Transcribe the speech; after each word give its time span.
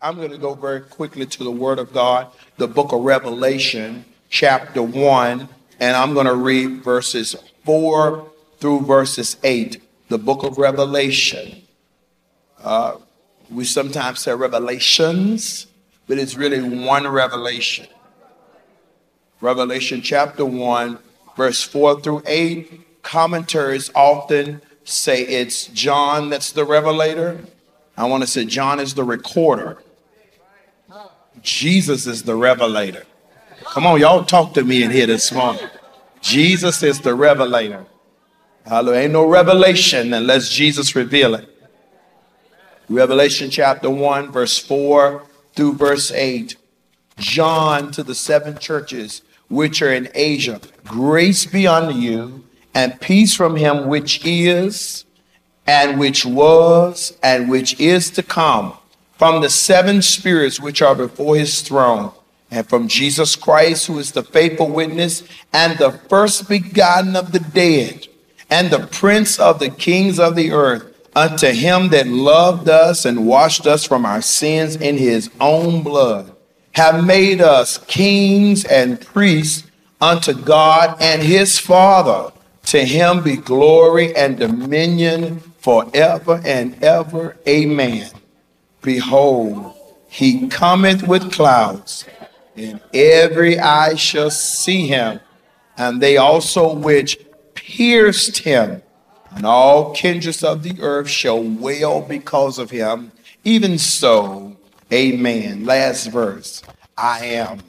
I'm 0.00 0.14
going 0.14 0.30
to 0.30 0.38
go 0.38 0.54
very 0.54 0.80
quickly 0.80 1.26
to 1.26 1.42
the 1.42 1.50
Word 1.50 1.80
of 1.80 1.92
God, 1.92 2.28
the 2.56 2.68
book 2.68 2.92
of 2.92 3.00
Revelation, 3.00 4.04
chapter 4.28 4.80
1, 4.80 5.48
and 5.80 5.96
I'm 5.96 6.14
going 6.14 6.26
to 6.26 6.36
read 6.36 6.84
verses 6.84 7.34
4 7.64 8.30
through 8.60 8.82
verses 8.82 9.36
8. 9.42 9.82
The 10.08 10.18
book 10.18 10.44
of 10.44 10.56
Revelation. 10.56 11.62
Uh, 12.62 12.98
we 13.50 13.64
sometimes 13.64 14.20
say 14.20 14.32
revelations, 14.34 15.66
but 16.06 16.16
it's 16.16 16.36
really 16.36 16.60
one 16.60 17.08
revelation. 17.08 17.88
Revelation 19.40 20.00
chapter 20.00 20.44
1, 20.44 20.96
verse 21.36 21.64
4 21.64 22.02
through 22.02 22.22
8. 22.24 23.02
Commentaries 23.02 23.90
often 23.96 24.62
say 24.84 25.22
it's 25.22 25.66
John 25.66 26.30
that's 26.30 26.52
the 26.52 26.64
revelator. 26.64 27.40
I 27.96 28.04
want 28.04 28.22
to 28.22 28.28
say 28.28 28.44
John 28.44 28.78
is 28.78 28.94
the 28.94 29.02
recorder. 29.02 29.78
Jesus 31.42 32.06
is 32.06 32.22
the 32.22 32.34
revelator. 32.34 33.04
Come 33.72 33.86
on, 33.86 34.00
y'all 34.00 34.24
talk 34.24 34.54
to 34.54 34.64
me 34.64 34.82
in 34.82 34.90
here 34.90 35.06
this 35.06 35.32
morning. 35.32 35.62
Jesus 36.20 36.82
is 36.82 37.00
the 37.00 37.14
revelator. 37.14 37.86
Hallelujah. 38.66 39.00
Ain't 39.00 39.12
no 39.12 39.26
revelation 39.26 40.12
unless 40.12 40.50
Jesus 40.50 40.94
reveal 40.94 41.34
it. 41.34 41.48
Revelation 42.88 43.50
chapter 43.50 43.90
1, 43.90 44.32
verse 44.32 44.58
4 44.58 45.22
through 45.54 45.74
verse 45.74 46.10
8. 46.10 46.56
John 47.18 47.90
to 47.92 48.02
the 48.02 48.14
seven 48.14 48.58
churches 48.58 49.22
which 49.48 49.82
are 49.82 49.92
in 49.92 50.08
Asia. 50.14 50.60
Grace 50.84 51.46
be 51.46 51.66
unto 51.66 51.98
you 51.98 52.44
and 52.74 53.00
peace 53.00 53.34
from 53.34 53.56
him 53.56 53.88
which 53.88 54.24
is 54.24 55.04
and 55.66 55.98
which 55.98 56.24
was 56.24 57.16
and 57.22 57.50
which 57.50 57.78
is 57.80 58.10
to 58.10 58.22
come 58.22 58.76
from 59.18 59.42
the 59.42 59.50
seven 59.50 60.00
spirits 60.00 60.60
which 60.60 60.80
are 60.80 60.94
before 60.94 61.36
his 61.36 61.60
throne 61.60 62.12
and 62.50 62.66
from 62.66 62.88
Jesus 62.88 63.36
Christ, 63.36 63.86
who 63.86 63.98
is 63.98 64.12
the 64.12 64.22
faithful 64.22 64.68
witness 64.68 65.22
and 65.52 65.76
the 65.76 65.92
first 66.08 66.48
begotten 66.48 67.16
of 67.16 67.32
the 67.32 67.40
dead 67.40 68.06
and 68.48 68.70
the 68.70 68.86
prince 68.86 69.38
of 69.38 69.58
the 69.58 69.68
kings 69.68 70.18
of 70.18 70.36
the 70.36 70.52
earth, 70.52 70.94
unto 71.14 71.48
him 71.48 71.88
that 71.88 72.06
loved 72.06 72.68
us 72.68 73.04
and 73.04 73.26
washed 73.26 73.66
us 73.66 73.84
from 73.84 74.06
our 74.06 74.22
sins 74.22 74.76
in 74.76 74.96
his 74.96 75.30
own 75.40 75.82
blood, 75.82 76.32
have 76.72 77.04
made 77.04 77.40
us 77.40 77.78
kings 77.86 78.64
and 78.64 79.00
priests 79.00 79.68
unto 80.00 80.32
God 80.32 80.96
and 81.00 81.20
his 81.20 81.58
Father. 81.58 82.32
To 82.66 82.84
him 82.84 83.22
be 83.22 83.36
glory 83.36 84.14
and 84.14 84.38
dominion 84.38 85.40
forever 85.58 86.40
and 86.44 86.80
ever. 86.82 87.36
Amen. 87.48 88.10
Behold, 88.82 89.74
he 90.08 90.48
cometh 90.48 91.06
with 91.06 91.32
clouds, 91.32 92.04
and 92.56 92.80
every 92.94 93.58
eye 93.58 93.94
shall 93.94 94.30
see 94.30 94.86
him, 94.86 95.20
and 95.76 96.00
they 96.00 96.16
also 96.16 96.72
which 96.74 97.18
pierced 97.54 98.38
him, 98.38 98.82
and 99.30 99.44
all 99.44 99.92
kindreds 99.94 100.42
of 100.42 100.62
the 100.62 100.80
earth 100.80 101.08
shall 101.08 101.42
wail 101.42 102.00
because 102.00 102.58
of 102.58 102.70
him. 102.70 103.12
Even 103.44 103.78
so, 103.78 104.56
amen. 104.92 105.64
Last 105.64 106.06
verse. 106.06 106.62
I 106.96 107.24
am 107.26 107.60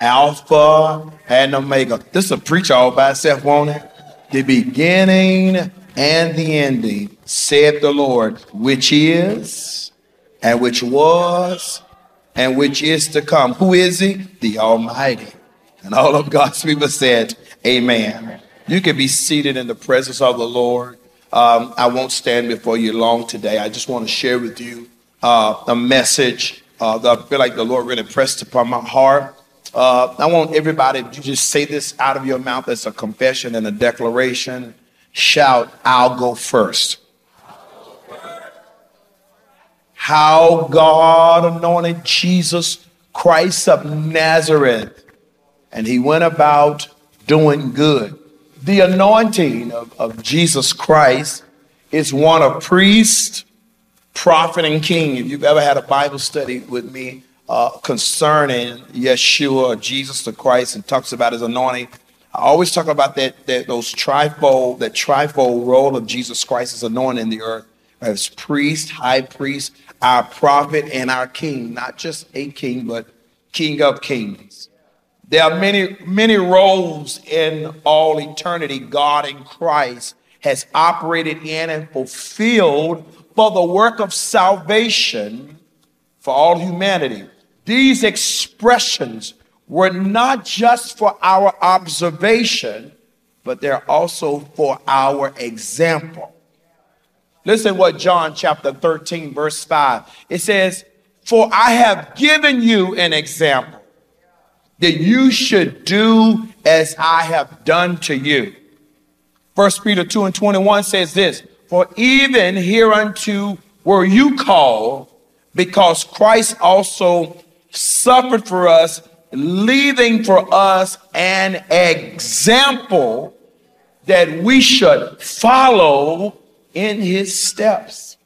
Alpha 0.00 1.10
and 1.28 1.54
Omega. 1.54 2.00
This 2.12 2.26
is 2.26 2.32
a 2.32 2.38
preacher 2.38 2.74
all 2.74 2.90
by 2.90 3.10
itself, 3.10 3.44
won't 3.44 3.70
it? 3.70 3.82
The 4.30 4.42
beginning 4.42 5.70
and 5.96 6.36
the 6.36 6.58
ending, 6.58 7.16
saith 7.24 7.80
the 7.80 7.90
Lord, 7.90 8.38
which 8.52 8.92
is 8.92 9.90
and 10.42 10.60
which 10.60 10.82
was 10.82 11.82
and 12.34 12.56
which 12.56 12.82
is 12.82 13.08
to 13.08 13.22
come. 13.22 13.54
Who 13.54 13.74
is 13.74 13.98
he? 13.98 14.14
The 14.40 14.58
Almighty. 14.58 15.32
And 15.82 15.94
all 15.94 16.14
of 16.14 16.30
God's 16.30 16.62
people 16.62 16.88
said, 16.88 17.36
Amen. 17.66 18.40
You 18.66 18.80
can 18.80 18.96
be 18.96 19.08
seated 19.08 19.56
in 19.56 19.66
the 19.66 19.74
presence 19.74 20.20
of 20.20 20.38
the 20.38 20.46
Lord. 20.46 20.98
Um, 21.32 21.74
I 21.76 21.88
won't 21.88 22.12
stand 22.12 22.48
before 22.48 22.76
you 22.76 22.92
long 22.92 23.26
today. 23.26 23.58
I 23.58 23.68
just 23.68 23.88
want 23.88 24.06
to 24.06 24.12
share 24.12 24.38
with 24.38 24.60
you 24.60 24.88
uh, 25.22 25.62
a 25.66 25.74
message 25.74 26.62
uh, 26.80 26.98
that 26.98 27.18
I 27.18 27.22
feel 27.22 27.38
like 27.38 27.56
the 27.56 27.64
Lord 27.64 27.86
really 27.86 28.04
pressed 28.04 28.40
upon 28.42 28.68
my 28.68 28.80
heart. 28.80 29.34
Uh, 29.74 30.14
I 30.18 30.26
want 30.26 30.54
everybody 30.54 31.02
to 31.02 31.20
just 31.20 31.50
say 31.50 31.64
this 31.64 31.94
out 31.98 32.16
of 32.16 32.24
your 32.24 32.38
mouth 32.38 32.68
as 32.68 32.86
a 32.86 32.92
confession 32.92 33.54
and 33.54 33.66
a 33.66 33.70
declaration. 33.70 34.74
Shout, 35.12 35.72
I'll 35.84 36.18
go 36.18 36.34
first. 36.34 36.97
How 40.08 40.68
God 40.70 41.44
anointed 41.44 42.02
Jesus 42.02 42.82
Christ 43.12 43.68
of 43.68 43.84
Nazareth, 43.84 45.04
and 45.70 45.86
he 45.86 45.98
went 45.98 46.24
about 46.24 46.88
doing 47.26 47.72
good. 47.72 48.18
The 48.62 48.80
anointing 48.80 49.70
of, 49.70 49.92
of 50.00 50.22
Jesus 50.22 50.72
Christ 50.72 51.44
is 51.92 52.10
one 52.10 52.40
of 52.40 52.62
priest, 52.62 53.44
prophet, 54.14 54.64
and 54.64 54.82
king. 54.82 55.16
If 55.16 55.26
you've 55.26 55.44
ever 55.44 55.60
had 55.60 55.76
a 55.76 55.82
Bible 55.82 56.18
study 56.18 56.60
with 56.60 56.90
me, 56.90 57.24
uh, 57.46 57.68
concerning 57.82 58.78
Yeshua, 58.94 59.78
Jesus 59.78 60.24
the 60.24 60.32
Christ, 60.32 60.74
and 60.74 60.86
talks 60.86 61.12
about 61.12 61.34
his 61.34 61.42
anointing. 61.42 61.88
I 62.34 62.38
always 62.38 62.70
talk 62.70 62.86
about 62.86 63.14
that, 63.16 63.46
that 63.46 63.66
those 63.66 63.92
trifold, 63.92 64.78
that 64.78 64.94
trifold 64.94 65.66
role 65.66 65.98
of 65.98 66.06
Jesus 66.06 66.44
Christ 66.44 66.72
as 66.72 66.82
anointing 66.82 67.24
in 67.24 67.28
the 67.28 67.42
earth 67.42 67.66
as 68.00 68.28
priest, 68.28 68.90
high 68.90 69.22
priest, 69.22 69.74
our 70.00 70.22
prophet, 70.22 70.86
and 70.92 71.10
our 71.10 71.26
king. 71.26 71.74
Not 71.74 71.96
just 71.96 72.26
a 72.34 72.50
king, 72.50 72.86
but 72.86 73.06
king 73.52 73.82
of 73.82 74.00
kings. 74.00 74.68
There 75.28 75.42
are 75.42 75.58
many, 75.58 75.96
many 76.06 76.36
roles 76.36 77.22
in 77.26 77.74
all 77.84 78.18
eternity 78.18 78.78
God 78.78 79.28
in 79.28 79.44
Christ 79.44 80.14
has 80.40 80.66
operated 80.74 81.42
in 81.42 81.68
and 81.68 81.90
fulfilled 81.90 83.04
for 83.34 83.50
the 83.50 83.64
work 83.64 84.00
of 84.00 84.14
salvation 84.14 85.58
for 86.20 86.32
all 86.32 86.58
humanity. 86.58 87.28
These 87.64 88.04
expressions 88.04 89.34
were 89.66 89.90
not 89.90 90.44
just 90.44 90.96
for 90.96 91.16
our 91.20 91.54
observation, 91.62 92.92
but 93.44 93.60
they're 93.60 93.88
also 93.90 94.40
for 94.40 94.80
our 94.86 95.34
example. 95.38 96.34
Listen 97.48 97.78
what 97.78 97.96
John 97.96 98.34
chapter 98.34 98.74
13, 98.74 99.32
verse 99.32 99.64
5. 99.64 100.02
It 100.28 100.42
says, 100.42 100.84
For 101.24 101.48
I 101.50 101.70
have 101.70 102.14
given 102.14 102.60
you 102.60 102.94
an 102.96 103.14
example 103.14 103.80
that 104.80 104.98
you 104.98 105.30
should 105.30 105.86
do 105.86 106.46
as 106.66 106.94
I 106.98 107.22
have 107.22 107.64
done 107.64 107.96
to 108.00 108.14
you. 108.14 108.54
First 109.56 109.82
Peter 109.82 110.04
2 110.04 110.24
and 110.24 110.34
21 110.34 110.82
says 110.82 111.14
this, 111.14 111.42
For 111.70 111.88
even 111.96 112.54
hereunto 112.54 113.56
were 113.82 114.04
you 114.04 114.36
called, 114.36 115.08
because 115.54 116.04
Christ 116.04 116.54
also 116.60 117.34
suffered 117.70 118.46
for 118.46 118.68
us, 118.68 119.00
leaving 119.32 120.22
for 120.22 120.46
us 120.52 120.98
an 121.14 121.64
example 121.70 123.34
that 124.04 124.28
we 124.42 124.60
should 124.60 125.18
follow 125.22 126.36
in 126.78 127.00
his 127.00 127.36
steps. 127.36 128.16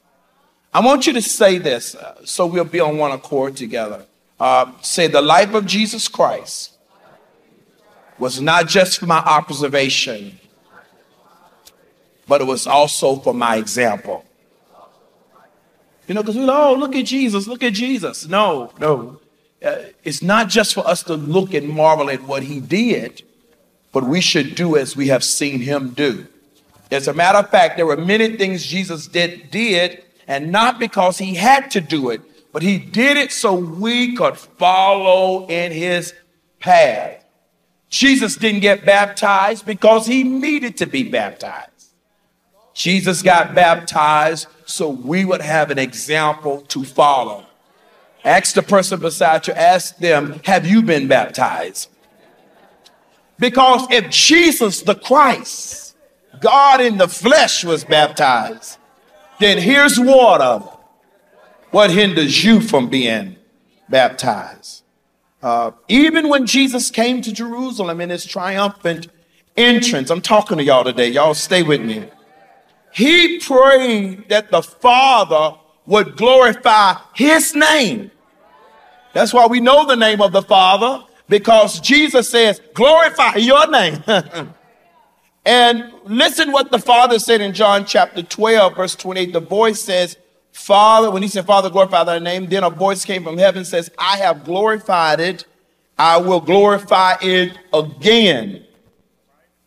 I 0.75 0.81
want 0.81 1.07
you 1.07 1.15
to 1.15 1.23
say 1.23 1.57
this 1.57 1.95
uh, 1.95 2.25
so 2.25 2.47
we'll 2.47 2.65
be 2.65 2.81
on 2.81 2.99
one 2.99 3.13
accord 3.13 3.57
together. 3.57 4.05
Uh, 4.39 4.73
say, 4.83 5.07
the 5.07 5.23
life 5.23 5.55
of 5.55 5.65
Jesus 5.65 6.09
Christ 6.09 6.77
was 8.19 8.41
not 8.41 8.69
just 8.69 8.99
for 8.99 9.07
my 9.07 9.19
observation, 9.19 10.39
but 12.27 12.41
it 12.41 12.45
was 12.45 12.67
also 12.67 13.17
for 13.17 13.33
my 13.33 13.57
example. 13.57 14.25
You 16.07 16.15
know, 16.15 16.23
because 16.23 16.37
we 16.37 16.49
oh, 16.49 16.75
look 16.75 16.95
at 16.95 17.07
Jesus, 17.07 17.47
look 17.47 17.63
at 17.63 17.73
Jesus. 17.73 18.29
No, 18.29 18.73
no 18.79 19.21
uh, 19.65 19.77
it's 20.05 20.23
not 20.23 20.49
just 20.49 20.75
for 20.75 20.87
us 20.87 21.03
to 21.05 21.15
look 21.15 21.55
and 21.55 21.69
marvel 21.69 22.11
at 22.11 22.23
what 22.25 22.43
he 22.43 22.61
did, 22.61 23.23
but 23.93 24.05
we 24.05 24.21
should 24.21 24.55
do 24.55 24.77
as 24.77 24.95
we 24.97 25.09
have 25.09 25.25
seen 25.25 25.61
him 25.61 25.91
do. 25.91 26.27
As 26.93 27.09
a 27.09 27.15
matter 27.15 27.39
of 27.39 27.49
fact, 27.49 27.77
there 27.77 27.87
were 27.87 27.97
many 27.97 28.37
things 28.37 28.65
Jesus 28.65 29.07
did, 29.07 29.51
did, 29.51 30.05
and 30.29 30.53
not 30.53 30.79
because 30.79 31.17
he 31.17 31.35
had 31.35 31.71
to 31.71 31.81
do 31.81 32.11
it, 32.11 32.21
but 32.53 32.63
he 32.63 32.79
did 32.79 33.17
it 33.17 33.33
so 33.33 33.55
we 33.55 34.15
could 34.15 34.37
follow 34.37 35.47
in 35.49 35.73
his 35.73 36.13
path. 36.61 37.25
Jesus 37.89 38.37
didn't 38.37 38.61
get 38.61 38.85
baptized 38.85 39.65
because 39.65 40.07
he 40.07 40.23
needed 40.23 40.77
to 40.79 40.87
be 40.87 41.03
baptized. 41.03 41.69
Jesus 42.75 43.23
got 43.23 43.55
baptized 43.55 44.47
so 44.67 44.89
we 44.89 45.25
would 45.25 45.41
have 45.41 45.71
an 45.71 45.79
example 45.79 46.61
to 46.69 46.85
follow. 46.85 47.47
Ask 48.25 48.55
the 48.55 48.63
person 48.63 49.01
beside 49.01 49.47
you, 49.47 49.55
ask 49.55 49.97
them, 49.97 50.41
have 50.45 50.67
you 50.67 50.83
been 50.83 51.09
baptized? 51.09 51.89
Because 53.39 53.87
if 53.91 54.11
Jesus 54.11 54.83
the 54.83 54.95
Christ, 54.95 55.82
God 56.43 56.81
in 56.81 56.99
the 56.99 57.09
flesh 57.09 57.65
was 57.65 57.85
baptized, 57.85 58.79
then 59.39 59.59
here's 59.59 59.99
water. 59.99 60.65
What 61.71 61.91
hinders 61.91 62.45
you 62.45 62.61
from 62.61 62.91
being 62.91 63.37
baptized? 63.89 64.83
Uh, 65.43 65.71
even 65.89 66.29
when 66.29 66.47
Jesus 66.47 66.91
came 66.91 67.23
to 67.23 67.33
Jerusalem 67.33 68.01
in 68.01 68.11
his 68.11 68.27
triumphant 68.27 69.09
entrance, 69.57 70.11
I'm 70.11 70.21
talking 70.21 70.59
to 70.59 70.65
y'all 70.65 70.85
today. 70.85 71.09
Y'all 71.09 71.35
stay 71.35 71.63
with 71.63 71.81
me. 71.81 72.09
He 72.93 73.39
prayed 73.39 74.29
that 74.29 74.51
the 74.51 74.63
Father 74.63 75.59
would 75.87 76.17
glorify 76.17 76.97
his 77.15 77.55
name. 77.55 78.11
That's 79.15 79.33
why 79.33 79.47
we 79.47 79.61
know 79.61 79.87
the 79.87 79.97
name 79.97 80.21
of 80.21 80.33
the 80.33 80.43
Father 80.43 81.05
because 81.29 81.81
Jesus 81.81 82.29
says, 82.29 82.61
glorify 82.75 83.37
your 83.37 83.69
name. 83.71 84.05
and 85.45 85.93
listen 86.05 86.53
what 86.53 86.71
the 86.71 86.79
Father 86.79 87.19
said 87.19 87.41
in 87.41 87.53
John 87.53 87.85
chapter 87.85 88.23
12, 88.23 88.77
verse 88.77 88.95
28. 88.95 89.33
The 89.33 89.41
voice 89.41 89.81
says, 89.81 90.17
Father, 90.53 91.11
when 91.11 91.23
he 91.23 91.29
said, 91.29 91.47
Father, 91.47 91.71
glorify 91.71 92.05
thy 92.05 92.19
name, 92.19 92.47
then 92.47 92.63
a 92.63 92.71
voice 92.71 93.05
came 93.05 93.25
from 93.25 93.39
heaven 93.39 93.65
says, 93.65 93.91
I 93.99 94.19
have 94.19 94.45
glorified 94.45 95.19
it. 95.19 95.47
I 95.99 96.19
will 96.19 96.41
glorify 96.41 97.17
it 97.21 97.59
again. 97.73 98.65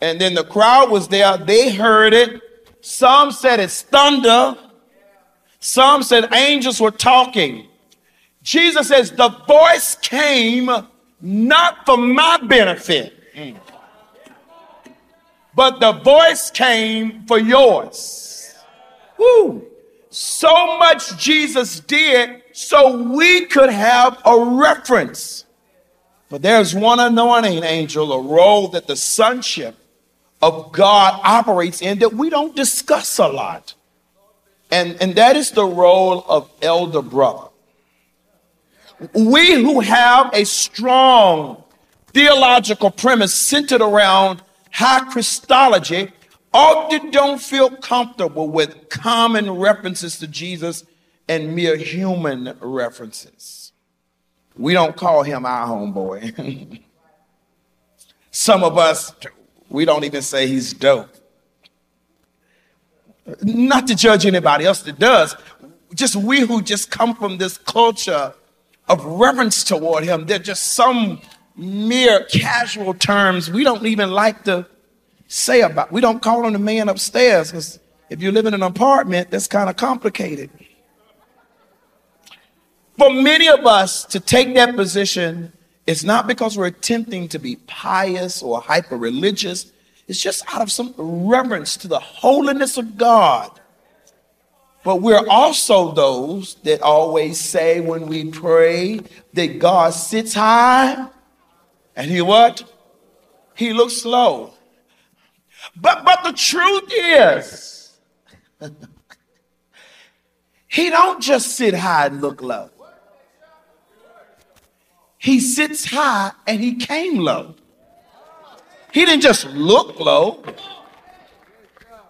And 0.01 0.19
then 0.19 0.33
the 0.33 0.43
crowd 0.43 0.91
was 0.91 1.07
there. 1.07 1.37
They 1.37 1.71
heard 1.71 2.13
it. 2.13 2.41
Some 2.81 3.31
said 3.31 3.59
it's 3.59 3.81
thunder. 3.81 4.55
Some 5.59 6.03
said 6.03 6.31
angels 6.33 6.79
were 6.79 6.91
talking. 6.91 7.67
Jesus 8.43 8.89
says, 8.89 9.11
the 9.11 9.29
voice 9.29 9.95
came 9.95 10.69
not 11.19 11.85
for 11.85 11.97
my 11.97 12.37
benefit, 12.37 13.33
mm. 13.33 13.57
But 15.55 15.79
the 15.79 15.93
voice 15.93 16.51
came 16.51 17.25
for 17.25 17.39
yours. 17.39 18.53
Woo. 19.17 19.65
So 20.09 20.77
much 20.77 21.17
Jesus 21.17 21.79
did 21.79 22.41
so 22.51 22.97
we 22.97 23.45
could 23.45 23.69
have 23.69 24.21
a 24.25 24.37
reference. 24.39 25.45
But 26.29 26.41
there's 26.41 26.75
one 26.75 26.99
anointing 26.99 27.63
angel, 27.63 28.11
a 28.11 28.21
role 28.21 28.67
that 28.69 28.87
the 28.87 28.95
sonship 28.95 29.75
of 30.41 30.71
God 30.71 31.19
operates 31.23 31.81
in 31.81 31.99
that 31.99 32.13
we 32.13 32.29
don't 32.29 32.55
discuss 32.55 33.19
a 33.19 33.27
lot. 33.27 33.73
And, 34.71 34.97
and 35.01 35.15
that 35.15 35.35
is 35.35 35.51
the 35.51 35.65
role 35.65 36.25
of 36.27 36.49
elder 36.61 37.01
brother. 37.01 37.49
We 39.13 39.53
who 39.53 39.81
have 39.81 40.33
a 40.33 40.45
strong 40.45 41.63
theological 42.07 42.91
premise 42.91 43.33
centered 43.33 43.81
around 43.81 44.41
high 44.75 45.09
Christology 45.09 46.11
often 46.53 47.09
don't 47.09 47.39
feel 47.39 47.69
comfortable 47.69 48.49
with 48.49 48.89
common 48.89 49.49
references 49.51 50.19
to 50.19 50.27
Jesus 50.27 50.83
and 51.29 51.55
mere 51.55 51.77
human 51.77 52.57
references. 52.59 53.71
We 54.57 54.73
don't 54.73 54.95
call 54.95 55.23
him 55.23 55.45
our 55.45 55.65
homeboy. 55.65 56.81
Some 58.31 58.65
of 58.65 58.77
us, 58.77 59.13
we 59.69 59.85
don't 59.85 60.03
even 60.03 60.21
say 60.21 60.45
he's 60.45 60.73
dope. 60.73 61.09
Not 63.43 63.87
to 63.87 63.95
judge 63.95 64.25
anybody 64.25 64.65
else 64.65 64.81
that 64.81 64.99
does, 64.99 65.37
just 65.93 66.17
we 66.17 66.41
who 66.41 66.61
just 66.61 66.91
come 66.91 67.15
from 67.15 67.37
this 67.37 67.57
culture 67.57 68.33
of 68.89 69.05
reverence 69.05 69.63
toward 69.63 70.03
him. 70.03 70.25
They're 70.25 70.37
just 70.37 70.73
some 70.73 71.21
mere 71.55 72.23
casual 72.25 72.93
terms 72.93 73.49
we 73.49 73.63
don't 73.63 73.85
even 73.85 74.11
like 74.11 74.43
to 74.43 74.65
say 75.27 75.61
about. 75.61 75.91
We 75.91 76.01
don't 76.01 76.21
call 76.21 76.45
him 76.45 76.53
the 76.53 76.59
man 76.59 76.89
upstairs 76.89 77.51
because 77.51 77.79
if 78.09 78.21
you 78.21 78.31
live 78.31 78.45
in 78.45 78.53
an 78.53 78.63
apartment, 78.63 79.31
that's 79.31 79.47
kind 79.47 79.69
of 79.69 79.75
complicated. 79.75 80.49
For 82.97 83.09
many 83.09 83.47
of 83.47 83.65
us 83.65 84.05
to 84.05 84.19
take 84.19 84.53
that 84.55 84.75
position, 84.75 85.51
it's 85.87 86.03
not 86.03 86.27
because 86.27 86.57
we're 86.57 86.67
attempting 86.67 87.27
to 87.29 87.39
be 87.39 87.57
pious 87.67 88.41
or 88.41 88.61
hyper 88.61 88.97
religious. 88.97 89.71
It's 90.07 90.21
just 90.21 90.43
out 90.53 90.61
of 90.61 90.71
some 90.71 90.93
reverence 90.97 91.77
to 91.77 91.87
the 91.87 91.99
holiness 91.99 92.77
of 92.77 92.97
God 92.97 93.59
but 94.85 95.01
we're 95.01 95.27
also 95.27 95.91
those 95.93 96.55
that 96.63 96.79
always 96.83 97.39
say 97.39 97.79
when 97.79 98.05
we 98.05 98.29
pray 98.29 98.99
that 99.33 99.57
God 99.57 99.95
sits 99.95 100.35
high 100.35 101.07
and 101.95 102.09
he 102.09 102.21
what? 102.21 102.63
He 103.55 103.73
looks 103.73 104.05
low. 104.05 104.53
But 105.75 106.05
but 106.05 106.23
the 106.23 106.33
truth 106.33 106.91
is 106.91 107.97
he 110.67 110.89
don't 110.89 111.21
just 111.21 111.55
sit 111.55 111.73
high 111.73 112.07
and 112.07 112.21
look 112.21 112.41
low. 112.41 112.69
He 115.17 115.39
sits 115.39 115.85
high 115.85 116.31
and 116.45 116.59
he 116.61 116.75
came 116.75 117.17
low. 117.17 117.55
He 118.91 119.05
didn't 119.05 119.21
just 119.21 119.45
look 119.47 119.99
low. 119.99 120.43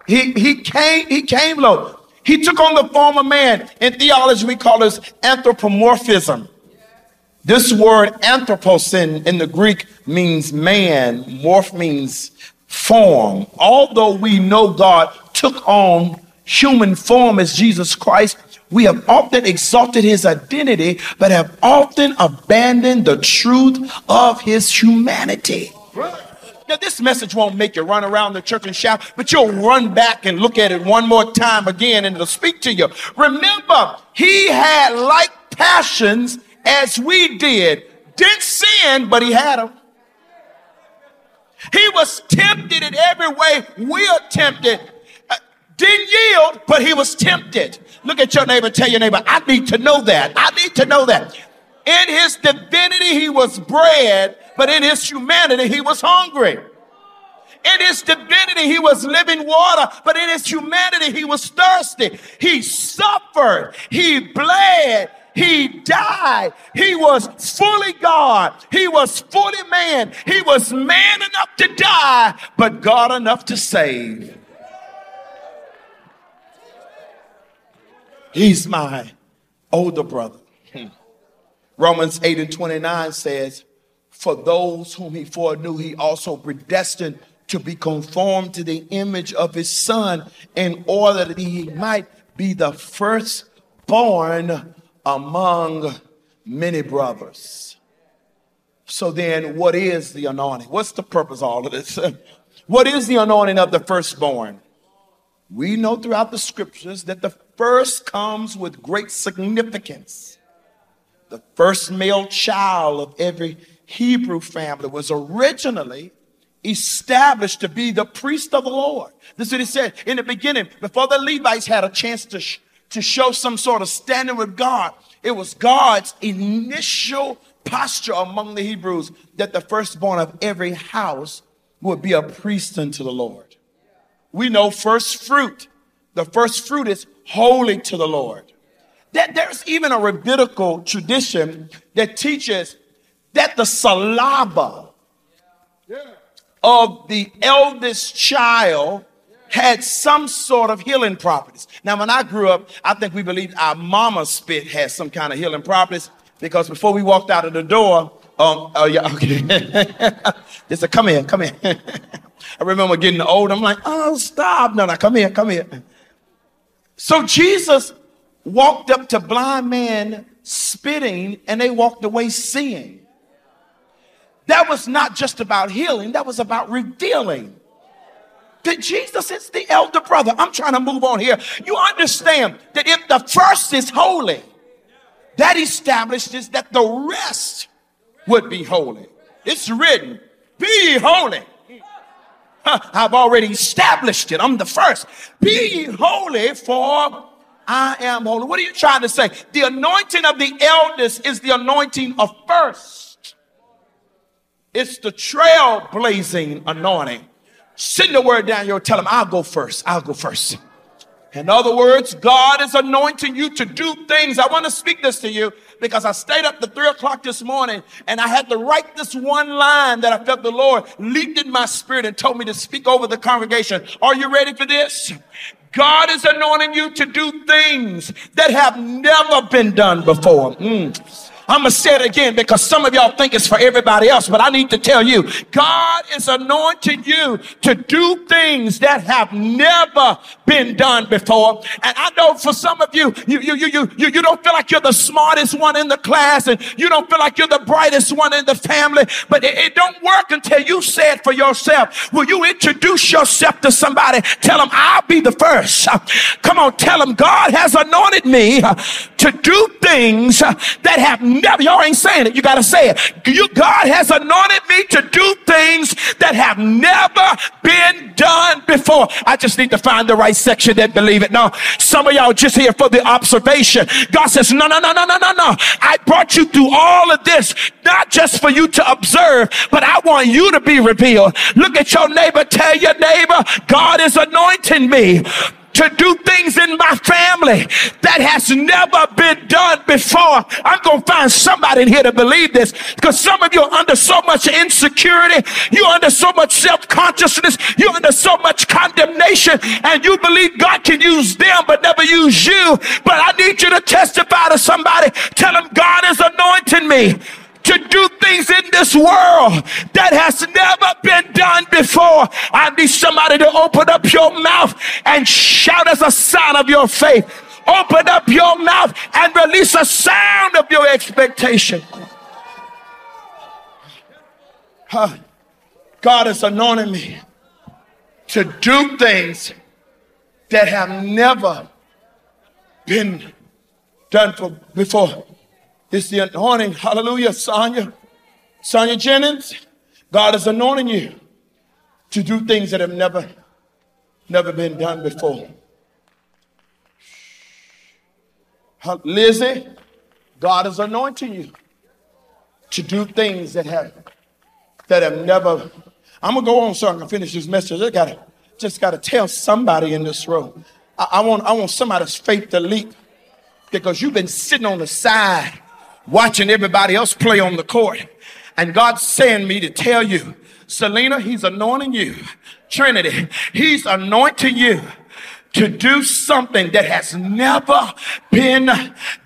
He, 0.07 0.33
he 0.33 0.61
came 0.61 1.07
he 1.07 1.21
came 1.21 1.57
low. 1.57 1.99
He 2.23 2.43
took 2.43 2.59
on 2.59 2.75
the 2.75 2.91
form 2.91 3.17
of 3.17 3.25
man. 3.25 3.69
In 3.81 3.93
theology, 3.93 4.45
we 4.45 4.55
call 4.55 4.79
this 4.79 4.99
anthropomorphism. 5.23 6.49
This 7.45 7.71
word 7.71 8.11
anthropos 8.23 8.91
in, 8.95 9.23
in 9.27 9.37
the 9.37 9.45
Greek 9.45 9.85
means 10.07 10.51
man, 10.51 11.23
morph 11.25 11.77
means 11.77 12.31
form. 12.65 13.45
Although 13.59 14.15
we 14.15 14.39
know 14.39 14.73
God 14.73 15.15
took 15.33 15.55
on 15.67 16.19
human 16.43 16.95
form 16.95 17.37
as 17.37 17.53
Jesus 17.53 17.93
Christ, 17.93 18.39
we 18.71 18.85
have 18.85 19.07
often 19.07 19.45
exalted 19.45 20.03
his 20.03 20.25
identity, 20.25 20.99
but 21.19 21.29
have 21.29 21.55
often 21.61 22.15
abandoned 22.17 23.05
the 23.05 23.17
truth 23.17 23.91
of 24.09 24.41
his 24.41 24.81
humanity. 24.81 25.71
Now, 26.67 26.77
this 26.81 26.99
message 26.99 27.35
won't 27.35 27.55
make 27.55 27.75
you 27.75 27.83
run 27.83 28.03
around 28.03 28.33
the 28.33 28.41
church 28.41 28.65
and 28.65 28.75
shout, 28.75 29.13
but 29.15 29.31
you'll 29.31 29.51
run 29.51 29.93
back 29.93 30.25
and 30.25 30.39
look 30.39 30.57
at 30.57 30.71
it 30.71 30.83
one 30.83 31.07
more 31.07 31.31
time 31.31 31.67
again 31.67 32.05
and 32.05 32.15
it'll 32.15 32.25
speak 32.25 32.59
to 32.61 32.73
you. 32.73 32.87
Remember, 33.15 33.97
he 34.13 34.47
had 34.47 34.95
like 34.95 35.29
passions 35.51 36.39
as 36.65 36.99
we 36.99 37.37
did. 37.37 37.83
Didn't 38.15 38.41
sin, 38.41 39.09
but 39.09 39.21
he 39.21 39.31
had 39.31 39.59
them. 39.59 39.73
He 41.73 41.89
was 41.89 42.21
tempted 42.29 42.83
in 42.83 42.95
every 42.95 43.29
way 43.29 43.65
we 43.77 44.07
are 44.07 44.19
tempted. 44.29 44.79
Uh, 45.29 45.35
didn't 45.77 46.09
yield, 46.11 46.61
but 46.67 46.81
he 46.81 46.93
was 46.93 47.15
tempted. 47.15 47.79
Look 48.03 48.19
at 48.19 48.33
your 48.35 48.45
neighbor, 48.45 48.69
tell 48.69 48.87
your 48.87 48.99
neighbor, 48.99 49.21
I 49.25 49.39
need 49.45 49.67
to 49.67 49.77
know 49.77 50.01
that. 50.03 50.33
I 50.35 50.51
need 50.51 50.75
to 50.75 50.85
know 50.85 51.05
that. 51.05 51.35
In 51.85 52.07
his 52.07 52.37
divinity, 52.37 53.19
he 53.19 53.29
was 53.29 53.59
bread 53.59 54.37
but 54.55 54.69
in 54.69 54.83
his 54.83 55.09
humanity, 55.09 55.67
he 55.67 55.81
was 55.81 56.01
hungry. 56.01 56.53
In 56.53 57.81
his 57.81 58.01
divinity, 58.01 58.65
he 58.65 58.79
was 58.79 59.03
living 59.03 59.45
water, 59.45 59.91
but 60.03 60.15
in 60.15 60.29
his 60.29 60.45
humanity, 60.45 61.11
he 61.11 61.25
was 61.25 61.47
thirsty. 61.47 62.19
He 62.39 62.61
suffered. 62.61 63.73
He 63.89 64.19
bled. 64.19 65.09
He 65.35 65.67
died. 65.67 66.53
He 66.73 66.95
was 66.95 67.27
fully 67.57 67.93
God. 67.93 68.53
He 68.71 68.87
was 68.87 69.19
fully 69.19 69.63
man. 69.69 70.13
He 70.25 70.41
was 70.41 70.71
man 70.71 71.21
enough 71.21 71.49
to 71.57 71.75
die, 71.75 72.39
but 72.57 72.81
God 72.81 73.11
enough 73.11 73.45
to 73.45 73.57
save. 73.57 74.37
He's 78.33 78.67
my 78.67 79.11
older 79.71 80.03
brother. 80.03 80.39
Romans 81.77 82.21
8 82.23 82.39
and 82.39 82.51
29 82.51 83.11
says, 83.11 83.65
for 84.09 84.35
those 84.35 84.93
whom 84.93 85.13
he 85.13 85.25
foreknew, 85.25 85.75
he 85.75 85.93
also 85.95 86.37
predestined 86.37 87.19
to 87.47 87.59
be 87.59 87.75
conformed 87.75 88.53
to 88.53 88.63
the 88.63 88.85
image 88.89 89.33
of 89.33 89.53
his 89.53 89.69
son 89.69 90.31
in 90.55 90.85
order 90.87 91.25
that 91.25 91.37
he 91.37 91.69
might 91.71 92.07
be 92.37 92.53
the 92.53 92.71
firstborn 92.71 94.74
among 95.05 95.95
many 96.45 96.81
brothers. 96.81 97.77
So 98.85 99.11
then, 99.11 99.55
what 99.55 99.75
is 99.75 100.13
the 100.13 100.25
anointing? 100.25 100.69
What's 100.69 100.91
the 100.91 101.03
purpose 101.03 101.39
of 101.39 101.49
all 101.49 101.65
of 101.65 101.71
this? 101.71 101.97
what 102.67 102.87
is 102.87 103.07
the 103.07 103.15
anointing 103.15 103.59
of 103.59 103.71
the 103.71 103.79
firstborn? 103.79 104.61
We 105.49 105.75
know 105.75 105.95
throughout 105.95 106.31
the 106.31 106.37
scriptures 106.37 107.03
that 107.03 107.21
the 107.21 107.31
first 107.57 108.11
comes 108.11 108.57
with 108.57 108.81
great 108.81 109.11
significance. 109.11 110.37
The 111.29 111.41
first 111.55 111.91
male 111.91 112.27
child 112.27 113.01
of 113.01 113.15
every 113.19 113.57
Hebrew 113.85 114.39
family 114.39 114.87
was 114.87 115.11
originally 115.11 116.11
established 116.63 117.61
to 117.61 117.69
be 117.69 117.91
the 117.91 118.05
priest 118.05 118.53
of 118.53 118.63
the 118.63 118.69
Lord. 118.69 119.11
This 119.37 119.47
is 119.47 119.53
what 119.53 119.59
he 119.59 119.65
said 119.65 119.93
in 120.05 120.17
the 120.17 120.23
beginning, 120.23 120.67
before 120.81 121.07
the 121.07 121.19
Levites 121.19 121.67
had 121.67 121.83
a 121.83 121.89
chance 121.89 122.25
to, 122.25 122.39
sh- 122.39 122.59
to 122.91 123.01
show 123.01 123.31
some 123.31 123.57
sort 123.57 123.81
of 123.81 123.89
standing 123.89 124.35
with 124.37 124.55
God. 124.55 124.93
It 125.23 125.31
was 125.31 125.53
God's 125.53 126.13
initial 126.21 127.37
posture 127.63 128.13
among 128.13 128.55
the 128.55 128.61
Hebrews 128.61 129.11
that 129.35 129.53
the 129.53 129.61
firstborn 129.61 130.19
of 130.19 130.37
every 130.41 130.71
house 130.71 131.41
would 131.81 132.01
be 132.01 132.13
a 132.13 132.21
priest 132.21 132.77
unto 132.77 133.03
the 133.03 133.11
Lord. 133.11 133.55
We 134.31 134.49
know 134.49 134.69
first 134.69 135.23
fruit. 135.23 135.67
The 136.13 136.25
first 136.25 136.67
fruit 136.67 136.87
is 136.87 137.07
holy 137.25 137.79
to 137.79 137.97
the 137.97 138.07
Lord. 138.07 138.53
that 139.15 139.33
there's 139.33 139.65
even 139.65 139.91
a 139.93 139.97
rabbinical 139.97 140.81
tradition 140.81 141.69
that 141.93 142.17
teaches 142.17 142.75
that 143.31 143.55
the 143.55 143.65
saliva 143.65 144.89
of 146.61 147.07
the 147.07 147.31
eldest 147.41 148.15
child 148.15 149.05
had 149.55 149.81
some 149.85 150.27
sort 150.27 150.69
of 150.69 150.81
healing 150.81 151.15
properties. 151.15 151.65
Now, 151.85 151.97
when 151.97 152.09
I 152.09 152.23
grew 152.23 152.49
up, 152.49 152.69
I 152.83 152.93
think 152.93 153.13
we 153.13 153.23
believed 153.23 153.55
our 153.57 153.73
mama's 153.73 154.29
spit 154.29 154.67
had 154.67 154.91
some 154.91 155.09
kind 155.09 155.31
of 155.31 155.39
healing 155.39 155.61
properties 155.61 156.11
because 156.39 156.67
before 156.67 156.91
we 156.91 157.01
walked 157.01 157.31
out 157.31 157.45
of 157.45 157.53
the 157.53 157.63
door, 157.63 158.11
um, 158.37 158.73
oh 158.75 158.85
yeah, 158.85 159.07
okay. 159.13 159.39
they 160.67 160.75
said, 160.75 160.91
come 160.91 161.07
here, 161.07 161.23
come 161.23 161.39
here. 161.39 161.55
I 161.63 162.63
remember 162.63 162.97
getting 162.97 163.21
old. 163.21 163.49
I'm 163.49 163.61
like, 163.61 163.77
oh, 163.85 164.17
stop. 164.17 164.75
No, 164.75 164.85
no, 164.85 164.97
come 164.97 165.15
here, 165.15 165.29
come 165.29 165.49
here. 165.49 165.65
So 166.97 167.25
Jesus 167.25 167.93
walked 168.43 168.91
up 168.91 169.07
to 169.09 169.21
blind 169.21 169.69
man 169.69 170.25
spitting 170.43 171.39
and 171.47 171.61
they 171.61 171.69
walked 171.69 172.03
away 172.03 172.27
seeing. 172.27 173.07
That 174.47 174.67
was 174.67 174.85
not 174.85 175.15
just 175.15 175.39
about 175.39 175.71
healing, 175.71 176.11
that 176.11 176.25
was 176.25 176.41
about 176.41 176.69
revealing 176.69 177.54
that 178.65 178.79
Jesus 178.81 179.31
is 179.31 179.49
the 179.49 179.69
elder 179.69 180.01
brother. 180.01 180.33
I'm 180.37 180.51
trying 180.51 180.73
to 180.73 180.79
move 180.79 181.03
on 181.03 181.19
here. 181.19 181.37
You 181.65 181.75
understand 181.75 182.59
that 182.73 182.87
if 182.87 183.07
the 183.07 183.19
first 183.19 183.73
is 183.73 183.89
holy, 183.89 184.43
that 185.37 185.57
establishes 185.57 186.49
that 186.49 186.71
the 186.71 187.07
rest 187.09 187.67
would 188.27 188.49
be 188.49 188.63
holy. 188.63 189.07
It's 189.45 189.69
written, 189.69 190.19
be 190.57 190.97
holy. 190.99 191.41
I've 192.65 193.13
already 193.13 193.47
established 193.47 194.31
it. 194.31 194.41
I'm 194.41 194.57
the 194.57 194.65
first. 194.65 195.05
Be 195.39 195.83
holy 195.85 196.55
for 196.55 197.29
I 197.67 197.95
am 197.99 198.25
holy. 198.25 198.45
What 198.45 198.59
are 198.59 198.63
you 198.63 198.73
trying 198.73 199.01
to 199.01 199.09
say? 199.09 199.29
The 199.51 199.61
anointing 199.61 200.25
of 200.25 200.39
the 200.39 200.51
elders 200.61 201.19
is 201.19 201.39
the 201.39 201.51
anointing 201.51 202.15
of 202.19 202.35
first. 202.47 203.35
It's 204.73 204.97
the 204.97 205.11
trailblazing 205.11 206.63
anointing. 206.65 207.25
Send 207.75 208.15
the 208.15 208.21
word 208.21 208.47
down 208.47 208.65
here. 208.65 208.79
Tell 208.79 208.97
them, 208.97 209.07
I'll 209.09 209.25
go 209.25 209.43
first. 209.43 209.83
I'll 209.85 210.01
go 210.01 210.13
first. 210.13 210.57
In 211.35 211.49
other 211.49 211.75
words, 211.75 212.15
God 212.15 212.61
is 212.61 212.75
anointing 212.75 213.35
you 213.35 213.49
to 213.55 213.65
do 213.65 213.93
things. 214.07 214.39
I 214.39 214.47
want 214.47 214.63
to 214.63 214.71
speak 214.71 215.03
this 215.03 215.19
to 215.19 215.29
you 215.29 215.51
because 215.81 216.05
I 216.05 216.13
stayed 216.13 216.45
up 216.45 216.61
to 216.61 216.67
three 216.67 216.87
o'clock 216.87 217.23
this 217.23 217.43
morning 217.43 217.83
and 218.07 218.21
I 218.21 218.27
had 218.27 218.47
to 218.49 218.57
write 218.57 218.95
this 218.95 219.13
one 219.13 219.49
line 219.49 219.99
that 219.99 220.13
I 220.13 220.23
felt 220.23 220.43
the 220.43 220.51
Lord 220.51 220.85
leaped 220.97 221.37
in 221.37 221.51
my 221.51 221.65
spirit 221.65 222.05
and 222.05 222.17
told 222.17 222.37
me 222.37 222.45
to 222.45 222.53
speak 222.53 222.87
over 222.87 223.05
the 223.05 223.17
congregation. 223.17 223.85
Are 224.01 224.15
you 224.15 224.33
ready 224.33 224.53
for 224.53 224.65
this? 224.65 225.11
God 225.73 226.09
is 226.09 226.23
anointing 226.23 226.73
you 226.73 226.91
to 226.91 227.05
do 227.05 227.43
things 227.45 228.13
that 228.35 228.51
have 228.51 228.79
never 228.79 229.45
been 229.49 229.75
done 229.75 230.05
before. 230.05 230.55
Mm. 230.55 230.97
I'm 231.47 231.61
going 231.61 231.71
to 231.71 231.71
say 231.71 231.95
it 231.95 232.01
again 232.01 232.35
because 232.35 232.61
some 232.61 232.85
of 232.85 232.93
y'all 232.93 233.15
think 233.15 233.33
it's 233.33 233.47
for 233.47 233.59
everybody 233.59 234.09
else, 234.09 234.27
but 234.27 234.41
I 234.41 234.49
need 234.49 234.69
to 234.71 234.77
tell 234.77 235.03
you, 235.03 235.29
God 235.51 236.03
is 236.15 236.27
anointing 236.27 237.03
you 237.03 237.37
to 237.61 237.75
do 237.75 238.25
things 238.25 238.79
that 238.79 239.03
have 239.03 239.31
never 239.33 240.17
been 240.45 240.75
done 240.75 241.07
before. 241.09 241.61
And 241.83 241.93
I 241.97 242.11
know 242.17 242.35
for 242.35 242.53
some 242.53 242.81
of 242.81 242.93
you, 242.93 243.13
you, 243.27 243.39
you, 243.39 243.55
you, 243.55 243.67
you, 243.67 243.89
you, 243.97 244.21
don't 244.21 244.43
feel 244.43 244.53
like 244.53 244.71
you're 244.71 244.81
the 244.81 244.91
smartest 244.91 245.59
one 245.59 245.75
in 245.77 245.87
the 245.87 245.97
class 245.97 246.47
and 246.47 246.59
you 246.79 246.89
don't 246.89 247.09
feel 247.09 247.19
like 247.19 247.37
you're 247.37 247.47
the 247.47 247.63
brightest 247.65 248.11
one 248.11 248.33
in 248.33 248.45
the 248.45 248.55
family, 248.55 249.03
but 249.29 249.43
it, 249.43 249.55
it 249.57 249.75
don't 249.75 250.01
work 250.01 250.31
until 250.31 250.61
you 250.61 250.81
say 250.81 251.13
it 251.13 251.23
for 251.23 251.33
yourself. 251.33 252.11
Will 252.11 252.25
you 252.25 252.43
introduce 252.45 253.11
yourself 253.11 253.61
to 253.61 253.71
somebody? 253.71 254.21
Tell 254.41 254.57
them 254.57 254.69
I'll 254.71 255.03
be 255.03 255.19
the 255.19 255.31
first. 255.31 255.87
Come 256.41 256.57
on, 256.57 256.75
tell 256.77 256.99
them 256.99 257.13
God 257.13 257.51
has 257.51 257.75
anointed 257.75 258.25
me 258.25 258.61
to 259.25 259.31
do 259.31 259.67
things 259.81 260.39
that 260.39 260.97
have 260.99 261.21
never, 261.21 261.63
y'all 261.63 261.81
ain't 261.81 261.95
saying 261.95 262.27
it. 262.27 262.35
You 262.35 262.41
got 262.41 262.55
to 262.55 262.63
say 262.63 262.89
it. 262.89 263.27
You, 263.27 263.47
God 263.49 263.87
has 263.87 264.11
anointed 264.11 264.61
me 264.69 264.83
to 264.85 265.01
do 265.09 265.35
things 265.45 265.95
that 266.19 266.35
have 266.35 266.59
never 266.59 267.35
been 267.63 268.13
done 268.15 268.61
before. 268.67 269.07
I 269.25 269.35
just 269.35 269.57
need 269.57 269.71
to 269.71 269.79
find 269.79 270.07
the 270.07 270.15
right 270.15 270.35
section 270.35 270.75
that 270.77 270.93
believe 270.93 271.23
it. 271.23 271.31
Now, 271.31 271.51
some 271.79 272.07
of 272.07 272.13
y'all 272.13 272.33
just 272.33 272.55
here 272.55 272.73
for 272.73 272.87
the 272.87 273.05
observation. 273.05 273.87
God 274.11 274.27
says, 274.27 274.51
no, 274.51 274.67
no, 274.67 274.79
no, 274.79 274.93
no, 274.93 275.05
no, 275.05 275.17
no, 275.17 275.31
no. 275.31 275.55
I 275.81 275.97
brought 276.05 276.35
you 276.35 276.45
through 276.45 276.69
all 276.71 277.11
of 277.11 277.23
this, 277.23 277.55
not 277.83 278.11
just 278.11 278.39
for 278.39 278.51
you 278.51 278.67
to 278.67 278.91
observe, 278.91 279.49
but 279.71 279.83
I 279.83 279.99
want 280.05 280.27
you 280.27 280.51
to 280.51 280.59
be 280.59 280.79
revealed. 280.79 281.35
Look 281.55 281.75
at 281.77 281.91
your 281.93 282.09
neighbor. 282.09 282.43
Tell 282.43 282.77
your 282.77 282.97
neighbor, 282.99 283.43
God 283.67 284.01
is 284.01 284.17
anointing 284.17 284.89
me 284.89 285.23
to 285.75 285.89
do 285.97 286.15
things 286.23 286.57
in 286.57 286.77
my 286.77 286.95
family 287.03 287.67
that 288.01 288.19
has 288.21 288.49
never 288.49 289.07
been 289.15 289.47
done 289.47 289.81
before. 289.85 290.45
I'm 290.63 290.79
going 290.83 291.01
to 291.01 291.05
find 291.05 291.31
somebody 291.31 291.83
in 291.83 291.87
here 291.87 292.03
to 292.03 292.11
believe 292.11 292.53
this 292.53 292.71
because 292.95 293.19
some 293.19 293.41
of 293.43 293.53
you 293.53 293.61
are 293.61 293.71
under 293.71 293.95
so 293.95 294.21
much 294.21 294.47
insecurity. 294.47 295.47
You're 295.71 295.87
under 295.87 296.09
so 296.09 296.31
much 296.33 296.53
self-consciousness. 296.53 297.57
You're 297.77 297.91
under 297.91 298.11
so 298.11 298.37
much 298.37 298.67
condemnation 298.67 299.59
and 299.83 300.03
you 300.03 300.17
believe 300.19 300.57
God 300.57 300.83
can 300.83 301.01
use 301.01 301.35
them 301.35 301.63
but 301.67 301.81
never 301.81 302.03
use 302.03 302.45
you. 302.45 302.77
But 303.03 303.19
I 303.19 303.33
need 303.37 303.61
you 303.61 303.69
to 303.69 303.81
testify 303.81 304.49
to 304.49 304.57
somebody. 304.57 305.11
Tell 305.35 305.53
them 305.53 305.69
God 305.73 306.03
is 306.05 306.21
anointing 306.21 306.87
me 306.87 307.19
to 307.65 307.77
do 307.87 308.07
things 308.21 308.49
in 308.49 308.63
this 308.71 308.95
world 308.95 309.63
that 309.93 310.11
has 310.13 310.41
never 310.53 310.93
been 311.03 311.31
done 311.33 311.65
before. 311.71 312.27
I 312.53 312.71
need 312.77 312.87
somebody 312.87 313.37
to 313.39 313.51
open 313.51 313.89
up 313.89 314.11
your 314.11 314.39
mouth 314.39 314.79
and 315.05 315.27
shout 315.27 315.87
as 315.87 316.01
a 316.01 316.11
sign 316.11 316.55
of 316.55 316.69
your 316.69 316.87
faith. 316.87 317.25
Open 317.67 318.07
up 318.07 318.27
your 318.27 318.59
mouth 318.59 318.93
and 319.13 319.35
release 319.35 319.73
a 319.75 319.83
sound 319.83 320.55
of 320.55 320.69
your 320.69 320.87
expectation. 320.87 321.81
God 326.01 326.27
has 326.27 326.43
anointed 326.43 326.89
me 326.89 327.19
to 328.27 328.43
do 328.61 328.97
things 328.97 329.53
that 330.49 330.67
have 330.67 331.03
never 331.03 331.67
been 332.85 333.33
done 334.11 334.33
for 334.33 334.51
before. 334.73 335.25
It's 335.95 336.09
the 336.09 336.19
anointing. 336.19 336.73
Hallelujah, 336.73 337.31
Sonia. 337.31 337.93
Sonia 338.61 338.97
Jennings, 338.97 339.65
God 340.11 340.35
is 340.35 340.45
anointing 340.45 340.89
you 340.89 341.15
to 342.09 342.21
do 342.21 342.41
things 342.41 342.71
that 342.71 342.81
have 342.81 342.91
never, 342.93 343.29
never 344.27 344.51
been 344.51 344.77
done 344.77 345.03
before. 345.03 345.47
Lizzie, 349.03 349.67
God 350.39 350.67
is 350.67 350.79
anointing 350.79 351.33
you 351.33 351.51
to 352.71 352.83
do 352.83 353.05
things 353.05 353.53
that 353.53 353.65
have 353.65 353.93
that 354.87 355.01
have 355.01 355.25
never. 355.25 355.71
I'm 356.21 356.33
gonna 356.33 356.45
go 356.45 356.59
on 356.59 356.75
so 356.75 356.89
I 356.89 356.97
can 356.97 357.07
finish 357.07 357.33
this 357.33 357.47
message. 357.47 357.81
I 357.81 357.89
gotta 357.89 358.19
just 358.57 358.81
gotta 358.81 358.97
tell 358.97 359.29
somebody 359.29 359.93
in 359.93 360.03
this 360.03 360.27
room. 360.27 360.65
I, 360.99 361.07
I 361.13 361.21
want 361.21 361.43
I 361.43 361.53
want 361.53 361.71
somebody's 361.71 362.15
faith 362.15 362.49
to 362.49 362.59
leap 362.59 362.93
because 363.71 364.01
you've 364.01 364.13
been 364.13 364.27
sitting 364.27 364.65
on 364.65 364.79
the 364.79 364.87
side 364.87 365.61
watching 366.07 366.49
everybody 366.49 366.95
else 366.95 367.13
play 367.13 367.39
on 367.39 367.55
the 367.55 367.63
court. 367.63 368.07
And 368.57 368.73
God's 368.73 369.01
saying 369.01 369.47
me 369.47 369.59
to 369.59 369.69
tell 369.69 370.03
you, 370.03 370.35
Selena, 370.67 371.19
He's 371.19 371.43
anointing 371.43 371.93
you. 371.93 372.15
Trinity, 372.69 373.27
He's 373.53 373.85
anointing 373.85 374.57
you 374.57 374.81
to 375.53 375.69
do 375.69 376.03
something 376.03 376.71
that 376.71 376.85
has 376.85 377.15
never 377.15 377.93
been 378.29 378.69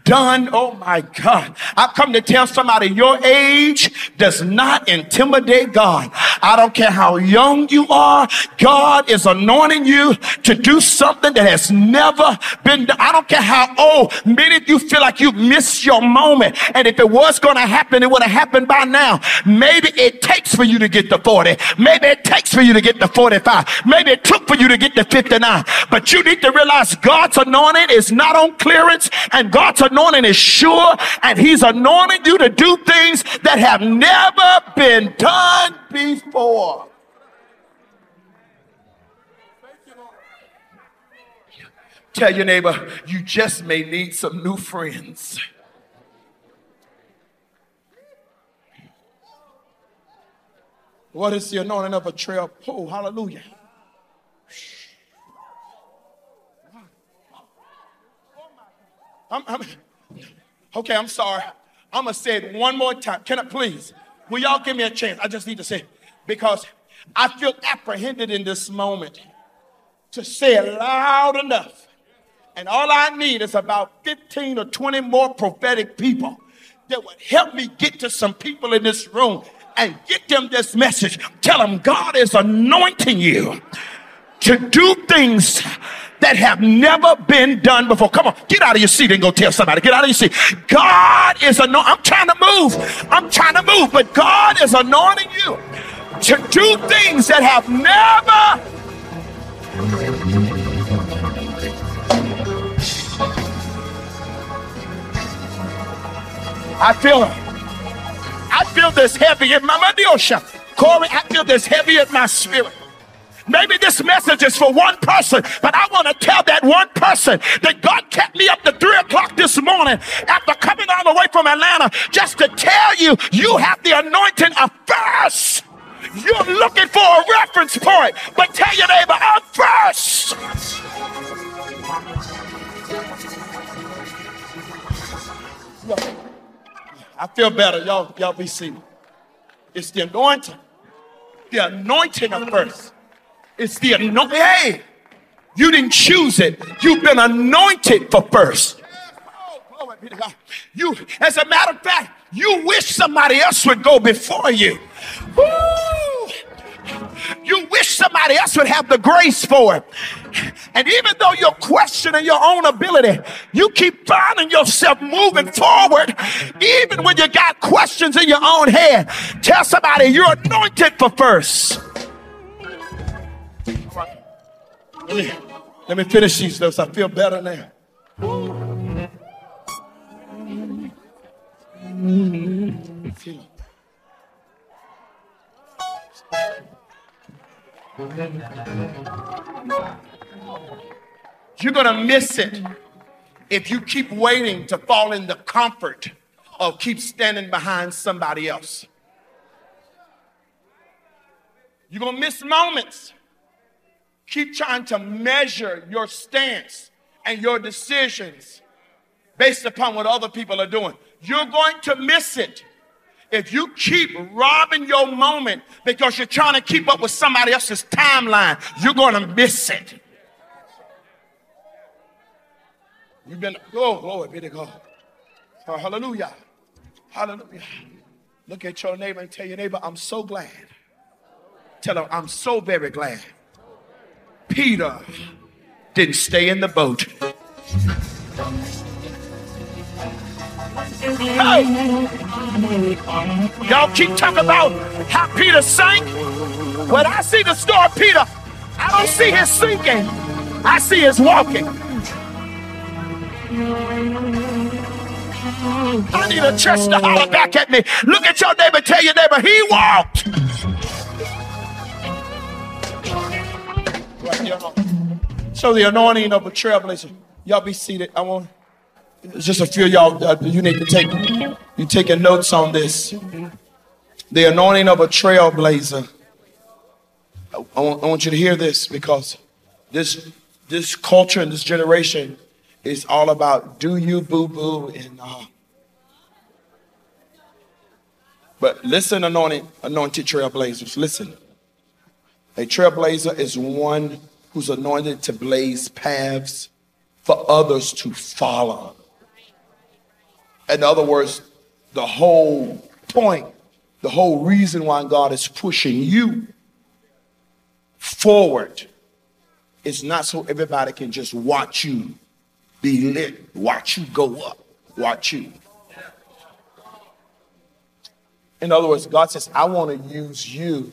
done. 0.10 0.50
Oh 0.54 0.74
my 0.76 1.02
God. 1.02 1.56
I've 1.76 1.94
come 1.94 2.14
to 2.14 2.22
tell 2.22 2.46
somebody 2.48 2.88
your 2.88 3.18
age 3.26 4.14
does 4.18 4.44
not 4.44 4.88
intimidate 4.88 5.74
God. 5.74 6.12
I 6.42 6.56
don't 6.56 6.74
care 6.74 6.92
how 6.92 7.18
young 7.18 7.68
you 7.70 7.88
are. 7.88 8.28
God 8.58 9.10
is 9.10 9.26
anointing 9.26 9.86
you 9.86 10.14
to 10.44 10.56
do 10.56 10.80
something 10.80 11.34
that 11.34 11.48
has 11.48 11.72
never 11.72 12.38
been 12.64 12.86
done. 12.86 12.98
I 13.00 13.12
don't 13.12 13.28
care 13.28 13.42
how 13.42 13.74
old. 13.78 14.14
Many 14.26 14.58
of 14.58 14.70
you 14.70 14.80
feel 14.80 15.02
like 15.02 15.20
you've 15.20 15.36
missed 15.36 15.86
your 15.86 16.02
moment. 16.02 16.58
And 16.76 16.88
if 16.88 17.00
it 17.00 17.10
was 17.10 17.40
going 17.40 17.56
to 17.56 17.66
happen, 17.66 18.04
it 18.04 18.12
would 18.12 18.22
have 18.22 18.32
happened 18.32 18.68
by 18.68 18.84
now. 18.84 19.20
Maybe 19.46 19.90
it 19.96 20.22
takes 20.22 20.54
for 20.54 20.64
you 20.64 20.78
to 20.80 20.88
get 20.88 21.10
to 21.10 21.18
40. 21.18 21.56
Maybe 21.78 22.08
it 22.08 22.24
takes 22.24 22.54
for 22.54 22.62
you 22.62 22.74
to 22.74 22.82
get 22.82 23.00
to 23.00 23.08
45. 23.08 23.82
Maybe 23.86 24.12
it 24.12 24.24
took 24.24 24.48
for 24.48 24.56
you 24.56 24.68
to 24.68 24.78
get 24.78 24.96
to 24.96 25.04
59. 25.04 25.64
But 25.90 26.12
you 26.12 26.20
you 26.20 26.26
need 26.26 26.42
to 26.42 26.52
realize 26.52 26.96
God's 26.96 27.38
anointing 27.38 27.88
is 27.92 28.12
not 28.12 28.36
on 28.36 28.58
clearance 28.58 29.10
and 29.32 29.52
God's 29.52 29.80
anointing 29.80 29.99
is 30.26 30.36
sure 30.36 30.96
and 31.24 31.38
he's 31.38 31.64
anointing 31.64 32.26
you 32.26 32.38
to 32.38 32.50
do 32.50 32.78
things 32.78 33.24
that 33.44 33.60
have 33.60 33.82
never 33.82 34.74
been 34.76 35.14
done 35.18 35.76
before. 35.92 36.88
Tell 42.14 42.36
your 42.36 42.46
neighbor, 42.46 42.90
you 43.08 43.22
just 43.22 43.64
may 43.64 43.84
need 43.84 44.14
some 44.14 44.44
new 44.44 44.58
friends. 44.58 45.40
What 51.12 51.34
is 51.34 51.50
the 51.50 51.58
anointing 51.58 51.94
of 51.94 52.06
a 52.08 52.12
trail 52.12 52.48
pole? 52.48 52.88
Hallelujah. 52.88 53.44
I'm, 59.32 59.44
I'm, 59.48 59.62
Okay, 60.76 60.96
I'm 60.96 61.08
sorry. 61.08 61.44
I'm 61.92 62.06
gonna 62.06 62.14
say 62.14 62.38
it 62.38 62.54
one 62.54 62.78
more 62.78 62.94
time. 62.94 63.24
Can 63.24 63.40
I 63.40 63.44
please? 63.44 63.94
Will 64.30 64.40
y'all 64.40 64.64
give 64.64 64.78
me 64.78 64.84
a 64.84 64.90
chance? 64.90 65.20
I 65.22 65.28
just 65.28 65.48
need 65.48 65.58
to 65.58 65.64
say 65.64 65.78
it 65.78 65.90
because 66.28 66.66
I 67.16 67.28
feel 67.40 67.54
apprehended 67.64 68.30
in 68.30 68.44
this 68.44 68.70
moment 68.70 69.22
to 70.12 70.24
say 70.24 70.56
it 70.56 70.80
loud 70.80 71.36
enough. 71.44 71.88
And 72.56 72.68
all 72.68 72.92
I 72.92 73.10
need 73.10 73.42
is 73.42 73.56
about 73.56 74.04
15 74.04 74.60
or 74.60 74.66
20 74.66 75.02
more 75.02 75.34
prophetic 75.34 75.98
people 75.98 76.40
that 76.90 77.04
would 77.04 77.22
help 77.22 77.54
me 77.54 77.70
get 77.78 78.00
to 78.02 78.10
some 78.10 78.34
people 78.34 78.74
in 78.74 78.84
this 78.84 79.08
room 79.14 79.44
and 79.78 79.98
get 80.08 80.28
them 80.28 80.50
this 80.52 80.76
message. 80.76 81.20
Tell 81.42 81.60
them 81.60 81.78
God 81.80 82.18
is 82.18 82.34
anointing 82.34 83.20
you 83.20 83.62
to 84.42 84.58
do 84.58 84.96
things 85.08 85.62
that 86.22 86.36
have 86.36 86.62
never 86.62 87.16
been 87.16 87.60
done 87.62 87.88
before. 87.88 88.10
Come 88.10 88.28
on, 88.28 88.36
get 88.48 88.62
out 88.62 88.76
of 88.76 88.82
your 88.82 88.88
seat 88.88 89.12
and 89.12 89.22
go 89.22 89.32
tell 89.32 89.52
somebody. 89.52 89.82
Get 89.82 89.94
out 89.94 90.04
of 90.04 90.10
your 90.10 90.14
seat. 90.14 90.34
God 90.68 91.42
is 91.44 91.60
anointing. 91.60 91.92
I'm 91.92 92.04
trying 92.04 92.28
to 92.28 92.36
move. 92.40 93.08
I'm 93.10 93.30
trying 93.30 93.56
to 93.56 93.64
move, 93.64 93.92
but 93.92 94.14
God 94.14 94.62
is 94.62 94.74
anointing 94.74 95.30
you 95.46 95.58
to 96.22 96.48
do 96.50 96.78
things 96.88 97.28
that 97.28 97.42
have 97.42 97.70
never. 97.70 98.80
I 106.82 106.94
feel 106.94 107.24
I 108.52 108.64
feel 108.74 108.92
this 108.92 109.16
heavy 109.16 109.54
in 109.54 109.66
my 109.66 109.78
Madosha. 109.78 110.44
Corey, 110.76 111.08
I 111.12 111.22
feel 111.24 111.44
this 111.44 111.66
heavy 111.66 111.98
in 111.98 112.12
my 112.12 112.26
spirit. 112.26 112.74
Maybe 113.50 113.78
this 113.78 114.04
message 114.04 114.44
is 114.44 114.56
for 114.56 114.72
one 114.72 114.98
person, 114.98 115.42
but 115.62 115.76
I 115.76 115.88
want 115.92 116.08
to 116.08 116.14
tell 116.14 116.44
that 116.44 116.64
one 116.64 116.90
person 116.90 117.40
that 117.64 117.82
God 117.82 118.10
kept 118.12 118.38
me 118.38 118.48
up 118.48 118.62
to 118.62 118.72
three 118.74 118.96
o'clock 118.98 119.36
this 119.36 119.62
morning 119.62 120.00
after 120.28 120.54
coming 120.54 120.86
all 120.90 121.14
the 121.14 121.20
way 121.20 121.26
from 121.32 121.48
Atlanta 121.48 121.90
just 122.12 122.38
to 122.38 122.48
tell 122.48 122.96
you 122.98 123.18
you 123.32 123.58
have 123.58 123.82
the 123.84 123.98
anointing 123.98 124.54
of 124.62 124.72
first. 124.86 125.64
You're 126.16 126.56
looking 126.58 126.88
for 126.88 127.00
a 127.00 127.24
reference 127.32 127.78
point, 127.78 128.16
but 128.36 128.54
tell 128.54 128.76
your 128.76 128.88
neighbor, 128.88 129.14
I'm 129.14 129.42
first. 129.42 130.36
I 137.18 137.28
feel 137.28 137.50
better. 137.50 137.84
Y'all, 137.84 138.14
y'all 138.18 138.34
be 138.34 138.48
seated. 138.48 138.82
It's 139.74 139.92
the 139.92 140.02
anointing. 140.04 140.56
The 141.52 141.66
anointing 141.66 142.34
of 142.34 142.50
first. 142.50 142.94
It's 143.60 143.78
the 143.78 143.94
anointing. 143.94 144.40
Hey, 144.40 144.82
you 145.58 145.70
didn't 145.70 145.92
choose 145.92 146.40
it. 146.40 146.62
You've 146.82 147.04
been 147.04 147.20
anointed 147.20 148.10
for 148.10 148.22
first. 148.32 148.82
You, 150.74 150.96
as 151.20 151.36
a 151.38 151.46
matter 151.46 151.72
of 151.72 151.82
fact, 151.82 152.12
you 152.32 152.66
wish 152.66 152.86
somebody 152.96 153.42
else 153.42 153.66
would 153.66 153.84
go 153.84 154.00
before 154.00 154.50
you. 154.50 154.80
You 157.44 157.68
wish 157.70 157.90
somebody 157.90 158.36
else 158.36 158.56
would 158.56 158.68
have 158.68 158.88
the 158.88 158.98
grace 158.98 159.44
for 159.44 159.76
it. 159.76 159.84
And 160.74 160.88
even 160.88 161.12
though 161.20 161.34
you're 161.34 161.52
questioning 161.52 162.24
your 162.24 162.40
own 162.42 162.66
ability, 162.66 163.20
you 163.52 163.70
keep 163.72 164.08
finding 164.08 164.52
yourself 164.52 165.02
moving 165.02 165.52
forward, 165.52 166.16
even 166.62 167.04
when 167.04 167.18
you 167.18 167.28
got 167.28 167.60
questions 167.60 168.16
in 168.16 168.30
your 168.30 168.40
own 168.42 168.70
head. 168.70 169.10
Tell 169.42 169.66
somebody 169.66 170.06
you're 170.06 170.32
anointed 170.32 170.94
for 170.98 171.10
first. 171.10 171.82
Let 175.10 175.18
me, 175.18 175.32
let 175.88 175.98
me 175.98 176.04
finish 176.04 176.38
these 176.38 176.60
notes. 176.62 176.78
I 176.78 176.88
feel 176.88 177.08
better 177.08 177.42
now. 177.42 177.72
You're 191.60 191.74
going 191.74 191.86
to 191.88 192.04
miss 192.06 192.38
it 192.38 192.62
if 193.50 193.72
you 193.72 193.82
keep 193.82 194.12
waiting 194.12 194.68
to 194.68 194.78
fall 194.78 195.12
in 195.14 195.26
the 195.26 195.38
comfort 195.38 196.12
of 196.60 196.78
keep 196.78 197.00
standing 197.00 197.50
behind 197.50 197.96
somebody 197.96 198.48
else. 198.48 198.86
You're 201.90 202.00
going 202.00 202.14
to 202.14 202.22
miss 202.22 202.44
moments 202.44 203.14
keep 204.30 204.54
trying 204.54 204.86
to 204.86 205.00
measure 205.00 205.86
your 205.90 206.08
stance 206.08 206.92
and 207.26 207.42
your 207.42 207.60
decisions 207.60 208.62
based 209.38 209.66
upon 209.66 209.96
what 209.96 210.06
other 210.06 210.30
people 210.30 210.62
are 210.62 210.68
doing. 210.68 210.94
You're 211.22 211.46
going 211.46 211.80
to 211.82 211.96
miss 211.96 212.38
it. 212.38 212.64
If 213.32 213.54
you 213.54 213.74
keep 213.74 214.12
robbing 214.34 214.86
your 214.86 215.12
moment 215.12 215.62
because 215.86 216.18
you're 216.18 216.28
trying 216.28 216.56
to 216.56 216.62
keep 216.62 216.92
up 216.92 217.00
with 217.00 217.12
somebody 217.12 217.52
else's 217.52 217.86
timeline, 217.90 218.60
you're 218.84 218.94
going 218.94 219.14
to 219.14 219.28
miss 219.28 219.70
it. 219.70 220.02
You've 223.28 223.40
been, 223.40 223.58
oh, 223.76 224.00
glory 224.00 224.30
be 224.30 224.40
to 224.40 224.50
God. 224.50 224.82
Oh, 225.68 225.78
hallelujah. 225.78 226.34
Hallelujah. 227.12 227.62
Look 228.48 228.66
at 228.66 228.82
your 228.82 228.98
neighbor 228.98 229.20
and 229.20 229.30
tell 229.30 229.46
your 229.46 229.58
neighbor, 229.58 229.80
I'm 229.84 229.96
so 229.96 230.24
glad. 230.24 230.50
Tell 231.82 231.98
him, 232.00 232.08
I'm 232.10 232.28
so 232.28 232.60
very 232.60 232.90
glad 232.90 233.22
Peter 234.50 235.00
didn't 235.94 236.16
stay 236.16 236.50
in 236.50 236.60
the 236.60 236.68
boat. 236.68 237.04
Hey. 241.00 241.64
Y'all 243.68 243.94
keep 243.94 244.16
talking 244.16 244.40
about 244.40 244.72
how 245.10 245.28
Peter 245.36 245.62
sank. 245.62 246.06
When 246.90 247.06
I 247.06 247.22
see 247.22 247.44
the 247.44 247.54
story 247.54 247.86
of 247.86 247.96
Peter, 247.96 248.26
I 248.78 248.90
don't 248.92 249.08
see 249.08 249.32
his 249.32 249.50
sinking. 249.50 250.08
I 250.66 250.80
see 250.80 251.02
his 251.02 251.20
walking. 251.20 251.68
I 256.12 256.28
need 256.30 256.40
a 256.40 256.58
church 256.58 256.86
to 256.88 257.00
holler 257.00 257.30
back 257.32 257.56
at 257.56 257.70
me. 257.70 257.84
Look 258.06 258.26
at 258.26 258.42
your 258.42 258.56
neighbor, 258.56 258.82
tell 258.82 259.04
your 259.04 259.14
neighbor, 259.14 259.42
he 259.42 259.62
walked. 259.70 260.28
So 265.54 265.74
the 265.74 265.88
anointing 265.88 266.32
of 266.34 266.46
a 266.46 266.52
trailblazer. 266.52 267.12
Y'all 267.46 267.62
be 267.62 267.74
seated. 267.74 268.12
I 268.16 268.22
want 268.22 268.50
just 269.38 269.62
a 269.62 269.66
few 269.66 269.86
y'all. 269.86 270.38
You 270.44 270.62
need 270.62 270.80
to 270.80 270.86
take 270.86 271.08
you 271.78 271.86
taking 271.86 272.22
notes 272.22 272.54
on 272.54 272.72
this. 272.72 273.14
The 274.32 274.46
anointing 274.46 274.88
of 274.88 275.00
a 275.00 275.08
trailblazer. 275.08 276.08
I, 277.54 277.66
I, 277.76 277.80
want, 277.80 278.04
I 278.04 278.06
want 278.06 278.26
you 278.26 278.32
to 278.32 278.38
hear 278.38 278.56
this 278.56 278.88
because 278.88 279.38
this 279.92 280.32
this 280.68 280.96
culture 280.96 281.42
and 281.42 281.52
this 281.52 281.64
generation 281.64 282.38
is 282.84 283.06
all 283.06 283.30
about 283.30 283.80
do 283.80 283.98
you 283.98 284.22
boo 284.22 284.48
boo 284.48 284.90
and 284.90 285.20
uh, 285.22 285.46
but 288.60 288.84
listen, 288.84 289.24
anointed, 289.24 289.66
anointed 289.84 290.26
trailblazers, 290.26 290.98
listen. 290.98 291.38
A 292.60 292.66
trailblazer 292.66 293.40
is 293.40 293.58
one 293.58 294.20
who's 294.52 294.70
anointed 294.70 295.24
to 295.24 295.32
blaze 295.32 295.88
paths 295.88 296.68
for 297.22 297.50
others 297.50 297.94
to 297.94 298.14
follow. 298.14 298.98
In 300.68 300.84
other 300.84 301.06
words, 301.06 301.42
the 301.94 302.06
whole 302.06 302.86
point, 303.08 303.48
the 304.02 304.10
whole 304.10 304.44
reason 304.44 304.84
why 304.84 305.06
God 305.06 305.32
is 305.32 305.48
pushing 305.48 306.04
you 306.04 306.48
forward 307.98 308.88
is 309.86 310.04
not 310.04 310.26
so 310.26 310.46
everybody 310.50 310.92
can 310.92 311.14
just 311.14 311.34
watch 311.34 311.86
you 311.86 312.14
be 312.82 313.14
lit, 313.14 313.56
watch 313.56 313.98
you 313.98 314.06
go 314.08 314.36
up, 314.42 314.60
watch 314.98 315.32
you. 315.32 315.54
In 318.60 318.74
other 318.74 318.90
words, 318.90 319.08
God 319.08 319.32
says, 319.32 319.50
I 319.56 319.64
want 319.64 320.04
to 320.04 320.14
use 320.14 320.54
you 320.54 320.92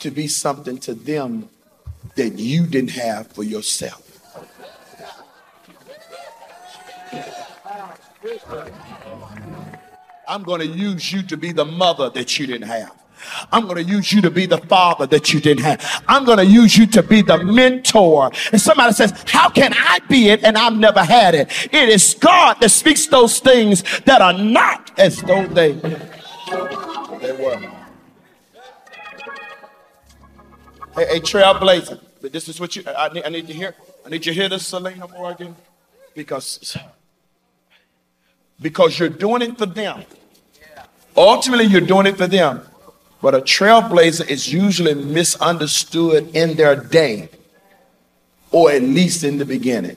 to 0.00 0.10
be 0.10 0.26
something 0.26 0.78
to 0.78 0.94
them 0.94 1.48
that 2.16 2.38
you 2.38 2.66
didn't 2.66 2.90
have 2.90 3.28
for 3.28 3.42
yourself. 3.44 4.06
I'm 10.28 10.42
going 10.42 10.60
to 10.60 10.66
use 10.66 11.12
you 11.12 11.22
to 11.24 11.36
be 11.36 11.52
the 11.52 11.64
mother 11.64 12.10
that 12.10 12.38
you 12.38 12.46
didn't 12.46 12.68
have. 12.68 12.94
I'm 13.52 13.64
going 13.64 13.76
to 13.76 13.82
use 13.82 14.12
you 14.12 14.22
to 14.22 14.30
be 14.30 14.46
the 14.46 14.58
father 14.58 15.06
that 15.06 15.32
you 15.32 15.40
didn't 15.40 15.64
have. 15.64 16.04
I'm 16.08 16.24
going 16.24 16.38
to 16.38 16.46
use 16.46 16.76
you 16.76 16.86
to 16.86 17.02
be 17.02 17.20
the 17.20 17.42
mentor. 17.44 18.30
And 18.52 18.60
somebody 18.60 18.92
says, 18.94 19.12
How 19.26 19.50
can 19.50 19.74
I 19.74 19.98
be 20.08 20.30
it 20.30 20.42
and 20.42 20.56
I've 20.56 20.76
never 20.76 21.04
had 21.04 21.34
it? 21.34 21.50
It 21.72 21.88
is 21.88 22.14
God 22.14 22.58
that 22.60 22.70
speaks 22.70 23.06
those 23.06 23.38
things 23.38 23.82
that 24.00 24.22
are 24.22 24.32
not 24.32 24.98
as 24.98 25.20
though 25.22 25.46
they, 25.46 25.72
they 25.72 27.32
were. 27.32 27.79
A, 30.96 31.16
a 31.16 31.20
trailblazer. 31.20 32.00
But 32.20 32.32
this 32.32 32.48
is 32.48 32.60
what 32.60 32.76
you, 32.76 32.82
I 32.86 33.12
need, 33.12 33.24
I 33.24 33.28
need 33.28 33.46
to 33.46 33.52
hear. 33.52 33.74
I 34.04 34.08
need 34.08 34.24
you 34.26 34.32
to 34.32 34.40
hear 34.40 34.48
this, 34.48 34.66
Selena 34.66 35.08
Morgan, 35.08 35.56
because 36.14 36.76
because 38.60 38.98
you're 38.98 39.08
doing 39.08 39.42
it 39.42 39.58
for 39.58 39.66
them. 39.66 40.04
Ultimately, 41.16 41.66
you're 41.66 41.80
doing 41.80 42.06
it 42.06 42.16
for 42.16 42.26
them. 42.26 42.62
But 43.22 43.34
a 43.34 43.40
trailblazer 43.40 44.28
is 44.28 44.52
usually 44.52 44.94
misunderstood 44.94 46.34
in 46.34 46.56
their 46.56 46.76
day, 46.76 47.28
or 48.50 48.70
at 48.70 48.82
least 48.82 49.24
in 49.24 49.38
the 49.38 49.44
beginning. 49.44 49.96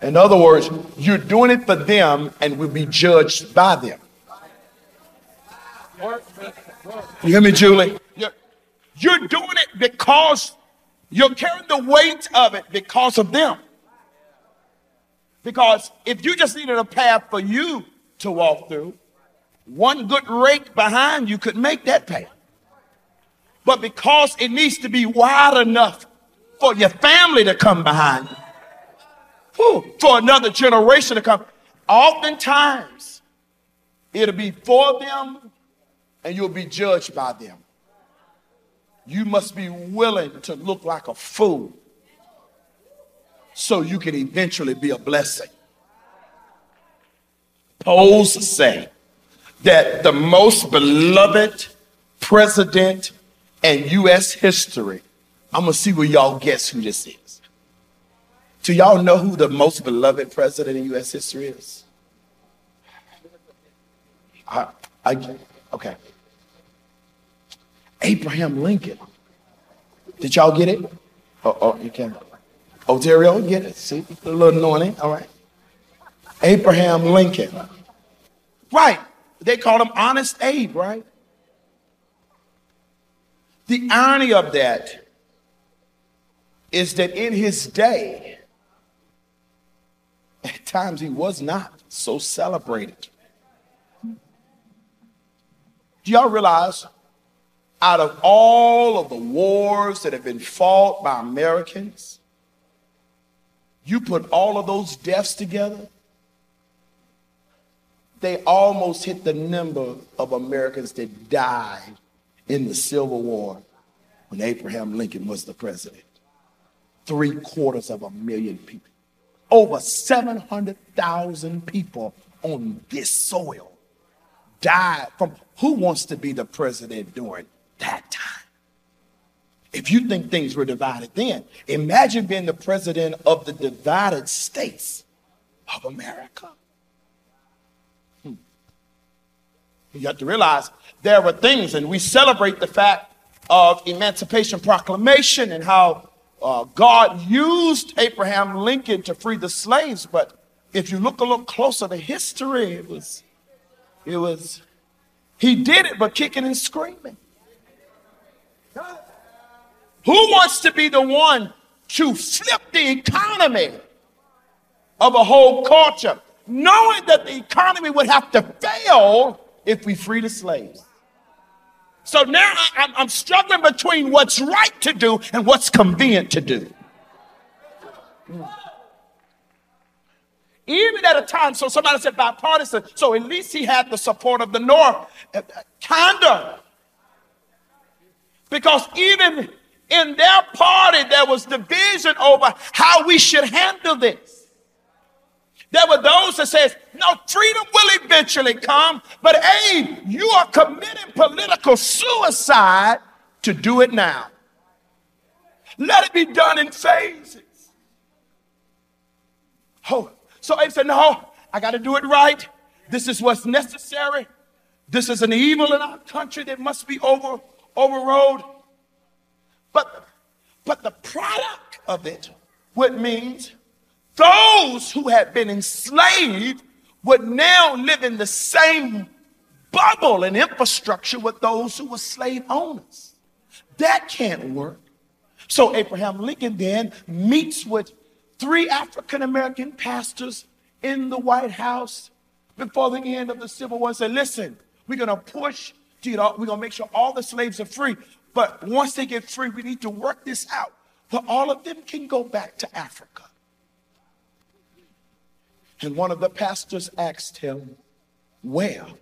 In 0.00 0.16
other 0.16 0.36
words, 0.36 0.68
you're 0.98 1.18
doing 1.18 1.52
it 1.52 1.64
for 1.64 1.76
them 1.76 2.32
and 2.40 2.58
will 2.58 2.68
be 2.68 2.86
judged 2.86 3.54
by 3.54 3.76
them. 3.76 4.00
You 7.22 7.28
hear 7.30 7.40
me, 7.40 7.52
Julie? 7.52 7.96
You're, 9.02 9.26
doing 9.26 9.48
it 9.50 9.78
because 9.78 10.56
you're 11.10 11.34
carrying 11.34 11.66
the 11.68 11.82
weight 11.82 12.28
of 12.34 12.54
it 12.54 12.64
because 12.70 13.18
of 13.18 13.32
them. 13.32 13.58
Because 15.42 15.90
if 16.06 16.24
you 16.24 16.36
just 16.36 16.54
needed 16.54 16.78
a 16.78 16.84
path 16.84 17.24
for 17.28 17.40
you 17.40 17.84
to 18.18 18.30
walk 18.30 18.68
through, 18.68 18.94
one 19.64 20.06
good 20.06 20.28
rake 20.28 20.74
behind 20.76 21.28
you 21.28 21.36
could 21.36 21.56
make 21.56 21.84
that 21.86 22.06
path. 22.06 22.30
But 23.64 23.80
because 23.80 24.36
it 24.38 24.50
needs 24.50 24.78
to 24.78 24.88
be 24.88 25.04
wide 25.04 25.60
enough 25.60 26.06
for 26.60 26.74
your 26.74 26.88
family 26.88 27.42
to 27.44 27.56
come 27.56 27.82
behind 27.82 28.28
you, 28.28 28.36
whew, 29.56 29.94
for 30.00 30.18
another 30.18 30.50
generation 30.50 31.16
to 31.16 31.22
come, 31.22 31.44
oftentimes 31.88 33.22
it'll 34.12 34.34
be 34.34 34.52
for 34.52 35.00
them 35.00 35.50
and 36.22 36.36
you'll 36.36 36.48
be 36.48 36.66
judged 36.66 37.14
by 37.14 37.32
them. 37.32 37.61
You 39.06 39.24
must 39.24 39.56
be 39.56 39.68
willing 39.68 40.40
to 40.42 40.54
look 40.54 40.84
like 40.84 41.08
a 41.08 41.14
fool 41.14 41.72
so 43.54 43.80
you 43.80 43.98
can 43.98 44.14
eventually 44.14 44.74
be 44.74 44.90
a 44.90 44.98
blessing. 44.98 45.50
Polls 47.80 48.32
say 48.48 48.88
that 49.62 50.02
the 50.02 50.12
most 50.12 50.70
beloved 50.70 51.66
president 52.20 53.10
in 53.62 53.88
U.S. 53.88 54.32
history, 54.32 55.02
I'm 55.52 55.62
going 55.62 55.72
to 55.72 55.78
see 55.78 55.92
where 55.92 56.06
y'all 56.06 56.38
guess 56.38 56.68
who 56.68 56.80
this 56.80 57.06
is. 57.06 57.40
Do 58.62 58.72
y'all 58.72 59.02
know 59.02 59.18
who 59.18 59.34
the 59.34 59.48
most 59.48 59.84
beloved 59.84 60.32
president 60.32 60.76
in 60.76 60.84
U.S. 60.92 61.10
history 61.10 61.46
is? 61.46 61.84
I, 64.46 64.68
I, 65.04 65.36
okay. 65.72 65.96
Abraham 68.02 68.62
Lincoln. 68.62 68.98
Did 70.20 70.36
y'all 70.36 70.56
get 70.56 70.68
it? 70.68 70.80
Oh, 71.44 71.58
oh 71.60 71.78
you 71.82 71.90
can. 71.90 72.14
Ontario, 72.88 73.40
get 73.40 73.64
it? 73.64 73.76
See, 73.76 74.04
a 74.24 74.28
little 74.28 74.58
anointing. 74.58 74.96
All 75.00 75.10
right. 75.10 75.28
Abraham 76.42 77.04
Lincoln. 77.04 77.54
Right. 78.72 78.98
They 79.40 79.56
called 79.56 79.80
him 79.80 79.90
Honest 79.94 80.42
Abe, 80.42 80.74
right? 80.74 81.04
The 83.66 83.88
irony 83.90 84.32
of 84.32 84.52
that 84.52 85.06
is 86.70 86.94
that 86.94 87.12
in 87.12 87.32
his 87.32 87.66
day, 87.66 88.38
at 90.44 90.66
times 90.66 91.00
he 91.00 91.08
was 91.08 91.40
not 91.40 91.82
so 91.88 92.18
celebrated. 92.18 93.08
Do 94.04 96.10
y'all 96.10 96.28
realize 96.28 96.86
out 97.82 97.98
of 97.98 98.18
all 98.22 98.98
of 98.98 99.08
the 99.08 99.16
wars 99.16 100.04
that 100.04 100.12
have 100.12 100.22
been 100.22 100.38
fought 100.38 101.02
by 101.02 101.18
Americans, 101.20 102.20
you 103.84 104.00
put 104.00 104.28
all 104.30 104.56
of 104.56 104.66
those 104.68 104.94
deaths 104.96 105.34
together, 105.34 105.88
they 108.20 108.40
almost 108.44 109.04
hit 109.04 109.24
the 109.24 109.34
number 109.34 109.96
of 110.16 110.32
Americans 110.32 110.92
that 110.92 111.28
died 111.28 111.96
in 112.48 112.68
the 112.68 112.74
Civil 112.74 113.20
War 113.20 113.60
when 114.28 114.40
Abraham 114.40 114.96
Lincoln 114.96 115.26
was 115.26 115.44
the 115.44 115.52
president. 115.52 116.04
Three 117.04 117.34
quarters 117.40 117.90
of 117.90 118.04
a 118.04 118.10
million 118.10 118.58
people. 118.58 118.88
Over 119.50 119.80
700,000 119.80 121.66
people 121.66 122.14
on 122.42 122.80
this 122.90 123.10
soil 123.10 123.72
died 124.60 125.08
from 125.18 125.32
who 125.58 125.72
wants 125.72 126.06
to 126.06 126.16
be 126.16 126.32
the 126.32 126.44
president 126.44 127.12
during 127.14 127.46
that 127.82 128.10
time. 128.10 128.42
If 129.72 129.90
you 129.90 130.06
think 130.08 130.30
things 130.30 130.54
were 130.54 130.64
divided 130.64 131.10
then, 131.14 131.44
imagine 131.66 132.26
being 132.26 132.46
the 132.46 132.54
president 132.54 133.14
of 133.24 133.44
the 133.46 133.52
divided 133.52 134.28
states 134.28 135.04
of 135.74 135.84
America. 135.84 136.50
Hmm. 138.22 138.34
You 139.92 140.06
have 140.06 140.18
to 140.18 140.26
realize 140.26 140.70
there 141.02 141.22
were 141.22 141.32
things, 141.32 141.74
and 141.74 141.88
we 141.88 141.98
celebrate 141.98 142.60
the 142.60 142.66
fact 142.66 143.14
of 143.48 143.82
Emancipation 143.86 144.60
Proclamation 144.60 145.52
and 145.52 145.64
how 145.64 146.10
uh, 146.42 146.64
God 146.64 147.22
used 147.22 147.98
Abraham 147.98 148.56
Lincoln 148.56 149.02
to 149.02 149.14
free 149.14 149.36
the 149.36 149.48
slaves. 149.48 150.06
But 150.06 150.38
if 150.72 150.92
you 150.92 150.98
look 150.98 151.20
a 151.20 151.24
little 151.24 151.44
closer 151.44 151.88
to 151.88 151.96
history, 151.96 152.72
it 152.72 152.88
was, 152.88 153.22
it 154.04 154.18
was, 154.18 154.60
he 155.38 155.56
did 155.56 155.86
it, 155.86 155.98
but 155.98 156.14
kicking 156.14 156.44
and 156.44 156.56
screaming. 156.56 157.16
Who 158.74 160.12
wants 160.30 160.60
to 160.60 160.72
be 160.72 160.88
the 160.88 161.00
one 161.00 161.52
to 161.88 162.14
flip 162.14 162.62
the 162.72 162.90
economy 162.90 163.70
of 165.00 165.14
a 165.14 165.24
whole 165.24 165.64
culture, 165.64 166.20
knowing 166.46 167.04
that 167.06 167.26
the 167.26 167.36
economy 167.36 167.90
would 167.90 168.06
have 168.06 168.30
to 168.32 168.42
fail 168.42 169.40
if 169.64 169.84
we 169.86 169.94
free 169.94 170.20
the 170.20 170.28
slaves? 170.28 170.84
So 172.04 172.24
now 172.24 172.52
I, 172.76 172.92
am 172.96 173.08
struggling 173.08 173.62
between 173.62 174.10
what's 174.10 174.40
right 174.40 174.80
to 174.80 174.92
do 174.92 175.20
and 175.32 175.46
what's 175.46 175.70
convenient 175.70 176.30
to 176.32 176.40
do. 176.40 176.72
Even 180.66 181.04
at 181.04 181.16
a 181.16 181.22
time, 181.22 181.54
so 181.54 181.68
somebody 181.68 181.98
said 181.98 182.16
bipartisan, 182.16 182.84
so 182.94 183.14
at 183.14 183.22
least 183.22 183.52
he 183.52 183.64
had 183.64 183.90
the 183.90 183.98
support 183.98 184.40
of 184.40 184.52
the 184.52 184.60
North. 184.60 184.96
Uh, 185.34 185.42
kinda. 185.80 186.60
Because 188.52 188.86
even 188.96 189.48
in 189.88 190.14
their 190.14 190.42
party, 190.52 191.08
there 191.08 191.24
was 191.24 191.46
division 191.46 192.14
over 192.18 192.52
how 192.72 193.06
we 193.06 193.16
should 193.16 193.44
handle 193.44 193.96
this. 193.96 194.46
There 195.70 195.86
were 195.88 196.02
those 196.02 196.36
that 196.36 196.48
says, 196.48 196.76
no, 196.92 197.14
freedom 197.26 197.62
will 197.72 197.88
eventually 198.04 198.52
come, 198.52 199.00
but 199.22 199.42
Abe, 199.72 200.00
you 200.06 200.28
are 200.28 200.46
committing 200.48 201.12
political 201.14 201.78
suicide 201.78 202.98
to 203.40 203.54
do 203.54 203.80
it 203.80 203.90
now. 203.90 204.26
Let 205.78 206.04
it 206.04 206.12
be 206.12 206.26
done 206.26 206.58
in 206.58 206.70
phases. 206.72 207.40
Oh, 209.90 210.10
so 210.42 210.60
Abe 210.60 210.70
said, 210.70 210.86
no, 210.86 211.26
I 211.54 211.58
got 211.58 211.70
to 211.70 211.78
do 211.78 211.96
it 211.96 212.04
right. 212.04 212.46
This 212.90 213.08
is 213.08 213.22
what's 213.22 213.46
necessary. 213.46 214.26
This 214.90 215.08
is 215.08 215.22
an 215.22 215.32
evil 215.32 215.72
in 215.72 215.80
our 215.80 215.96
country 216.00 216.44
that 216.44 216.60
must 216.60 216.86
be 216.86 217.00
over, 217.00 217.40
overrode. 217.76 218.42
But, 219.72 220.08
but 220.64 220.82
the 220.82 220.90
product 220.90 221.80
of 221.86 222.06
it 222.06 222.30
would 222.74 223.00
mean 223.00 223.40
those 224.16 224.92
who 224.92 225.08
had 225.08 225.32
been 225.32 225.50
enslaved 225.50 226.62
would 227.04 227.26
now 227.26 227.74
live 227.74 228.04
in 228.04 228.16
the 228.16 228.26
same 228.26 229.08
bubble 229.70 230.22
and 230.24 230.36
infrastructure 230.36 231.18
with 231.18 231.40
those 231.40 231.78
who 231.78 231.86
were 231.86 231.98
slave 231.98 232.44
owners. 232.48 233.14
That 233.78 234.08
can't 234.08 234.50
work. 234.50 234.80
So 235.48 235.74
Abraham 235.74 236.20
Lincoln 236.20 236.56
then 236.56 236.92
meets 237.06 237.66
with 237.66 237.92
three 238.38 238.68
African 238.68 239.22
American 239.22 239.72
pastors 239.72 240.46
in 240.82 241.10
the 241.10 241.18
White 241.18 241.52
House 241.52 242.10
before 242.56 242.90
the 242.90 243.00
end 243.16 243.30
of 243.30 243.40
the 243.40 243.48
Civil 243.48 243.78
War 243.78 243.88
and 243.88 243.96
said, 243.96 244.12
listen, 244.12 244.56
we're 244.86 244.96
going 244.96 245.08
to 245.08 245.16
push, 245.16 245.72
we're 246.04 246.16
going 246.16 246.48
to 246.48 246.56
make 246.56 246.72
sure 246.72 246.88
all 246.94 247.12
the 247.12 247.22
slaves 247.22 247.60
are 247.60 247.64
free. 247.64 247.96
But 248.34 248.62
once 248.66 248.94
they 248.94 249.06
get 249.06 249.28
free, 249.28 249.50
we 249.50 249.62
need 249.62 249.80
to 249.82 249.90
work 249.90 250.24
this 250.24 250.46
out 250.52 250.72
where 251.10 251.22
all 251.28 251.50
of 251.50 251.64
them 251.64 251.82
can 251.86 252.06
go 252.06 252.24
back 252.24 252.56
to 252.58 252.76
Africa. 252.76 253.24
And 255.80 255.96
one 255.96 256.10
of 256.10 256.20
the 256.20 256.30
pastors 256.30 256.90
asked 256.96 257.38
him, 257.38 257.76
Well, 258.42 258.98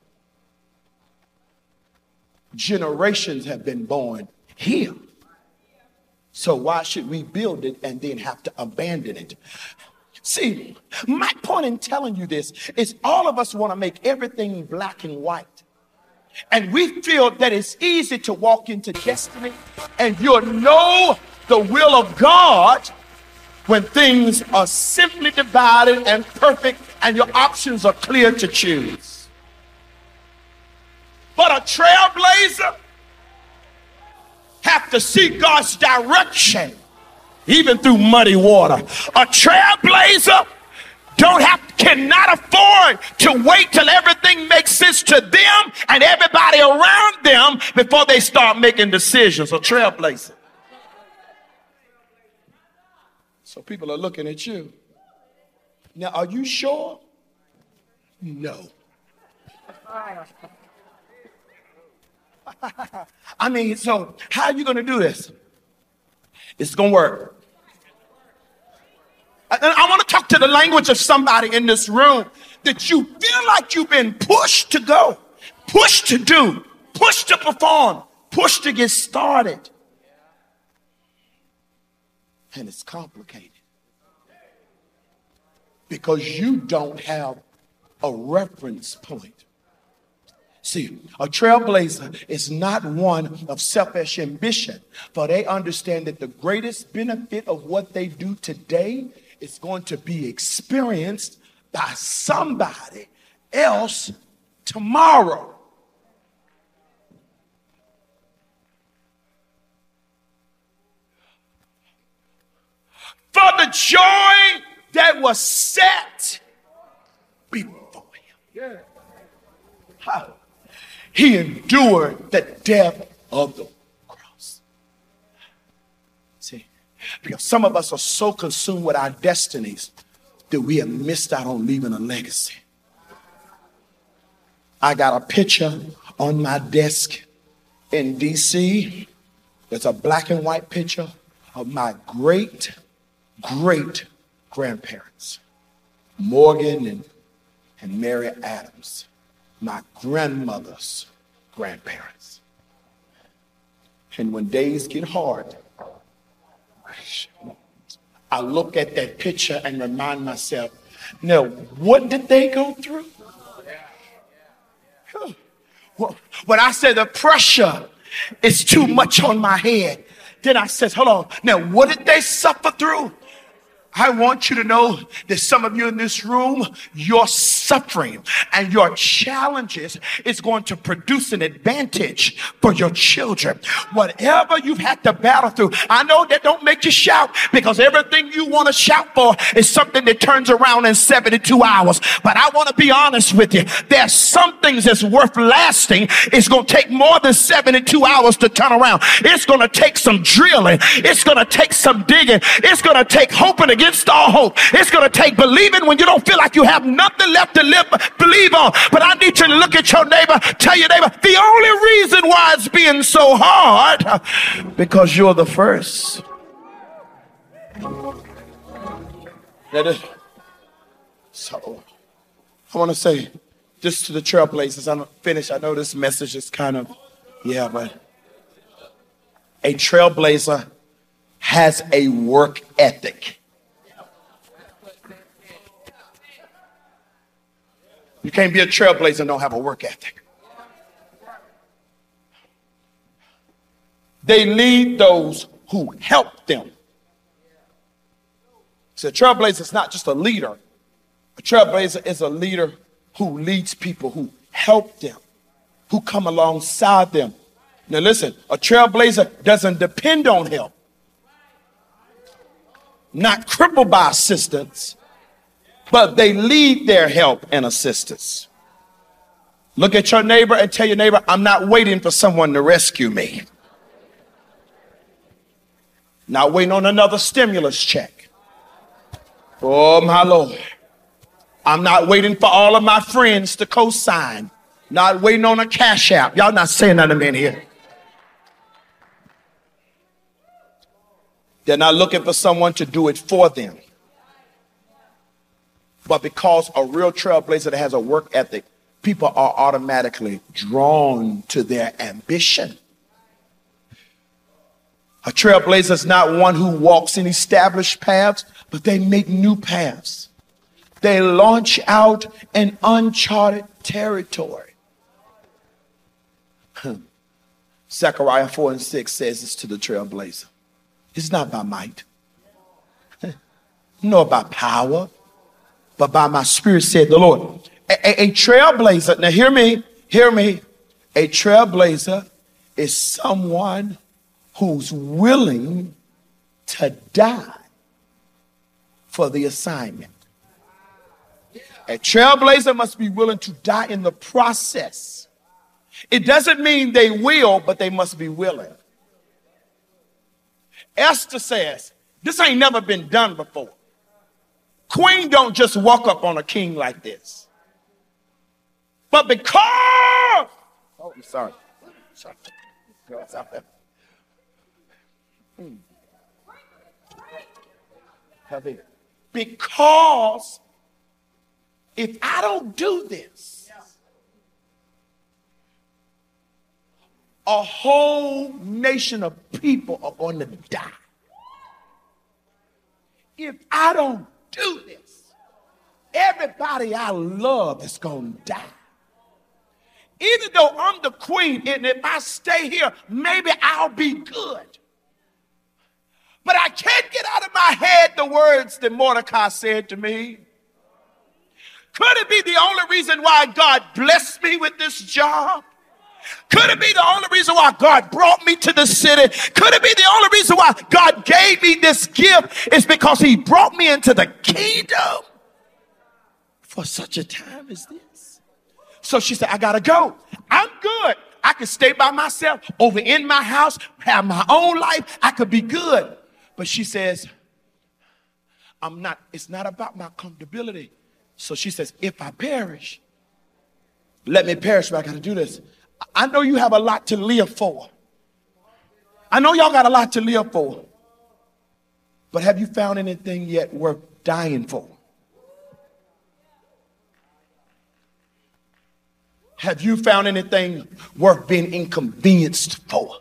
generations 2.55 3.45
have 3.45 3.65
been 3.65 3.85
born 3.85 4.29
here. 4.57 4.95
So 6.33 6.55
why 6.55 6.83
should 6.83 7.09
we 7.09 7.23
build 7.23 7.65
it 7.65 7.79
and 7.83 8.01
then 8.01 8.19
have 8.19 8.43
to 8.45 8.53
abandon 8.57 9.17
it? 9.17 9.37
See, 10.23 10.77
my 11.07 11.33
point 11.43 11.67
in 11.67 11.79
telling 11.79 12.17
you 12.17 12.27
this 12.27 12.53
is 12.77 12.95
all 13.03 13.27
of 13.29 13.39
us 13.39 13.55
want 13.55 13.73
to 13.73 13.77
make 13.77 14.05
everything 14.07 14.65
black 14.65 15.05
and 15.05 15.17
white. 15.17 15.60
And 16.51 16.73
we 16.73 17.01
feel 17.03 17.31
that 17.31 17.53
it's 17.53 17.77
easy 17.81 18.19
to 18.19 18.33
walk 18.33 18.69
into 18.69 18.93
destiny 18.93 19.53
and 19.99 20.19
you'll 20.21 20.43
know 20.43 21.19
the 21.49 21.59
will 21.59 21.95
of 21.95 22.17
God 22.17 22.89
when 23.67 23.83
things 23.83 24.43
are 24.53 24.67
simply 24.67 25.31
divided 25.31 26.07
and 26.07 26.25
perfect 26.27 26.81
and 27.03 27.17
your 27.17 27.29
options 27.35 27.85
are 27.85 27.93
clear 27.93 28.33
to 28.33 28.49
choose. 28.49 29.29
But 31.37 31.51
a 31.53 31.61
trailblazer 31.63 32.75
have 34.63 34.91
to 34.91 35.01
seek 35.01 35.41
God's 35.41 35.77
direction 35.77 36.73
even 37.47 37.79
through 37.79 37.99
muddy 37.99 38.37
water. 38.37 38.75
A 38.75 39.27
trailblazer 39.27 40.47
don't 41.21 41.43
have 41.43 41.61
cannot 41.77 42.35
afford 42.35 42.99
to 43.19 43.43
wait 43.47 43.71
till 43.73 43.89
everything 43.89 44.49
makes 44.49 44.73
sense 44.73 45.03
to 45.03 45.21
them 45.21 45.73
and 45.89 46.03
everybody 46.03 46.61
around 46.61 47.15
them 47.23 47.59
before 47.75 48.07
they 48.07 48.21
start 48.21 48.59
making 48.59 48.91
decisions. 48.91 49.53
or 49.53 49.61
trailblazing. 49.61 50.33
So 53.45 53.63
people 53.63 53.93
are 53.93 53.99
looking 53.99 54.27
at 54.29 54.47
you. 54.47 54.73
Now, 55.95 56.09
are 56.09 56.27
you 56.27 56.45
sure? 56.45 57.01
No. 58.23 58.69
I 63.41 63.49
mean, 63.49 63.77
so 63.77 64.15
how 64.31 64.45
are 64.45 64.53
you 64.53 64.65
going 64.65 64.77
to 64.77 64.83
do 64.83 64.99
this? 64.99 65.33
It's 66.59 66.75
going 66.75 66.91
to 66.91 66.95
work. 66.95 67.40
And 69.51 69.65
I 69.65 69.89
want 69.89 70.01
to 70.01 70.07
talk 70.07 70.29
to 70.29 70.39
the 70.39 70.47
language 70.47 70.89
of 70.89 70.97
somebody 70.97 71.55
in 71.55 71.67
this 71.67 71.89
room 71.89 72.25
that 72.63 72.89
you 72.89 73.05
feel 73.05 73.47
like 73.49 73.75
you've 73.75 73.91
been 73.91 74.15
pushed 74.15 74.71
to 74.73 74.81
go, 74.81 75.19
pushed 75.67 76.07
to 76.09 76.19
do, 76.19 76.65
pushed 76.95 77.29
to 77.29 77.37
perform, 77.37 78.05
pushed 78.31 78.63
to 78.63 78.73
get 78.73 78.91
started. 78.91 79.71
And 82.55 82.69
it's 82.69 82.83
complicated 82.83 83.51
because 85.89 86.39
you 86.39 86.59
don't 86.59 87.01
have 87.01 87.39
a 88.03 88.13
reference 88.13 88.95
point. 88.95 89.45
See, 90.63 90.99
a 91.19 91.27
trailblazer 91.27 92.25
is 92.29 92.51
not 92.51 92.85
one 92.85 93.47
of 93.49 93.61
selfish 93.61 94.19
ambition, 94.19 94.81
for 95.13 95.27
they 95.27 95.45
understand 95.47 96.07
that 96.07 96.21
the 96.21 96.29
greatest 96.29 96.93
benefit 96.93 97.49
of 97.49 97.65
what 97.65 97.93
they 97.93 98.07
do 98.07 98.35
today 98.37 99.09
is 99.41 99.59
going 99.59 99.83
to 99.85 99.97
be 99.97 100.29
experienced 100.29 101.39
by 101.73 101.93
somebody 101.95 103.09
else 103.53 104.13
tomorrow. 104.65 105.55
For 113.33 113.51
the 113.59 113.71
joy 113.73 114.63
that 114.93 115.21
was 115.21 115.39
set 115.39 116.41
before 117.51 118.03
him. 118.53 118.79
He 121.13 121.37
endured 121.37 122.31
the 122.31 122.43
death 122.63 123.07
of 123.33 123.57
the 123.57 123.69
cross. 124.09 124.61
See, 126.39 126.67
because 127.23 127.43
some 127.43 127.65
of 127.65 127.77
us 127.77 127.93
are 127.93 127.99
so 127.99 128.33
consumed 128.33 128.85
with 128.85 128.97
our 128.97 129.11
destinies 129.11 129.91
that 130.51 130.61
we 130.61 130.77
have 130.77 130.89
missed 130.89 131.33
out 131.33 131.47
on 131.47 131.67
leaving 131.67 131.93
a 131.93 131.99
legacy. 131.99 132.55
I 134.83 134.95
got 134.95 135.23
a 135.23 135.25
picture 135.25 135.81
on 136.19 136.43
my 136.43 136.59
desk 136.59 137.23
in 137.93 138.17
DC. 138.17 139.07
It's 139.71 139.85
a 139.85 139.93
black 139.93 140.31
and 140.31 140.45
white 140.45 140.71
picture 140.71 141.09
of 141.55 141.69
my 141.69 141.95
great, 142.07 142.73
great 143.41 144.07
grandparents, 144.51 145.39
Morgan 146.19 146.87
and, 146.87 147.05
and 147.81 148.01
Mary 148.01 148.29
Adams, 148.43 149.07
my 149.61 149.83
grandmother's 150.01 151.07
grandparents. 151.55 152.41
And 154.19 154.33
when 154.33 154.49
days 154.49 154.87
get 154.89 155.05
hard, 155.05 155.57
I 158.31 158.41
look 158.41 158.77
at 158.77 158.95
that 158.95 159.19
picture 159.19 159.61
and 159.65 159.81
remind 159.81 160.25
myself, 160.25 160.71
now, 161.23 161.45
what 161.47 162.09
did 162.09 162.29
they 162.29 162.49
go 162.49 162.75
through? 162.75 163.07
When 166.47 166.61
I 166.61 166.71
said 166.73 166.97
the 166.97 167.07
pressure 167.07 167.89
is 168.43 168.65
too 168.65 168.87
much 168.87 169.23
on 169.23 169.39
my 169.39 169.57
head, 169.57 170.05
then 170.43 170.57
I 170.57 170.67
said, 170.67 170.93
hold 170.93 171.09
on, 171.09 171.29
now 171.43 171.59
what 171.59 171.89
did 171.95 172.07
they 172.07 172.21
suffer 172.21 172.71
through? 172.71 173.13
I 173.95 174.11
want 174.11 174.51
you 174.51 174.57
to 174.57 174.65
know 174.65 175.01
that 175.29 175.39
some 175.39 175.65
of 175.65 175.77
you 175.77 175.89
in 175.89 175.97
this 175.97 176.25
room, 176.25 176.65
your 176.95 177.27
suffering 177.27 178.23
and 178.53 178.73
your 178.73 178.95
challenges 178.95 179.99
is 180.25 180.41
going 180.41 180.63
to 180.65 180.77
produce 180.77 181.33
an 181.33 181.43
advantage 181.43 182.39
for 182.61 182.73
your 182.73 182.91
children. 182.91 183.59
Whatever 183.93 184.59
you've 184.59 184.79
had 184.79 185.03
to 185.05 185.13
battle 185.13 185.51
through, 185.51 185.71
I 185.89 186.05
know 186.05 186.25
that 186.27 186.43
don't 186.45 186.63
make 186.63 186.85
you 186.85 186.93
shout 186.93 187.35
because 187.53 187.81
everything 187.81 188.29
you 188.33 188.47
want 188.47 188.69
to 188.69 188.73
shout 188.73 189.13
for 189.15 189.35
is 189.57 189.69
something 189.69 190.05
that 190.05 190.21
turns 190.21 190.51
around 190.51 190.87
in 190.87 190.95
72 190.95 191.63
hours. 191.63 192.01
But 192.23 192.37
I 192.37 192.49
want 192.55 192.69
to 192.69 192.75
be 192.75 192.93
honest 192.93 193.35
with 193.35 193.53
you. 193.55 193.65
There's 193.89 194.13
some 194.13 194.61
things 194.61 194.85
that's 194.85 195.03
worth 195.03 195.37
lasting. 195.37 196.09
It's 196.33 196.47
going 196.47 196.67
to 196.67 196.75
take 196.75 196.91
more 196.91 197.19
than 197.21 197.35
72 197.35 198.05
hours 198.05 198.37
to 198.39 198.49
turn 198.49 198.73
around. 198.73 199.03
It's 199.21 199.47
going 199.47 199.61
to 199.61 199.69
take 199.69 199.99
some 199.99 200.23
drilling. 200.23 200.79
It's 200.97 201.25
going 201.25 201.39
to 201.39 201.45
take 201.45 201.73
some 201.73 202.05
digging. 202.05 202.41
It's 202.59 202.83
going 202.83 202.97
to 202.97 203.05
take 203.05 203.33
hoping 203.33 203.71
against 203.81 204.09
all 204.09 204.31
hope. 204.31 204.55
It's 204.75 204.91
going 204.91 205.11
to 205.11 205.11
take 205.11 205.37
believing 205.37 205.87
when 205.87 205.99
you 205.99 206.05
don't 206.05 206.25
feel 206.27 206.37
like 206.37 206.55
you 206.55 206.65
have 206.65 206.85
nothing 206.85 207.33
left 207.33 207.55
to 207.55 207.63
live, 207.63 207.87
believe 208.19 208.53
on. 208.55 208.73
But 208.93 209.03
I 209.03 209.15
need 209.15 209.39
you 209.39 209.49
to 209.49 209.55
look 209.55 209.75
at 209.75 209.91
your 209.91 210.05
neighbor, 210.05 210.39
tell 210.59 210.77
your 210.77 210.89
neighbor, 210.89 211.11
the 211.23 211.37
only 211.37 211.71
reason 211.91 212.29
why 212.29 212.55
it's 212.57 212.69
being 212.69 213.03
so 213.03 213.37
hard, 213.37 214.05
because 214.77 215.17
you're 215.17 215.35
the 215.35 215.47
first. 215.47 216.23
So, 221.33 221.83
I 222.75 222.79
want 222.79 222.91
to 222.91 222.95
say 222.95 223.31
just 223.81 224.07
to 224.07 224.13
the 224.13 224.21
trailblazers, 224.21 224.91
I'm 224.91 225.07
finished. 225.23 225.51
I 225.51 225.59
know 225.59 225.75
this 225.75 225.95
message 225.95 226.37
is 226.37 226.51
kind 226.51 226.77
of, 226.77 226.95
yeah, 227.45 227.69
but 227.69 227.95
a 229.65 229.73
trailblazer 229.75 230.71
has 231.39 231.83
a 231.93 232.09
work 232.09 232.61
ethic. 232.79 233.40
You 238.23 238.31
can't 238.31 238.53
be 238.53 238.61
a 238.61 238.67
trailblazer 238.67 239.21
and 239.21 239.29
don't 239.29 239.41
have 239.41 239.53
a 239.53 239.59
work 239.59 239.85
ethic. 239.85 240.23
They 244.23 244.45
lead 244.47 244.99
those 244.99 245.47
who 245.71 245.95
help 246.01 246.47
them. 246.47 246.71
So 248.95 249.09
a 249.09 249.13
trailblazer 249.13 249.63
is 249.63 249.73
not 249.73 249.91
just 249.91 250.07
a 250.07 250.13
leader. 250.13 250.59
A 251.39 251.43
trailblazer 251.43 252.07
is 252.07 252.21
a 252.21 252.29
leader 252.29 252.75
who 253.17 253.39
leads 253.39 253.73
people, 253.73 254.11
who 254.11 254.31
help 254.51 255.01
them, 255.01 255.17
who 255.91 256.03
come 256.03 256.27
alongside 256.27 257.13
them. 257.13 257.35
Now 257.89 258.01
listen, 258.01 258.35
a 258.51 258.59
trailblazer 258.59 259.43
doesn't 259.43 259.79
depend 259.79 260.29
on 260.29 260.47
help. 260.47 260.73
Not 263.13 263.47
crippled 263.47 263.91
by 263.91 264.11
assistance, 264.11 264.97
but 265.91 266.17
they 266.17 266.33
need 266.33 266.87
their 266.87 267.09
help 267.09 267.47
and 267.51 267.67
assistance. 267.67 268.49
Look 269.77 269.95
at 269.95 270.11
your 270.13 270.23
neighbor 270.23 270.55
and 270.55 270.71
tell 270.71 270.87
your 270.87 270.97
neighbor, 270.97 271.23
I'm 271.27 271.43
not 271.43 271.69
waiting 271.69 272.01
for 272.01 272.11
someone 272.11 272.53
to 272.53 272.63
rescue 272.63 273.11
me. 273.11 273.43
Not 276.29 276.53
waiting 276.53 276.73
on 276.73 276.87
another 276.87 277.19
stimulus 277.19 277.83
check. 277.83 278.29
Oh, 279.63 280.01
my 280.01 280.23
Lord. 280.23 280.59
I'm 281.67 281.83
not 281.83 282.09
waiting 282.09 282.37
for 282.37 282.47
all 282.47 282.77
of 282.77 282.83
my 282.83 283.01
friends 283.01 283.57
to 283.57 283.67
co 283.67 283.91
sign. 283.91 284.51
Not 284.91 285.21
waiting 285.21 285.45
on 285.45 285.61
a 285.61 285.67
cash 285.67 286.11
app. 286.13 286.37
Y'all 286.37 286.53
not 286.53 286.69
saying 286.69 286.97
nothing 286.97 287.23
in 287.23 287.35
here. 287.35 287.63
They're 291.65 291.77
not 291.77 291.95
looking 291.95 292.25
for 292.25 292.33
someone 292.33 292.73
to 292.75 292.87
do 292.87 293.09
it 293.09 293.19
for 293.19 293.49
them. 293.49 293.79
But 296.11 296.23
because 296.23 296.73
a 296.75 296.85
real 296.85 297.13
trailblazer 297.13 297.71
that 297.71 297.75
has 297.75 297.93
a 297.93 298.01
work 298.01 298.31
ethic, 298.33 298.65
people 299.01 299.29
are 299.29 299.55
automatically 299.57 300.41
drawn 300.53 301.43
to 301.43 301.63
their 301.63 301.93
ambition. 302.01 302.79
A 305.25 305.31
trailblazer 305.31 305.93
is 305.93 306.05
not 306.05 306.37
one 306.37 306.57
who 306.57 306.77
walks 306.77 307.17
in 307.17 307.29
established 307.29 308.01
paths, 308.01 308.45
but 308.71 308.83
they 308.83 308.99
make 308.99 309.29
new 309.29 309.55
paths. 309.55 310.31
They 311.01 311.21
launch 311.21 311.79
out 311.87 312.27
in 312.57 312.77
uncharted 312.83 313.67
territory. 313.85 314.73
Hmm. 316.75 317.03
Zechariah 317.89 318.49
4 318.49 318.73
and 318.73 318.83
6 318.83 319.13
says 319.13 319.43
this 319.43 319.55
to 319.55 319.69
the 319.69 319.77
trailblazer. 319.77 320.47
It's 321.15 321.31
not 321.31 321.53
by 321.53 321.63
might, 321.63 322.03
nor 324.03 324.27
by 324.27 324.43
power, 324.43 325.09
but 326.01 326.13
by 326.13 326.27
my 326.29 326.43
spirit, 326.43 326.83
said 326.83 327.11
the 327.11 327.19
Lord. 327.19 327.69
A, 327.91 327.93
a, 328.09 328.23
a 328.23 328.31
trailblazer, 328.31 329.19
now 329.19 329.31
hear 329.31 329.51
me, 329.51 329.85
hear 330.09 330.31
me. 330.31 330.63
A 331.15 331.29
trailblazer 331.29 332.27
is 332.75 332.97
someone 332.97 333.99
who's 334.57 334.91
willing 334.91 335.95
to 336.69 336.97
die 337.13 337.53
for 339.09 339.29
the 339.29 339.45
assignment. 339.45 340.11
A 341.87 341.99
trailblazer 341.99 342.75
must 342.75 342.99
be 342.99 343.11
willing 343.11 343.39
to 343.39 343.53
die 343.53 343.89
in 343.89 344.03
the 344.03 344.13
process. 344.13 345.29
It 346.11 346.25
doesn't 346.25 346.61
mean 346.61 346.95
they 346.95 347.11
will, 347.11 347.61
but 347.61 347.79
they 347.79 347.91
must 347.91 348.17
be 348.17 348.31
willing. 348.31 348.73
Esther 350.97 351.39
says, 351.39 351.93
This 352.23 352.41
ain't 352.41 352.59
never 352.59 352.81
been 352.81 353.09
done 353.09 353.37
before. 353.37 353.75
Queen 354.91 355.29
don't 355.29 355.55
just 355.55 355.77
walk 355.77 356.09
up 356.09 356.25
on 356.25 356.37
a 356.37 356.43
king 356.43 356.75
like 356.75 357.01
this. 357.03 357.47
But 359.09 359.29
because, 359.29 359.55
oh, 360.99 361.13
I'm 361.15 361.23
sorry. 361.23 361.53
sorry. 362.13 362.35
Hmm. 365.57 365.75
Heavy. 368.47 368.79
Because 369.33 370.59
if 371.97 372.19
I 372.21 372.41
don't 372.41 372.77
do 372.77 373.07
this, 373.09 373.71
a 377.47 377.63
whole 377.63 378.53
nation 378.55 379.23
of 379.23 379.35
people 379.53 380.01
are 380.03 380.13
going 380.13 380.41
to 380.41 380.47
die. 380.47 380.91
If 383.39 383.57
I 383.71 383.93
don't 383.93 384.27
do 384.51 384.83
this, 384.87 385.33
everybody 386.13 386.95
I 386.95 387.11
love 387.11 387.85
is 387.85 387.99
going 387.99 388.35
to 388.35 388.39
die. 388.45 388.63
Even 390.21 390.49
though 390.53 390.75
I'm 390.79 391.01
the 391.03 391.13
queen, 391.13 391.67
and 391.67 391.87
if 391.87 392.05
I 392.05 392.19
stay 392.19 392.69
here, 392.69 392.93
maybe 393.09 393.51
I'll 393.63 393.89
be 393.89 394.15
good. 394.15 394.79
But 396.45 396.57
I 396.57 396.69
can't 396.69 397.11
get 397.11 397.25
out 397.35 397.47
of 397.47 397.55
my 397.55 397.77
head 397.79 398.13
the 398.17 398.27
words 398.27 398.79
that 398.79 398.93
Mordecai 398.93 399.49
said 399.49 399.89
to 399.91 399.97
me. 399.97 400.39
Could 401.93 402.19
it 402.19 402.29
be 402.29 402.43
the 402.43 402.59
only 402.59 402.83
reason 402.91 403.23
why 403.23 403.47
God 403.47 403.83
blessed 403.95 404.43
me 404.43 404.57
with 404.57 404.79
this 404.79 405.01
job? 405.01 405.65
Could 406.51 406.71
it 406.71 406.81
be 406.81 406.93
the 406.93 407.07
only 407.07 407.29
reason 407.33 407.55
why 407.55 407.73
God 407.79 408.11
brought 408.11 408.45
me 408.45 408.57
to 408.57 408.73
the 408.73 408.87
city? 408.87 409.23
Could 409.55 409.75
it 409.75 409.83
be 409.83 409.95
the 409.95 410.09
only 410.15 410.29
reason 410.33 410.57
why 410.57 410.73
God 410.91 411.25
gave 411.25 411.63
me 411.63 411.77
this 411.77 412.07
gift? 412.07 412.69
Is 412.73 412.87
because 412.87 413.21
He 413.21 413.37
brought 413.37 413.75
me 413.75 413.93
into 413.93 414.15
the 414.15 414.27
kingdom 414.27 415.25
for 416.61 416.85
such 416.85 417.19
a 417.19 417.25
time 417.25 417.69
as 417.71 417.87
this. 417.87 418.41
So 419.01 419.21
she 419.21 419.35
said, 419.35 419.49
I 419.51 419.59
gotta 419.59 419.81
go. 419.81 420.17
I'm 420.51 420.69
good. 420.81 421.17
I 421.43 421.53
could 421.55 421.69
stay 421.69 421.93
by 421.93 422.11
myself 422.11 422.61
over 422.79 422.99
in 422.99 423.27
my 423.27 423.43
house, 423.43 423.79
have 424.01 424.25
my 424.25 424.45
own 424.49 424.79
life. 424.79 425.19
I 425.23 425.31
could 425.31 425.51
be 425.51 425.63
good. 425.63 426.17
But 426.57 426.69
she 426.69 426.85
says, 426.85 427.27
I'm 428.83 429.03
not, 429.03 429.19
it's 429.33 429.49
not 429.49 429.67
about 429.67 429.97
my 429.97 430.09
comfortability. 430.09 430.91
So 431.37 431.55
she 431.55 431.71
says, 431.71 431.95
if 432.01 432.21
I 432.21 432.31
perish, 432.31 433.01
let 434.27 434.47
me 434.47 434.55
perish, 434.55 434.91
but 434.91 434.99
I 434.99 435.03
got 435.07 435.15
to 435.15 435.21
do 435.21 435.35
this. 435.35 435.61
I 436.15 436.27
know 436.27 436.43
you 436.43 436.57
have 436.57 436.73
a 436.73 436.79
lot 436.79 437.07
to 437.09 437.17
live 437.17 437.55
for. 437.57 437.89
I 439.31 439.41
know 439.41 439.55
y'all 439.55 439.73
got 439.73 439.87
a 439.87 439.91
lot 439.91 440.13
to 440.13 440.21
live 440.21 440.53
for. 440.53 440.85
But 442.33 442.43
have 442.43 442.59
you 442.59 442.67
found 442.67 442.99
anything 442.99 443.45
yet 443.45 443.73
worth 443.73 443.99
dying 444.25 444.67
for? 444.67 444.87
Have 449.57 449.83
you 449.83 449.97
found 449.97 450.27
anything 450.27 450.89
worth 451.19 451.47
being 451.47 451.75
inconvenienced 451.75 452.89
for? 452.89 453.19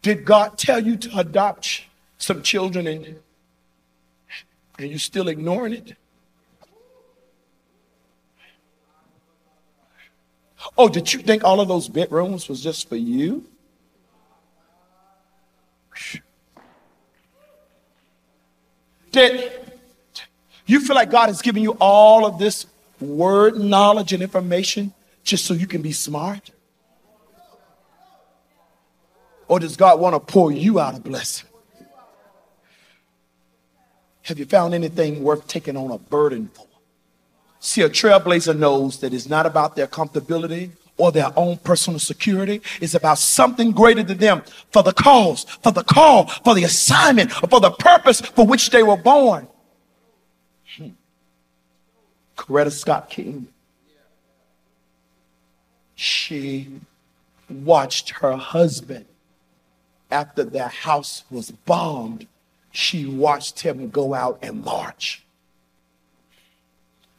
Did 0.00 0.24
God 0.24 0.56
tell 0.56 0.84
you 0.84 0.96
to 0.96 1.18
adopt 1.18 1.82
some 2.18 2.42
children 2.42 2.86
and, 2.86 3.16
and 4.78 4.90
you're 4.90 4.98
still 4.98 5.28
ignoring 5.28 5.74
it? 5.74 5.96
Oh, 10.76 10.88
did 10.88 11.12
you 11.12 11.20
think 11.20 11.44
all 11.44 11.60
of 11.60 11.68
those 11.68 11.88
bedrooms 11.88 12.48
was 12.48 12.62
just 12.62 12.88
for 12.88 12.96
you? 12.96 13.44
Did 19.12 19.52
you 20.66 20.80
feel 20.80 20.96
like 20.96 21.10
God 21.10 21.26
has 21.28 21.40
given 21.40 21.62
you 21.62 21.76
all 21.80 22.26
of 22.26 22.38
this 22.38 22.66
word 23.00 23.58
knowledge 23.58 24.12
and 24.12 24.22
information 24.22 24.92
just 25.22 25.44
so 25.44 25.54
you 25.54 25.66
can 25.66 25.82
be 25.82 25.92
smart? 25.92 26.50
Or 29.46 29.60
does 29.60 29.76
God 29.76 30.00
want 30.00 30.14
to 30.14 30.20
pour 30.20 30.50
you 30.50 30.80
out 30.80 30.96
a 30.96 31.00
blessing? 31.00 31.48
Have 34.22 34.38
you 34.38 34.46
found 34.46 34.72
anything 34.74 35.22
worth 35.22 35.46
taking 35.46 35.76
on 35.76 35.90
a 35.90 35.98
burden 35.98 36.48
for? 36.52 36.66
See, 37.64 37.80
a 37.80 37.88
trailblazer 37.88 38.54
knows 38.58 38.98
that 39.00 39.14
it's 39.14 39.26
not 39.26 39.46
about 39.46 39.74
their 39.74 39.86
comfortability 39.86 40.72
or 40.98 41.10
their 41.10 41.32
own 41.34 41.56
personal 41.56 41.98
security. 41.98 42.60
It's 42.78 42.92
about 42.92 43.16
something 43.16 43.72
greater 43.72 44.02
than 44.02 44.18
them 44.18 44.42
for 44.70 44.82
the 44.82 44.92
cause, 44.92 45.44
for 45.62 45.72
the 45.72 45.82
call, 45.82 46.26
for 46.26 46.54
the 46.54 46.64
assignment, 46.64 47.32
for 47.32 47.60
the 47.60 47.70
purpose 47.70 48.20
for 48.20 48.46
which 48.46 48.68
they 48.68 48.82
were 48.82 48.98
born. 48.98 49.48
Hmm. 50.76 50.88
Coretta 52.36 52.70
Scott 52.70 53.08
King. 53.08 53.48
She 55.94 56.68
watched 57.48 58.10
her 58.10 58.36
husband 58.36 59.06
after 60.10 60.44
their 60.44 60.68
house 60.68 61.24
was 61.30 61.50
bombed, 61.50 62.26
she 62.72 63.06
watched 63.06 63.60
him 63.60 63.88
go 63.88 64.12
out 64.12 64.38
and 64.42 64.62
march. 64.62 65.23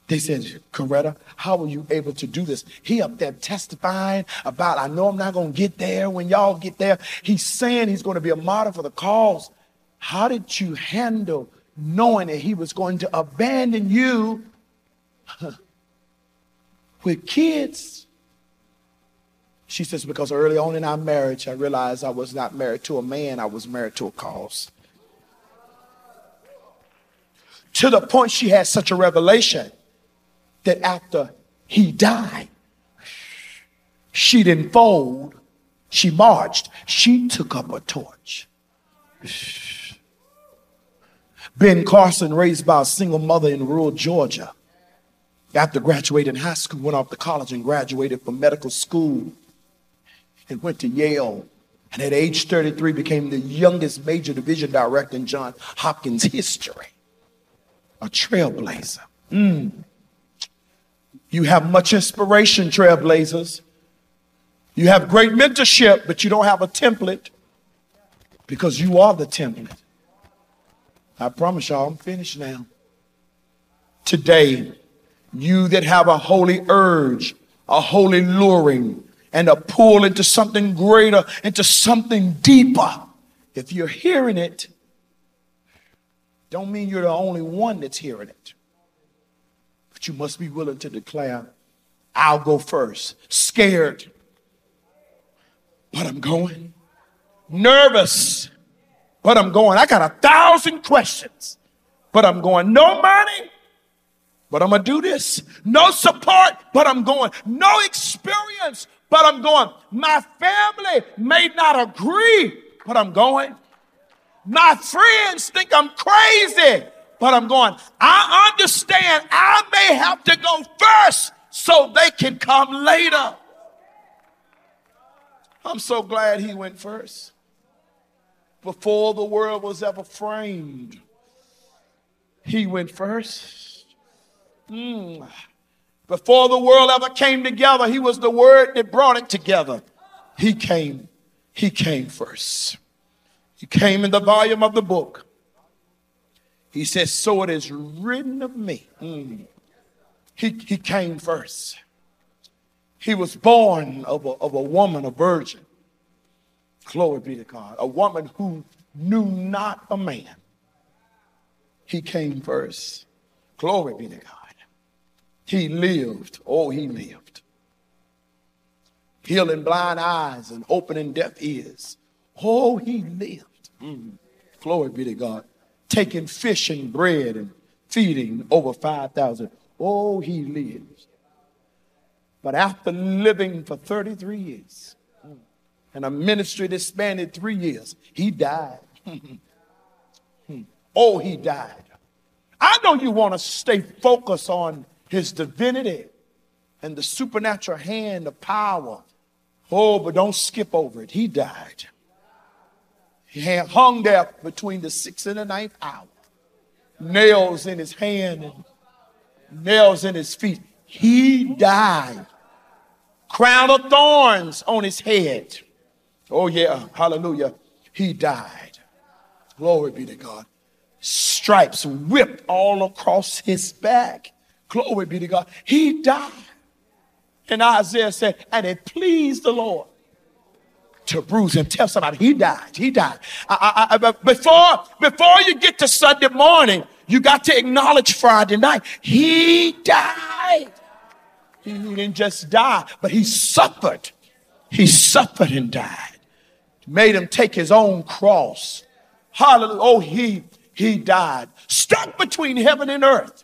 They 0.08 0.20
said, 0.20 0.62
Coretta, 0.72 1.16
how 1.36 1.58
were 1.58 1.68
you 1.68 1.86
able 1.90 2.14
to 2.14 2.28
do 2.28 2.44
this? 2.44 2.64
He 2.84 3.02
up 3.02 3.18
there 3.18 3.32
testifying 3.32 4.26
about, 4.44 4.78
I 4.78 4.88
know 4.88 5.08
I'm 5.08 5.18
not 5.18 5.34
going 5.34 5.52
to 5.52 5.58
get 5.58 5.80
there 5.80 6.10
when 6.12 6.30
y'all 6.30 6.56
get 6.56 6.78
there. 6.78 7.00
He's 7.24 7.44
saying 7.44 7.88
he's 7.88 8.04
going 8.04 8.16
to 8.16 8.22
be 8.22 8.30
a 8.30 8.36
martyr 8.36 8.72
for 8.72 8.84
the 8.84 8.92
cause. 8.92 9.50
How 9.98 10.28
did 10.28 10.60
you 10.60 10.76
handle 10.76 11.50
knowing 11.76 12.28
that 12.28 12.38
he 12.38 12.54
was 12.54 12.72
going 12.72 13.00
to 13.00 13.18
abandon 13.18 13.90
you 13.90 14.46
with 17.04 17.26
kids? 17.26 18.06
She 19.66 19.84
says, 19.84 20.06
because 20.06 20.32
early 20.32 20.60
on 20.60 20.76
in 20.76 20.84
our 20.84 20.98
marriage, 20.98 21.48
I 21.48 21.54
realized 21.54 22.04
I 22.04 22.12
was 22.12 22.36
not 22.36 22.54
married 22.54 22.84
to 22.84 23.00
a 23.00 23.02
man, 23.02 23.40
I 23.40 23.48
was 23.48 23.68
married 23.68 23.96
to 23.96 24.06
a 24.06 24.12
cause. 24.12 24.70
To 27.74 27.90
the 27.90 28.02
point 28.02 28.30
she 28.30 28.50
had 28.50 28.68
such 28.68 28.92
a 28.92 28.96
revelation 28.96 29.72
that 30.66 30.82
after 30.82 31.32
he 31.68 31.92
died, 31.92 32.50
she 34.12 34.44
didn't 34.44 34.72
fold, 34.72 35.36
she 35.90 36.12
marched, 36.12 36.70
she 36.86 37.28
took 37.28 37.56
up 37.56 37.72
a 37.72 37.80
torch. 37.80 38.48
Ben 41.58 41.86
Carson, 41.86 42.34
raised 42.34 42.66
by 42.66 42.82
a 42.82 42.86
single 42.86 43.20
mother 43.20 43.50
in 43.50 43.66
rural 43.66 43.92
Georgia, 43.92 44.52
after 45.54 45.80
graduating 45.80 46.36
high 46.36 46.54
school, 46.54 46.82
went 46.82 46.96
off 46.96 47.10
to 47.10 47.16
college 47.16 47.54
and 47.54 47.64
graduated 47.64 48.22
from 48.22 48.40
medical 48.40 48.70
school 48.70 49.32
and 50.50 50.62
went 50.62 50.80
to 50.80 50.88
Yale. 50.88 51.46
And 51.94 52.02
at 52.02 52.12
age 52.12 52.48
33 52.50 52.92
became 52.92 53.30
the 53.30 53.40
youngest 53.40 54.06
major 54.06 54.34
division 54.34 54.72
director 54.72 55.16
in 55.16 55.26
John 55.26 55.54
Hopkins 55.78 56.24
history. 56.24 56.88
A 58.02 58.10
trailblazer. 58.10 59.00
Mm. 59.32 59.72
You 61.30 61.44
have 61.44 61.70
much 61.70 61.94
inspiration, 61.94 62.70
trailblazers. 62.70 63.62
You 64.76 64.88
have 64.90 65.10
great 65.10 65.32
mentorship, 65.32 66.06
but 66.06 66.24
you 66.24 66.30
don't 66.30 66.46
have 66.46 66.62
a 66.62 66.68
template 66.68 67.30
because 68.48 68.80
you 68.80 69.00
are 69.00 69.14
the 69.14 69.26
template. 69.26 69.78
I 71.20 71.30
promise 71.30 71.70
y'all, 71.70 71.88
I'm 71.88 71.98
finished 71.98 72.38
now. 72.38 72.66
Today, 74.04 74.74
you 75.34 75.68
that 75.70 75.84
have 75.84 76.08
a 76.08 76.18
holy 76.18 76.62
urge, 76.68 77.36
a 77.68 77.80
holy 77.82 78.22
luring, 78.22 79.04
and 79.32 79.50
a 79.50 79.56
pull 79.56 80.04
into 80.04 80.24
something 80.24 80.76
greater, 80.76 81.24
into 81.44 81.64
something 81.64 82.34
deeper. 82.42 83.02
If 83.54 83.72
you're 83.72 83.88
hearing 83.88 84.38
it, 84.38 84.68
don't 86.50 86.72
mean 86.72 86.90
you're 86.90 87.02
the 87.02 87.10
only 87.10 87.42
one 87.42 87.80
that's 87.80 87.98
hearing 87.98 88.30
it. 88.30 88.54
But 89.96 90.10
you 90.10 90.14
must 90.14 90.40
be 90.40 90.50
willing 90.50 90.78
to 90.80 90.90
declare, 90.90 91.48
I'll 92.14 92.40
go 92.40 92.58
first. 92.58 93.16
Scared, 93.34 94.12
but 95.94 96.06
I'm 96.06 96.20
going. 96.20 96.74
Nervous, 97.48 98.50
but 99.24 99.38
I'm 99.38 99.54
going. 99.54 99.78
I 99.78 99.86
got 99.86 100.02
a 100.02 100.14
thousand 100.16 100.84
questions, 100.84 101.58
but 102.12 102.26
I'm 102.26 102.42
going. 102.42 102.74
No 102.74 103.02
money, 103.02 103.50
but 104.52 104.62
I'm 104.62 104.70
going 104.70 104.84
to 104.84 104.92
do 104.92 105.02
this. 105.02 105.42
No 105.64 105.92
support, 105.92 106.56
but 106.74 106.88
I'm 106.88 107.04
going. 107.04 107.32
No 107.46 107.80
experience, 107.86 108.88
but 109.10 109.24
I'm 109.24 109.42
going. 109.42 109.70
My 109.92 110.22
family 110.38 111.06
may 111.18 111.48
not 111.56 111.80
agree, 111.80 112.62
but 112.86 112.98
I'm 112.98 113.14
going. 113.14 113.56
My 114.46 114.76
friends 114.76 115.50
think 115.52 115.72
I'm 115.74 115.90
crazy, 115.90 116.86
but 117.20 117.34
I'm 117.34 117.48
going. 117.48 117.76
I 118.00 118.52
understand 118.52 119.28
I 119.32 119.64
may 119.72 119.96
have 119.96 120.24
to 120.26 120.38
go 120.38 120.64
first 120.78 121.32
so 121.50 121.92
they 121.96 122.12
can 122.12 122.38
come 122.38 122.86
later. 122.86 123.36
I'm 125.64 125.80
so 125.80 126.04
glad 126.04 126.42
he 126.42 126.54
went 126.54 126.80
first. 126.80 127.32
Before 128.62 129.14
the 129.14 129.24
world 129.24 129.64
was 129.64 129.82
ever 129.82 130.04
framed, 130.04 131.00
he 132.44 132.68
went 132.68 132.92
first. 132.92 133.86
Mm. 134.70 135.28
Before 136.08 136.50
the 136.50 136.60
world 136.60 136.92
ever 136.92 137.10
came 137.10 137.44
together, 137.44 137.88
he 137.88 138.00
was 138.00 138.20
the 138.20 138.30
word 138.30 138.76
that 138.76 138.92
brought 138.92 139.18
it 139.18 139.30
together. 139.30 139.82
He 140.38 140.54
came, 140.54 141.10
he 141.54 141.70
came 141.70 142.08
first. 142.08 142.78
He 143.56 143.66
came 143.66 144.04
in 144.04 144.12
the 144.12 144.20
volume 144.20 144.62
of 144.62 144.76
the 144.76 144.82
book. 144.82 145.25
He 146.76 146.84
says, 146.84 147.10
So 147.10 147.42
it 147.42 147.50
is 147.50 147.72
written 147.72 148.42
of 148.42 148.58
me. 148.58 148.90
Mm. 149.02 149.46
He, 150.36 150.50
he 150.68 150.76
came 150.76 151.20
first. 151.20 151.78
He 152.98 153.16
was 153.16 153.38
born 153.38 154.04
of 154.04 154.26
a, 154.26 154.32
of 154.32 154.54
a 154.54 154.62
woman, 154.62 155.06
a 155.06 155.10
virgin. 155.10 155.62
Glory 156.84 157.22
be 157.22 157.38
to 157.38 157.46
God. 157.46 157.78
A 157.80 157.88
woman 157.88 158.30
who 158.36 158.66
knew 158.94 159.24
not 159.24 159.86
a 159.90 159.96
man. 159.96 160.36
He 161.86 162.02
came 162.02 162.42
first. 162.42 163.06
Glory 163.56 163.94
be 163.98 164.10
to 164.10 164.18
God. 164.18 164.56
He 165.46 165.70
lived. 165.70 166.40
Oh, 166.46 166.72
he 166.72 166.90
lived. 166.90 167.42
Healing 169.24 169.64
blind 169.64 170.02
eyes 170.02 170.52
and 170.52 170.66
opening 170.68 171.14
deaf 171.14 171.42
ears. 171.42 171.96
Oh, 172.44 172.76
he 172.76 173.02
lived. 173.02 173.70
Mm. 173.82 174.18
Glory 174.60 174.90
be 174.90 175.06
to 175.06 175.14
God. 175.14 175.46
Taking 175.90 176.28
fish 176.28 176.70
and 176.70 176.92
bread 176.92 177.36
and 177.36 177.52
feeding 177.88 178.48
over 178.52 178.74
5,000. 178.74 179.50
Oh, 179.80 180.20
he 180.20 180.44
lives. 180.44 181.08
But 182.42 182.56
after 182.56 182.92
living 182.92 183.64
for 183.64 183.76
33 183.76 184.38
years 184.38 184.96
and 185.94 186.06
a 186.06 186.10
ministry 186.10 186.68
that 186.68 186.80
spanned 186.80 187.34
three 187.34 187.56
years, 187.56 187.96
he 188.14 188.30
died. 188.30 188.80
oh, 190.96 191.18
he 191.18 191.38
died. 191.38 191.84
I 192.60 192.78
know 192.84 192.96
you 192.96 193.12
want 193.12 193.34
to 193.34 193.40
stay 193.40 193.82
focused 193.82 194.50
on 194.50 194.86
his 195.10 195.32
divinity 195.32 196.06
and 196.82 196.96
the 196.96 197.04
supernatural 197.04 197.78
hand 197.78 198.28
of 198.28 198.40
power. 198.42 199.04
Oh, 199.72 200.00
but 200.00 200.14
don't 200.14 200.36
skip 200.36 200.74
over 200.74 201.02
it. 201.02 201.12
He 201.12 201.28
died. 201.28 201.86
He 203.36 203.58
hung 203.58 204.02
there 204.02 204.30
between 204.44 204.80
the 204.80 204.90
sixth 204.90 205.28
and 205.28 205.38
the 205.38 205.44
ninth 205.44 205.76
hour. 205.82 206.08
Nails 207.02 207.68
in 207.68 207.80
his 207.80 207.92
hand 207.92 208.46
and 208.46 208.64
nails 209.52 210.06
in 210.06 210.16
his 210.16 210.34
feet. 210.34 210.62
He 210.86 211.44
died. 211.44 212.28
Crown 213.28 213.72
of 213.72 213.90
thorns 213.90 214.64
on 214.66 214.86
his 214.86 215.02
head. 215.02 215.60
Oh, 216.32 216.48
yeah. 216.48 216.88
Hallelujah. 216.94 217.54
He 217.92 218.14
died. 218.14 218.80
Glory 219.58 219.92
be 219.92 220.06
to 220.06 220.16
God. 220.16 220.46
Stripes 221.02 221.86
whipped 221.86 222.46
all 222.48 222.86
across 222.86 223.40
his 223.40 223.74
back. 223.74 224.32
Glory 224.70 225.08
be 225.08 225.20
to 225.20 225.28
God. 225.28 225.48
He 225.66 226.02
died. 226.02 226.32
And 227.50 227.62
Isaiah 227.62 228.14
said, 228.14 228.46
and 228.50 228.66
it 228.66 228.86
pleased 228.86 229.44
the 229.44 229.52
Lord 229.52 229.90
to 231.08 231.22
bruise 231.22 231.54
him. 231.56 231.66
Tell 231.66 231.88
somebody, 231.88 232.18
he 232.18 232.34
died. 232.34 232.76
He 232.76 232.92
died. 232.92 233.20
I, 233.50 233.88
I, 233.92 233.96
I, 233.96 234.12
before, 234.12 234.84
before 235.00 235.42
you 235.46 235.56
get 235.56 235.78
to 235.80 235.88
Sunday 235.88 236.30
morning, 236.30 236.84
you 237.08 237.20
got 237.20 237.44
to 237.46 237.58
acknowledge 237.58 238.14
Friday 238.14 238.58
night. 238.58 238.84
He 239.02 239.74
died. 239.84 240.72
He 241.62 241.74
didn't 241.74 242.16
just 242.16 242.50
die, 242.50 242.86
but 243.02 243.12
he 243.12 243.24
suffered. 243.24 244.12
He 244.70 244.88
suffered 244.88 245.52
and 245.52 245.72
died. 245.72 246.20
Made 246.88 247.16
him 247.16 247.28
take 247.28 247.56
his 247.56 247.72
own 247.72 248.04
cross. 248.04 248.84
Hallelujah. 249.32 249.80
Oh, 249.82 250.00
he, 250.00 250.44
he 250.74 250.98
died. 250.98 251.50
Stuck 251.68 252.18
between 252.18 252.58
heaven 252.58 252.90
and 252.90 253.04
earth 253.04 253.44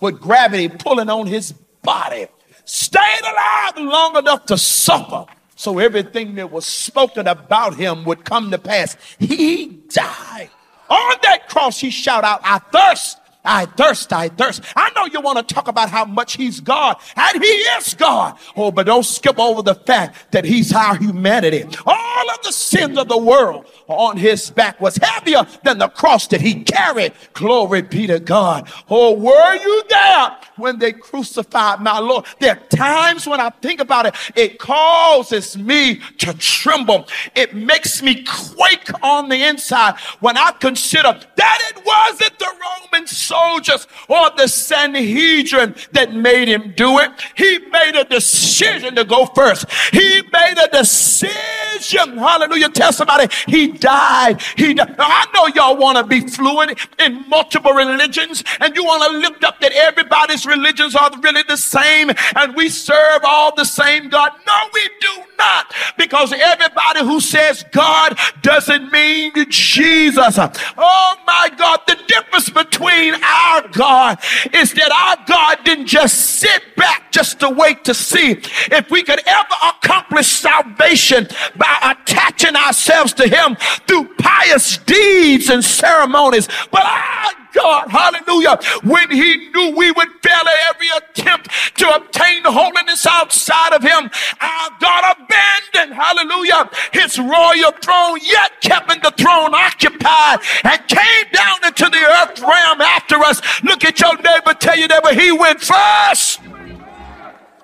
with 0.00 0.20
gravity 0.20 0.68
pulling 0.68 1.08
on 1.08 1.26
his 1.26 1.52
body. 1.82 2.26
Stayed 2.66 3.20
alive 3.22 3.76
long 3.76 4.16
enough 4.16 4.46
to 4.46 4.58
suffer 4.58 5.26
so 5.56 5.78
everything 5.78 6.34
that 6.36 6.50
was 6.50 6.66
spoken 6.66 7.26
about 7.26 7.76
him 7.76 8.04
would 8.04 8.24
come 8.24 8.50
to 8.50 8.58
pass. 8.58 8.96
He 9.18 9.66
died. 9.88 10.50
On 10.88 11.16
that 11.22 11.48
cross, 11.48 11.80
he 11.80 11.90
shouted 11.90 12.26
out, 12.26 12.40
I 12.44 12.58
thirst. 12.58 13.18
I 13.44 13.66
thirst, 13.66 14.12
I 14.12 14.28
thirst. 14.28 14.62
I 14.74 14.90
know 14.96 15.06
you 15.06 15.20
want 15.20 15.46
to 15.46 15.54
talk 15.54 15.68
about 15.68 15.90
how 15.90 16.04
much 16.04 16.36
he's 16.36 16.60
God, 16.60 16.96
and 17.16 17.42
he 17.42 17.48
is 17.48 17.94
God. 17.94 18.38
Oh, 18.56 18.70
but 18.70 18.86
don't 18.86 19.04
skip 19.04 19.38
over 19.38 19.62
the 19.62 19.74
fact 19.74 20.32
that 20.32 20.44
he's 20.44 20.72
our 20.72 20.96
humanity. 20.96 21.64
All 21.86 22.30
of 22.30 22.42
the 22.42 22.52
sins 22.52 22.96
of 22.98 23.08
the 23.08 23.18
world 23.18 23.66
on 23.86 24.16
his 24.16 24.50
back 24.50 24.80
was 24.80 24.96
heavier 24.96 25.46
than 25.62 25.78
the 25.78 25.88
cross 25.88 26.26
that 26.28 26.40
he 26.40 26.62
carried. 26.64 27.12
Glory 27.34 27.82
be 27.82 28.06
to 28.06 28.18
God. 28.18 28.70
Oh, 28.88 29.12
were 29.12 29.54
you 29.56 29.82
there 29.88 30.36
when 30.56 30.78
they 30.78 30.92
crucified 30.92 31.80
my 31.80 31.98
Lord? 31.98 32.24
There 32.40 32.52
are 32.52 32.76
times 32.76 33.26
when 33.26 33.40
I 33.40 33.50
think 33.50 33.80
about 33.80 34.06
it, 34.06 34.14
it 34.34 34.58
causes 34.58 35.58
me 35.58 36.00
to 36.18 36.34
tremble. 36.34 37.06
It 37.34 37.54
makes 37.54 38.02
me 38.02 38.24
quake 38.24 38.90
on 39.02 39.28
the 39.28 39.44
inside 39.44 39.98
when 40.20 40.36
I 40.36 40.52
consider 40.52 41.20
that 41.36 41.72
it 41.76 41.84
wasn't 41.84 42.38
the 42.38 42.48
Roman 42.92 43.06
soldiers 43.34 43.86
or 44.08 44.30
the 44.36 44.46
Sanhedrin 44.48 45.74
that 45.92 46.14
made 46.14 46.48
him 46.48 46.72
do 46.76 46.98
it. 46.98 47.10
He 47.36 47.58
made 47.58 47.96
a 47.96 48.04
decision 48.04 48.94
to 48.94 49.04
go 49.04 49.26
first. 49.26 49.66
He 49.92 50.22
made 50.32 50.56
a 50.62 50.68
decision. 50.68 52.18
Hallelujah. 52.18 52.68
Tell 52.68 52.92
somebody 52.92 53.32
he 53.46 53.68
died. 53.68 54.40
He 54.56 54.74
died. 54.74 54.96
Now, 54.96 55.06
I 55.08 55.26
know 55.34 55.46
y'all 55.48 55.76
want 55.76 55.98
to 55.98 56.04
be 56.04 56.20
fluent 56.20 56.78
in 56.98 57.28
multiple 57.28 57.72
religions 57.72 58.44
and 58.60 58.74
you 58.76 58.84
want 58.84 59.02
to 59.10 59.18
lift 59.18 59.44
up 59.44 59.60
that 59.60 59.72
everybody's 59.72 60.46
religions 60.46 60.94
are 60.94 61.10
really 61.20 61.42
the 61.48 61.56
same 61.56 62.10
and 62.36 62.54
we 62.54 62.68
serve 62.68 63.22
all 63.24 63.54
the 63.54 63.64
same 63.64 64.08
God. 64.08 64.32
No, 64.46 64.58
we 64.72 64.88
do 65.00 65.22
not 65.38 65.72
because 65.98 66.32
everybody 66.32 67.00
who 67.00 67.20
says 67.20 67.64
God 67.72 68.18
doesn't 68.42 68.92
mean 68.92 69.32
Jesus. 69.48 70.38
Oh 70.38 71.16
my 71.26 71.50
God, 71.56 71.80
the 71.86 71.98
difference 72.06 72.50
between 72.50 73.14
our 73.24 73.68
God 73.68 74.18
is 74.52 74.72
that 74.74 74.90
our 74.92 75.24
God 75.26 75.64
didn't 75.64 75.86
just 75.86 76.38
sit 76.38 76.62
back 76.76 77.10
just 77.10 77.40
to 77.40 77.50
wait 77.50 77.84
to 77.84 77.94
see 77.94 78.32
if 78.72 78.90
we 78.90 79.02
could 79.02 79.20
ever 79.26 79.54
accomplish 79.68 80.26
salvation 80.26 81.28
by 81.56 81.96
attaching 81.96 82.56
ourselves 82.56 83.12
to 83.14 83.28
Him 83.28 83.56
through 83.86 84.08
pious 84.18 84.78
deeds 84.78 85.48
and 85.48 85.64
ceremonies. 85.64 86.48
But 86.70 86.82
our 86.84 87.32
God, 87.54 87.88
hallelujah, 87.88 88.58
when 88.82 89.10
He 89.10 89.48
knew 89.50 89.76
we 89.76 89.92
would 89.92 90.08
fail 90.22 90.32
at 90.34 90.74
every 90.74 90.88
attempt 90.96 91.48
to 91.78 91.94
obtain 91.94 92.42
holiness 92.44 93.06
outside 93.06 93.72
of 93.72 93.82
Him, 93.82 94.10
our 94.40 94.70
God 94.80 95.16
abandoned, 95.16 95.94
hallelujah, 95.94 96.68
His 96.92 97.18
royal 97.18 97.72
throne, 97.80 98.18
yet 98.22 98.60
kept 98.60 98.92
in 98.92 99.00
the 99.02 99.14
throne 99.16 99.54
occupied 99.54 100.40
and 100.64 100.88
came 100.88 101.26
down 101.32 101.63
into 101.76 101.90
the 101.90 102.04
earth 102.04 102.40
realm 102.40 102.80
after 102.80 103.16
us. 103.16 103.40
Look 103.62 103.84
at 103.84 104.00
your 104.00 104.16
neighbor, 104.16 104.54
tell 104.54 104.78
your 104.78 104.88
neighbor, 104.88 105.12
He 105.14 105.32
went 105.32 105.60
first. 105.60 106.40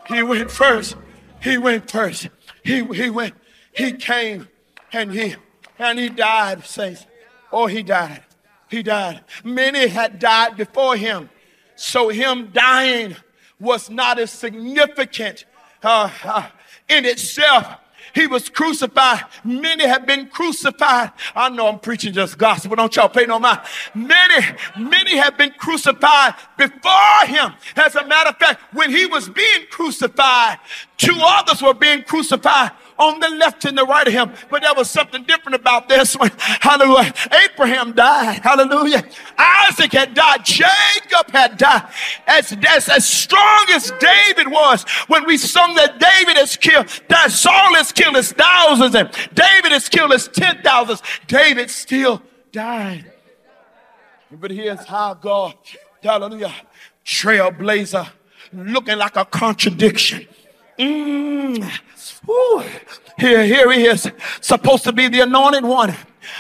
He 0.09 0.23
went 0.23 0.51
first. 0.51 0.97
He 1.41 1.57
went 1.59 1.91
first. 1.91 2.29
He, 2.65 2.85
he 2.85 3.11
went, 3.11 3.35
he 3.73 3.93
came 3.93 4.49
and 4.93 5.13
he 5.13 5.37
and 5.79 5.99
he 5.99 6.11
died, 6.11 6.67
saints. 6.67 7.07
Oh, 7.51 7.67
he 7.67 7.83
died. 7.83 8.23
He 8.69 8.83
died. 8.83 9.25
Many 9.43 9.89
had 9.89 10.19
died 10.19 10.57
before 10.57 10.97
him. 10.97 11.31
So 11.75 12.11
him 12.11 12.51
dying 12.53 13.17
was 13.59 13.89
not 13.89 14.19
as 14.19 14.31
significant 14.31 15.47
uh, 15.83 16.11
uh, 16.23 16.49
in 16.89 17.07
itself 17.07 17.67
he 18.15 18.27
was 18.27 18.49
crucified. 18.49 19.25
Many 19.45 19.87
have 19.87 20.07
been 20.07 20.29
crucified. 20.29 21.13
I 21.35 21.49
know 21.49 21.69
I'm 21.69 21.79
preaching 21.79 22.13
just 22.13 22.39
gospel. 22.39 22.77
Don't 22.77 22.95
y'all 22.95 23.09
pay 23.09 23.27
no 23.27 23.39
mind. 23.39 23.61
Many, 23.95 24.47
many 24.79 25.17
have 25.17 25.37
been 25.37 25.53
crucified 25.53 26.35
before 26.57 27.27
him. 27.27 27.53
As 27.77 27.95
a 27.97 28.07
matter 28.07 28.31
of 28.31 28.37
fact, 28.37 28.75
when 28.75 28.91
he 28.91 29.07
was 29.07 29.29
being 29.29 29.67
crucified, 29.71 30.59
two 30.97 31.17
others 31.19 31.63
were 31.63 31.75
being 31.75 32.03
crucified 32.03 32.73
on 33.01 33.19
the 33.19 33.31
left 33.31 33.65
and 33.65 33.77
the 33.77 33.85
right 33.85 34.07
of 34.07 34.13
him. 34.13 34.33
But 34.51 34.63
there 34.63 34.75
was 34.75 34.91
something 34.91 35.25
different 35.25 35.57
about 35.57 35.89
this 35.89 36.15
one. 36.17 36.31
Hallelujah. 36.39 37.13
Abraham 37.45 37.93
died. 37.93 38.41
Hallelujah. 38.41 39.03
Isaac 39.39 39.93
had 39.93 40.15
died. 40.15 40.45
Jacob 40.45 41.31
had 41.33 41.57
died. 41.57 41.89
As, 42.27 42.55
as, 42.69 42.89
as 42.89 43.07
strong 43.07 43.67
as 43.71 43.91
David 43.99 44.49
was 44.49 44.85
when 45.09 45.27
we 45.27 45.39
sung 45.39 45.75
that 45.75 45.99
David 45.99 46.37
has 46.37 46.57
killed, 46.57 46.87
that 47.09 47.31
Saul 47.33 47.75
has 47.75 47.91
killed 47.91 48.17
his 48.17 48.33
thousands 48.33 48.95
and 48.95 49.11
David 49.35 49.73
has 49.73 49.89
killed 49.89 50.13
his 50.13 50.29
ten 50.29 50.61
thousands. 50.63 51.03
David 51.27 51.71
still 51.71 52.23
died. 52.53 53.11
But 54.31 54.51
here's 54.51 54.85
how 54.85 55.15
God, 55.15 55.55
hallelujah, 56.03 56.55
trailblazer, 57.05 58.09
looking 58.53 58.99
like 58.99 59.17
a 59.17 59.25
contradiction. 59.25 60.29
Mm. 60.79 61.69
Here, 63.19 63.45
here 63.45 63.71
he 63.73 63.85
is, 63.87 64.11
supposed 64.41 64.85
to 64.85 64.93
be 64.93 65.09
the 65.09 65.21
anointed 65.21 65.65
one. 65.65 65.95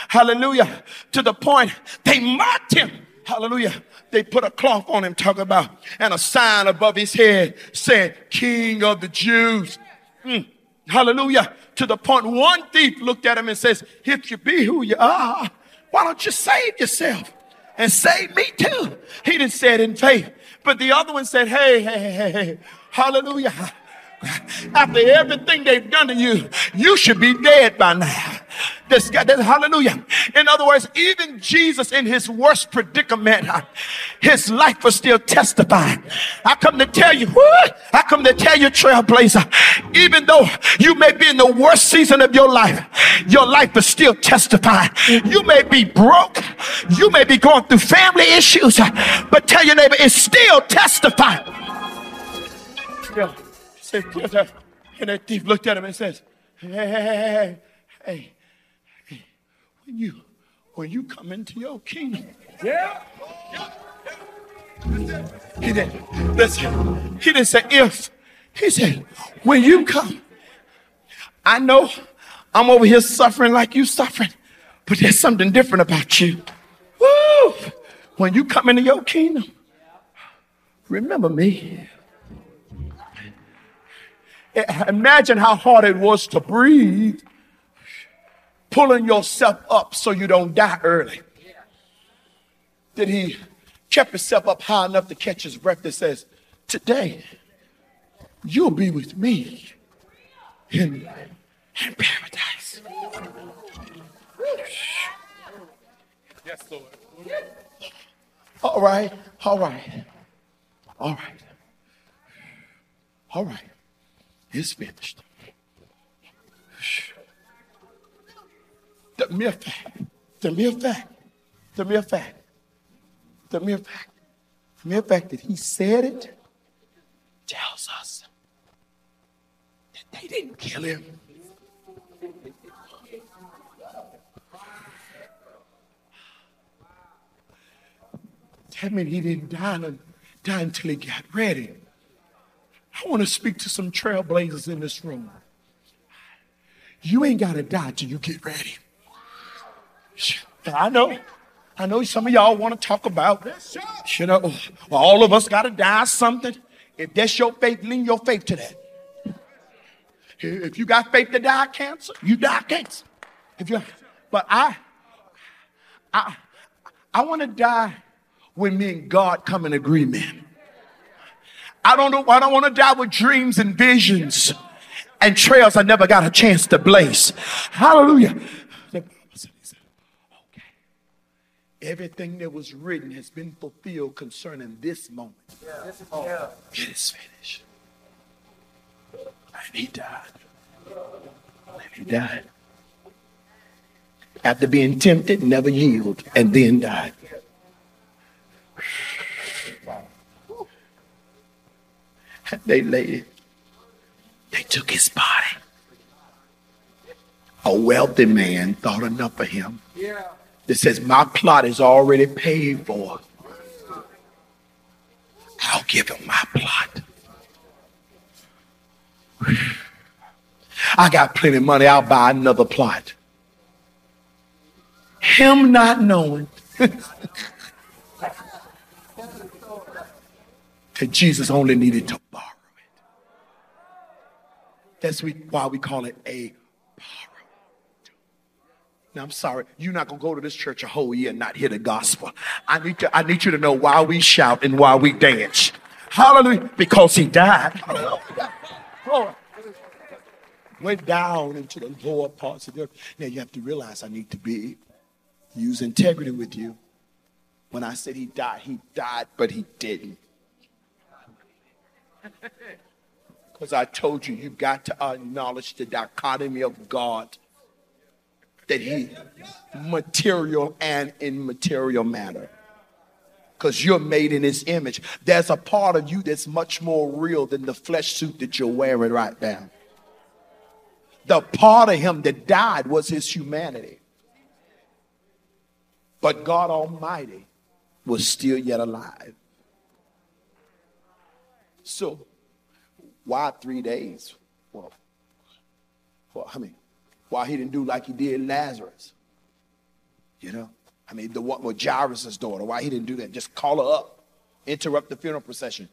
Hallelujah. 0.08 0.82
To 1.12 1.22
the 1.22 1.34
point 1.34 1.72
they 2.04 2.20
mocked 2.20 2.74
him. 2.74 2.90
Hallelujah. 3.24 3.82
They 4.10 4.24
put 4.24 4.44
a 4.44 4.50
cloth 4.50 4.86
on 4.88 5.04
him, 5.04 5.14
talk 5.14 5.38
about, 5.38 5.70
and 5.98 6.12
a 6.12 6.18
sign 6.18 6.66
above 6.66 6.96
his 6.96 7.12
head 7.12 7.54
said, 7.72 8.30
King 8.30 8.82
of 8.82 9.00
the 9.00 9.08
Jews. 9.08 9.78
Mm. 10.24 10.46
Hallelujah. 10.88 11.54
To 11.76 11.86
the 11.86 11.96
point 11.96 12.26
one 12.26 12.68
thief 12.70 13.00
looked 13.00 13.24
at 13.26 13.38
him 13.38 13.48
and 13.48 13.56
says, 13.56 13.84
If 14.04 14.30
you 14.30 14.36
be 14.36 14.64
who 14.64 14.82
you 14.82 14.96
are, 14.98 15.50
why 15.90 16.04
don't 16.04 16.24
you 16.26 16.32
save 16.32 16.78
yourself 16.80 17.32
and 17.78 17.90
save 17.90 18.34
me 18.34 18.44
too? 18.56 18.98
He 19.24 19.32
didn't 19.32 19.52
say 19.52 19.74
it 19.74 19.80
in 19.80 19.96
faith. 19.96 20.30
But 20.64 20.78
the 20.78 20.92
other 20.92 21.12
one 21.12 21.24
said, 21.24 21.48
Hey, 21.48 21.82
hey, 21.82 22.12
hey, 22.12 22.30
hey, 22.32 22.58
hallelujah. 22.90 23.52
After 24.74 24.98
everything 24.98 25.64
they've 25.64 25.90
done 25.90 26.08
to 26.08 26.14
you, 26.14 26.48
you 26.74 26.96
should 26.96 27.20
be 27.20 27.34
dead 27.42 27.78
by 27.78 27.94
now. 27.94 28.40
This 28.88 29.08
guy, 29.08 29.24
this, 29.24 29.40
hallelujah. 29.40 30.04
In 30.34 30.48
other 30.48 30.66
words, 30.66 30.88
even 30.94 31.38
Jesus 31.38 31.92
in 31.92 32.04
his 32.04 32.28
worst 32.28 32.72
predicament, 32.72 33.48
uh, 33.48 33.62
his 34.20 34.50
life 34.50 34.82
was 34.82 34.96
still 34.96 35.18
testifying. 35.18 36.02
I 36.44 36.56
come 36.56 36.78
to 36.78 36.86
tell 36.86 37.14
you, 37.14 37.28
what? 37.28 37.78
I 37.92 38.02
come 38.02 38.24
to 38.24 38.34
tell 38.34 38.58
you, 38.58 38.66
trailblazer, 38.66 39.46
even 39.96 40.26
though 40.26 40.46
you 40.78 40.96
may 40.96 41.12
be 41.12 41.28
in 41.28 41.36
the 41.36 41.50
worst 41.52 41.88
season 41.88 42.20
of 42.20 42.34
your 42.34 42.50
life, 42.50 42.84
your 43.28 43.46
life 43.46 43.76
is 43.76 43.86
still 43.86 44.14
testifying. 44.14 44.90
You 45.08 45.44
may 45.44 45.62
be 45.62 45.84
broke. 45.84 46.42
You 46.98 47.10
may 47.10 47.24
be 47.24 47.38
going 47.38 47.64
through 47.64 47.78
family 47.78 48.24
issues, 48.32 48.80
uh, 48.80 48.90
but 49.30 49.46
tell 49.46 49.64
your 49.64 49.76
neighbor, 49.76 49.96
it's 49.98 50.14
still 50.14 50.60
testifying. 50.62 51.59
Said, 53.90 54.04
and 55.00 55.08
that 55.08 55.26
thief 55.26 55.42
looked 55.42 55.66
at 55.66 55.76
him 55.76 55.84
and 55.84 55.96
says, 55.96 56.22
hey, 56.58 56.68
hey, 56.68 57.58
hey, 58.06 58.32
hey, 59.08 59.22
when 59.84 59.98
you 59.98 60.20
when 60.74 60.90
you 60.92 61.02
come 61.02 61.32
into 61.32 61.58
your 61.58 61.80
kingdom. 61.80 62.24
Yeah. 62.62 63.02
He 65.60 65.72
didn't 65.72 66.36
listen. 66.36 67.18
He 67.18 67.32
didn't 67.32 67.48
say 67.48 67.64
if. 67.68 68.12
He 68.52 68.70
said, 68.70 69.04
when 69.42 69.64
you 69.64 69.84
come, 69.84 70.22
I 71.44 71.58
know 71.58 71.90
I'm 72.54 72.70
over 72.70 72.84
here 72.84 73.00
suffering 73.00 73.52
like 73.52 73.74
you 73.74 73.84
suffering, 73.84 74.32
but 74.86 74.98
there's 74.98 75.18
something 75.18 75.50
different 75.50 75.82
about 75.82 76.20
you. 76.20 76.40
Woo! 77.00 77.54
When 78.18 78.34
you 78.34 78.44
come 78.44 78.68
into 78.68 78.82
your 78.82 79.02
kingdom, 79.02 79.50
remember 80.88 81.28
me. 81.28 81.88
Eh, 84.54 84.84
imagine 84.88 85.38
how 85.38 85.54
hard 85.54 85.84
it 85.84 85.96
was 85.96 86.26
to 86.28 86.40
breathe, 86.40 87.20
pulling 88.70 89.06
yourself 89.06 89.60
up 89.70 89.94
so 89.94 90.10
you 90.10 90.26
don't 90.26 90.54
die 90.54 90.80
early. 90.82 91.20
Did 92.94 93.08
he 93.08 93.36
kept 93.90 94.10
himself 94.10 94.48
up 94.48 94.62
high 94.62 94.86
enough 94.86 95.08
to 95.08 95.14
catch 95.14 95.44
his 95.44 95.56
breath 95.56 95.82
that 95.82 95.92
says, 95.92 96.26
Today, 96.66 97.24
you'll 98.44 98.70
be 98.70 98.90
with 98.90 99.16
me 99.16 99.72
in, 100.70 101.08
in 101.84 101.94
paradise. 101.94 102.80
Yes, 106.46 106.64
Lord. 106.70 106.84
All 108.62 108.80
right, 108.80 109.12
all 109.44 109.58
right, 109.58 110.04
all 110.98 111.14
right, 111.14 111.42
all 113.32 113.44
right 113.44 113.69
is 114.52 114.72
finished. 114.72 115.22
The 119.16 119.28
mere 119.28 119.52
fact, 119.52 120.02
the 120.40 120.50
mere 120.50 120.72
fact, 120.72 121.12
the 121.76 121.84
mere 121.84 122.02
fact, 122.02 122.36
the 123.50 123.60
mere 123.60 123.78
fact, 123.78 124.10
the 124.82 124.88
mere 124.88 125.02
fact 125.02 125.30
that 125.30 125.40
he 125.40 125.56
said 125.56 126.04
it 126.04 126.38
tells 127.46 127.88
us 128.00 128.24
that 129.92 130.20
they 130.20 130.26
didn't 130.26 130.58
kill 130.58 130.82
him. 130.82 131.04
That 138.80 138.92
means 138.92 139.10
he 139.10 139.20
didn't 139.20 139.50
die, 139.50 139.92
die 140.42 140.62
until 140.62 140.90
he 140.90 140.96
got 140.96 141.24
ready. 141.34 141.74
I 143.04 143.08
want 143.08 143.22
to 143.22 143.26
speak 143.26 143.58
to 143.58 143.68
some 143.68 143.90
trailblazers 143.90 144.68
in 144.68 144.80
this 144.80 145.04
room. 145.04 145.30
You 147.02 147.24
ain't 147.24 147.40
got 147.40 147.54
to 147.54 147.62
die 147.62 147.92
till 147.92 148.08
you 148.08 148.18
get 148.18 148.44
ready. 148.44 148.76
I 150.66 150.90
know. 150.90 151.18
I 151.78 151.86
know 151.86 152.02
some 152.02 152.26
of 152.26 152.32
y'all 152.32 152.56
want 152.56 152.78
to 152.78 152.86
talk 152.86 153.06
about, 153.06 153.46
you 154.18 154.26
know, 154.26 154.40
well, 154.90 155.00
all 155.00 155.24
of 155.24 155.32
us 155.32 155.48
got 155.48 155.62
to 155.62 155.70
die 155.70 156.04
something. 156.04 156.54
If 156.98 157.14
that's 157.14 157.38
your 157.38 157.54
faith, 157.54 157.82
lean 157.82 158.04
your 158.04 158.18
faith 158.18 158.44
to 158.46 158.56
that. 158.56 158.76
If 160.40 160.78
you 160.78 160.84
got 160.84 161.10
faith 161.10 161.30
to 161.30 161.38
die 161.38 161.66
cancer, 161.68 162.12
you 162.22 162.36
die 162.36 162.60
cancer. 162.62 163.06
If 163.58 163.70
you, 163.70 163.80
but 164.30 164.46
I, 164.48 164.76
I, 166.12 166.36
I 167.14 167.24
want 167.24 167.40
to 167.40 167.46
die 167.46 167.96
when 168.54 168.76
me 168.76 168.90
and 168.90 169.08
God 169.08 169.46
come 169.46 169.64
in 169.64 169.72
agreement. 169.72 170.44
I 171.84 171.96
don't 171.96 172.10
know. 172.10 172.24
I 172.28 172.40
don't 172.40 172.52
want 172.52 172.66
to 172.66 172.70
die 172.70 172.92
with 172.92 173.10
dreams 173.10 173.58
and 173.58 173.76
visions 173.76 174.52
and 175.20 175.36
trails 175.36 175.76
I 175.76 175.82
never 175.82 176.06
got 176.06 176.24
a 176.24 176.30
chance 176.30 176.66
to 176.68 176.78
blaze. 176.78 177.32
Hallelujah. 177.72 178.38
Everything 181.82 182.38
that 182.38 182.52
was 182.52 182.74
written 182.74 183.10
has 183.12 183.30
been 183.30 183.56
fulfilled 183.58 184.14
concerning 184.14 184.76
this 184.82 185.10
moment. 185.10 185.34
Yeah. 185.64 185.92
Oh, 186.12 186.50
it 186.72 186.78
is 186.90 187.10
finished. 187.12 187.62
And 189.14 189.74
he 189.74 189.86
died. 189.86 190.26
And 190.86 191.82
he 191.94 192.04
died. 192.04 192.44
After 194.44 194.66
being 194.66 194.98
tempted, 194.98 195.42
never 195.42 195.70
yielded, 195.70 196.26
and 196.34 196.52
then 196.52 196.80
died. 196.80 197.14
they 202.66 202.82
laid 202.82 203.10
it. 203.10 203.24
They 204.50 204.62
took 204.62 204.90
his 204.90 205.08
body. 205.08 205.62
A 207.64 207.74
wealthy 207.74 208.24
man 208.24 208.74
thought 208.74 209.02
enough 209.02 209.38
of 209.38 209.48
him. 209.48 209.80
That 210.66 210.74
says, 210.76 211.00
My 211.00 211.24
plot 211.24 211.64
is 211.64 211.80
already 211.80 212.26
paid 212.26 212.86
for. 212.86 213.20
I'll 215.62 215.84
give 215.86 216.08
him 216.08 216.26
my 216.26 216.42
plot. 216.54 217.02
I 220.96 221.08
got 221.10 221.34
plenty 221.34 221.58
of 221.58 221.62
money. 221.62 221.86
I'll 221.86 222.02
buy 222.02 222.30
another 222.30 222.64
plot. 222.64 223.12
Him 225.20 225.70
not 225.70 226.00
knowing 226.00 226.48
that 231.00 231.10
Jesus 231.10 231.50
only 231.50 231.74
needed 231.74 232.06
to 232.08 232.20
borrow 232.30 232.44
it. 232.44 233.00
That's 235.00 235.22
why 235.22 235.66
we 235.66 235.78
call 235.78 236.04
it 236.04 236.14
a 236.26 236.52
borrow. 236.96 237.44
Now 239.14 239.22
I'm 239.22 239.30
sorry, 239.30 239.64
you're 239.78 239.94
not 239.94 240.08
gonna 240.08 240.20
go 240.20 240.34
to 240.34 240.42
this 240.42 240.54
church 240.54 240.84
a 240.84 240.86
whole 240.86 241.14
year 241.14 241.30
and 241.30 241.38
not 241.38 241.56
hear 241.56 241.70
the 241.70 241.78
gospel. 241.78 242.32
I 242.68 242.78
need 242.78 242.98
to, 242.98 243.16
I 243.16 243.22
need 243.22 243.46
you 243.46 243.50
to 243.50 243.58
know 243.58 243.72
why 243.72 244.02
we 244.02 244.20
shout 244.20 244.62
and 244.62 244.78
why 244.78 244.94
we 244.94 245.12
dance. 245.12 245.72
Hallelujah, 246.10 246.70
because 246.76 247.14
he 247.14 247.26
died. 247.26 247.80
Went 250.82 251.06
down 251.06 251.56
into 251.56 251.80
the 251.80 251.94
lower 252.04 252.28
parts 252.28 252.68
of 252.68 252.74
the 252.74 252.82
earth. 252.82 252.90
Now 253.18 253.26
you 253.26 253.38
have 253.38 253.52
to 253.52 253.60
realize 253.60 254.02
I 254.02 254.08
need 254.08 254.30
to 254.30 254.36
be 254.36 254.76
use 255.56 255.80
integrity 255.80 256.30
with 256.30 256.54
you. 256.54 256.76
When 257.70 257.84
I 257.84 257.94
said 257.94 258.16
he 258.16 258.26
died, 258.26 258.60
he 258.60 258.80
died, 258.94 259.28
but 259.38 259.50
he 259.50 259.64
didn't. 259.78 260.18
Because 263.52 263.72
I 263.72 263.84
told 263.84 264.26
you, 264.26 264.34
you've 264.34 264.58
got 264.58 264.86
to 264.86 265.02
acknowledge 265.02 265.74
the 265.74 265.84
dichotomy 265.84 266.62
of 266.62 266.88
God 266.88 267.36
that 268.68 268.80
He 268.80 269.10
material 269.74 270.76
and 270.80 271.12
immaterial 271.20 272.04
matter. 272.04 272.48
Because 273.58 273.84
you're 273.84 273.98
made 273.98 274.32
in 274.32 274.42
His 274.42 274.64
image. 274.66 275.02
There's 275.24 275.50
a 275.50 275.56
part 275.56 275.96
of 275.96 276.10
you 276.10 276.22
that's 276.22 276.46
much 276.46 276.80
more 276.80 277.10
real 277.12 277.44
than 277.46 277.66
the 277.66 277.74
flesh 277.74 278.14
suit 278.14 278.38
that 278.38 278.58
you're 278.58 278.68
wearing 278.68 279.12
right 279.12 279.38
now. 279.42 279.68
The 281.26 281.42
part 281.42 281.90
of 281.90 281.96
Him 281.96 282.22
that 282.22 282.46
died 282.46 282.86
was 282.86 283.08
His 283.08 283.34
humanity. 283.34 283.98
But 286.22 286.44
God 286.44 286.70
Almighty 286.70 287.46
was 288.06 288.26
still 288.26 288.58
yet 288.58 288.80
alive. 288.80 289.34
So, 291.90 292.24
why 293.24 293.50
three 293.60 293.82
days? 293.82 294.34
Well, 294.72 294.92
well, 296.32 296.48
I 296.54 296.58
mean, 296.58 296.76
why 297.28 297.46
he 297.46 297.56
didn't 297.56 297.72
do 297.72 297.84
like 297.84 298.06
he 298.06 298.12
did 298.12 298.46
Lazarus? 298.46 299.12
You 300.40 300.52
know, 300.52 300.70
I 301.10 301.14
mean, 301.14 301.32
the 301.32 301.40
what 301.40 301.62
with 301.62 301.82
Jairus' 301.82 302.36
daughter, 302.36 302.64
why 302.64 302.82
he 302.82 302.90
didn't 302.90 303.06
do 303.06 303.16
that? 303.16 303.32
Just 303.32 303.54
call 303.56 303.78
her 303.78 303.98
up, 303.98 304.24
interrupt 304.66 305.10
the 305.10 305.16
funeral 305.16 305.40
procession. 305.40 305.88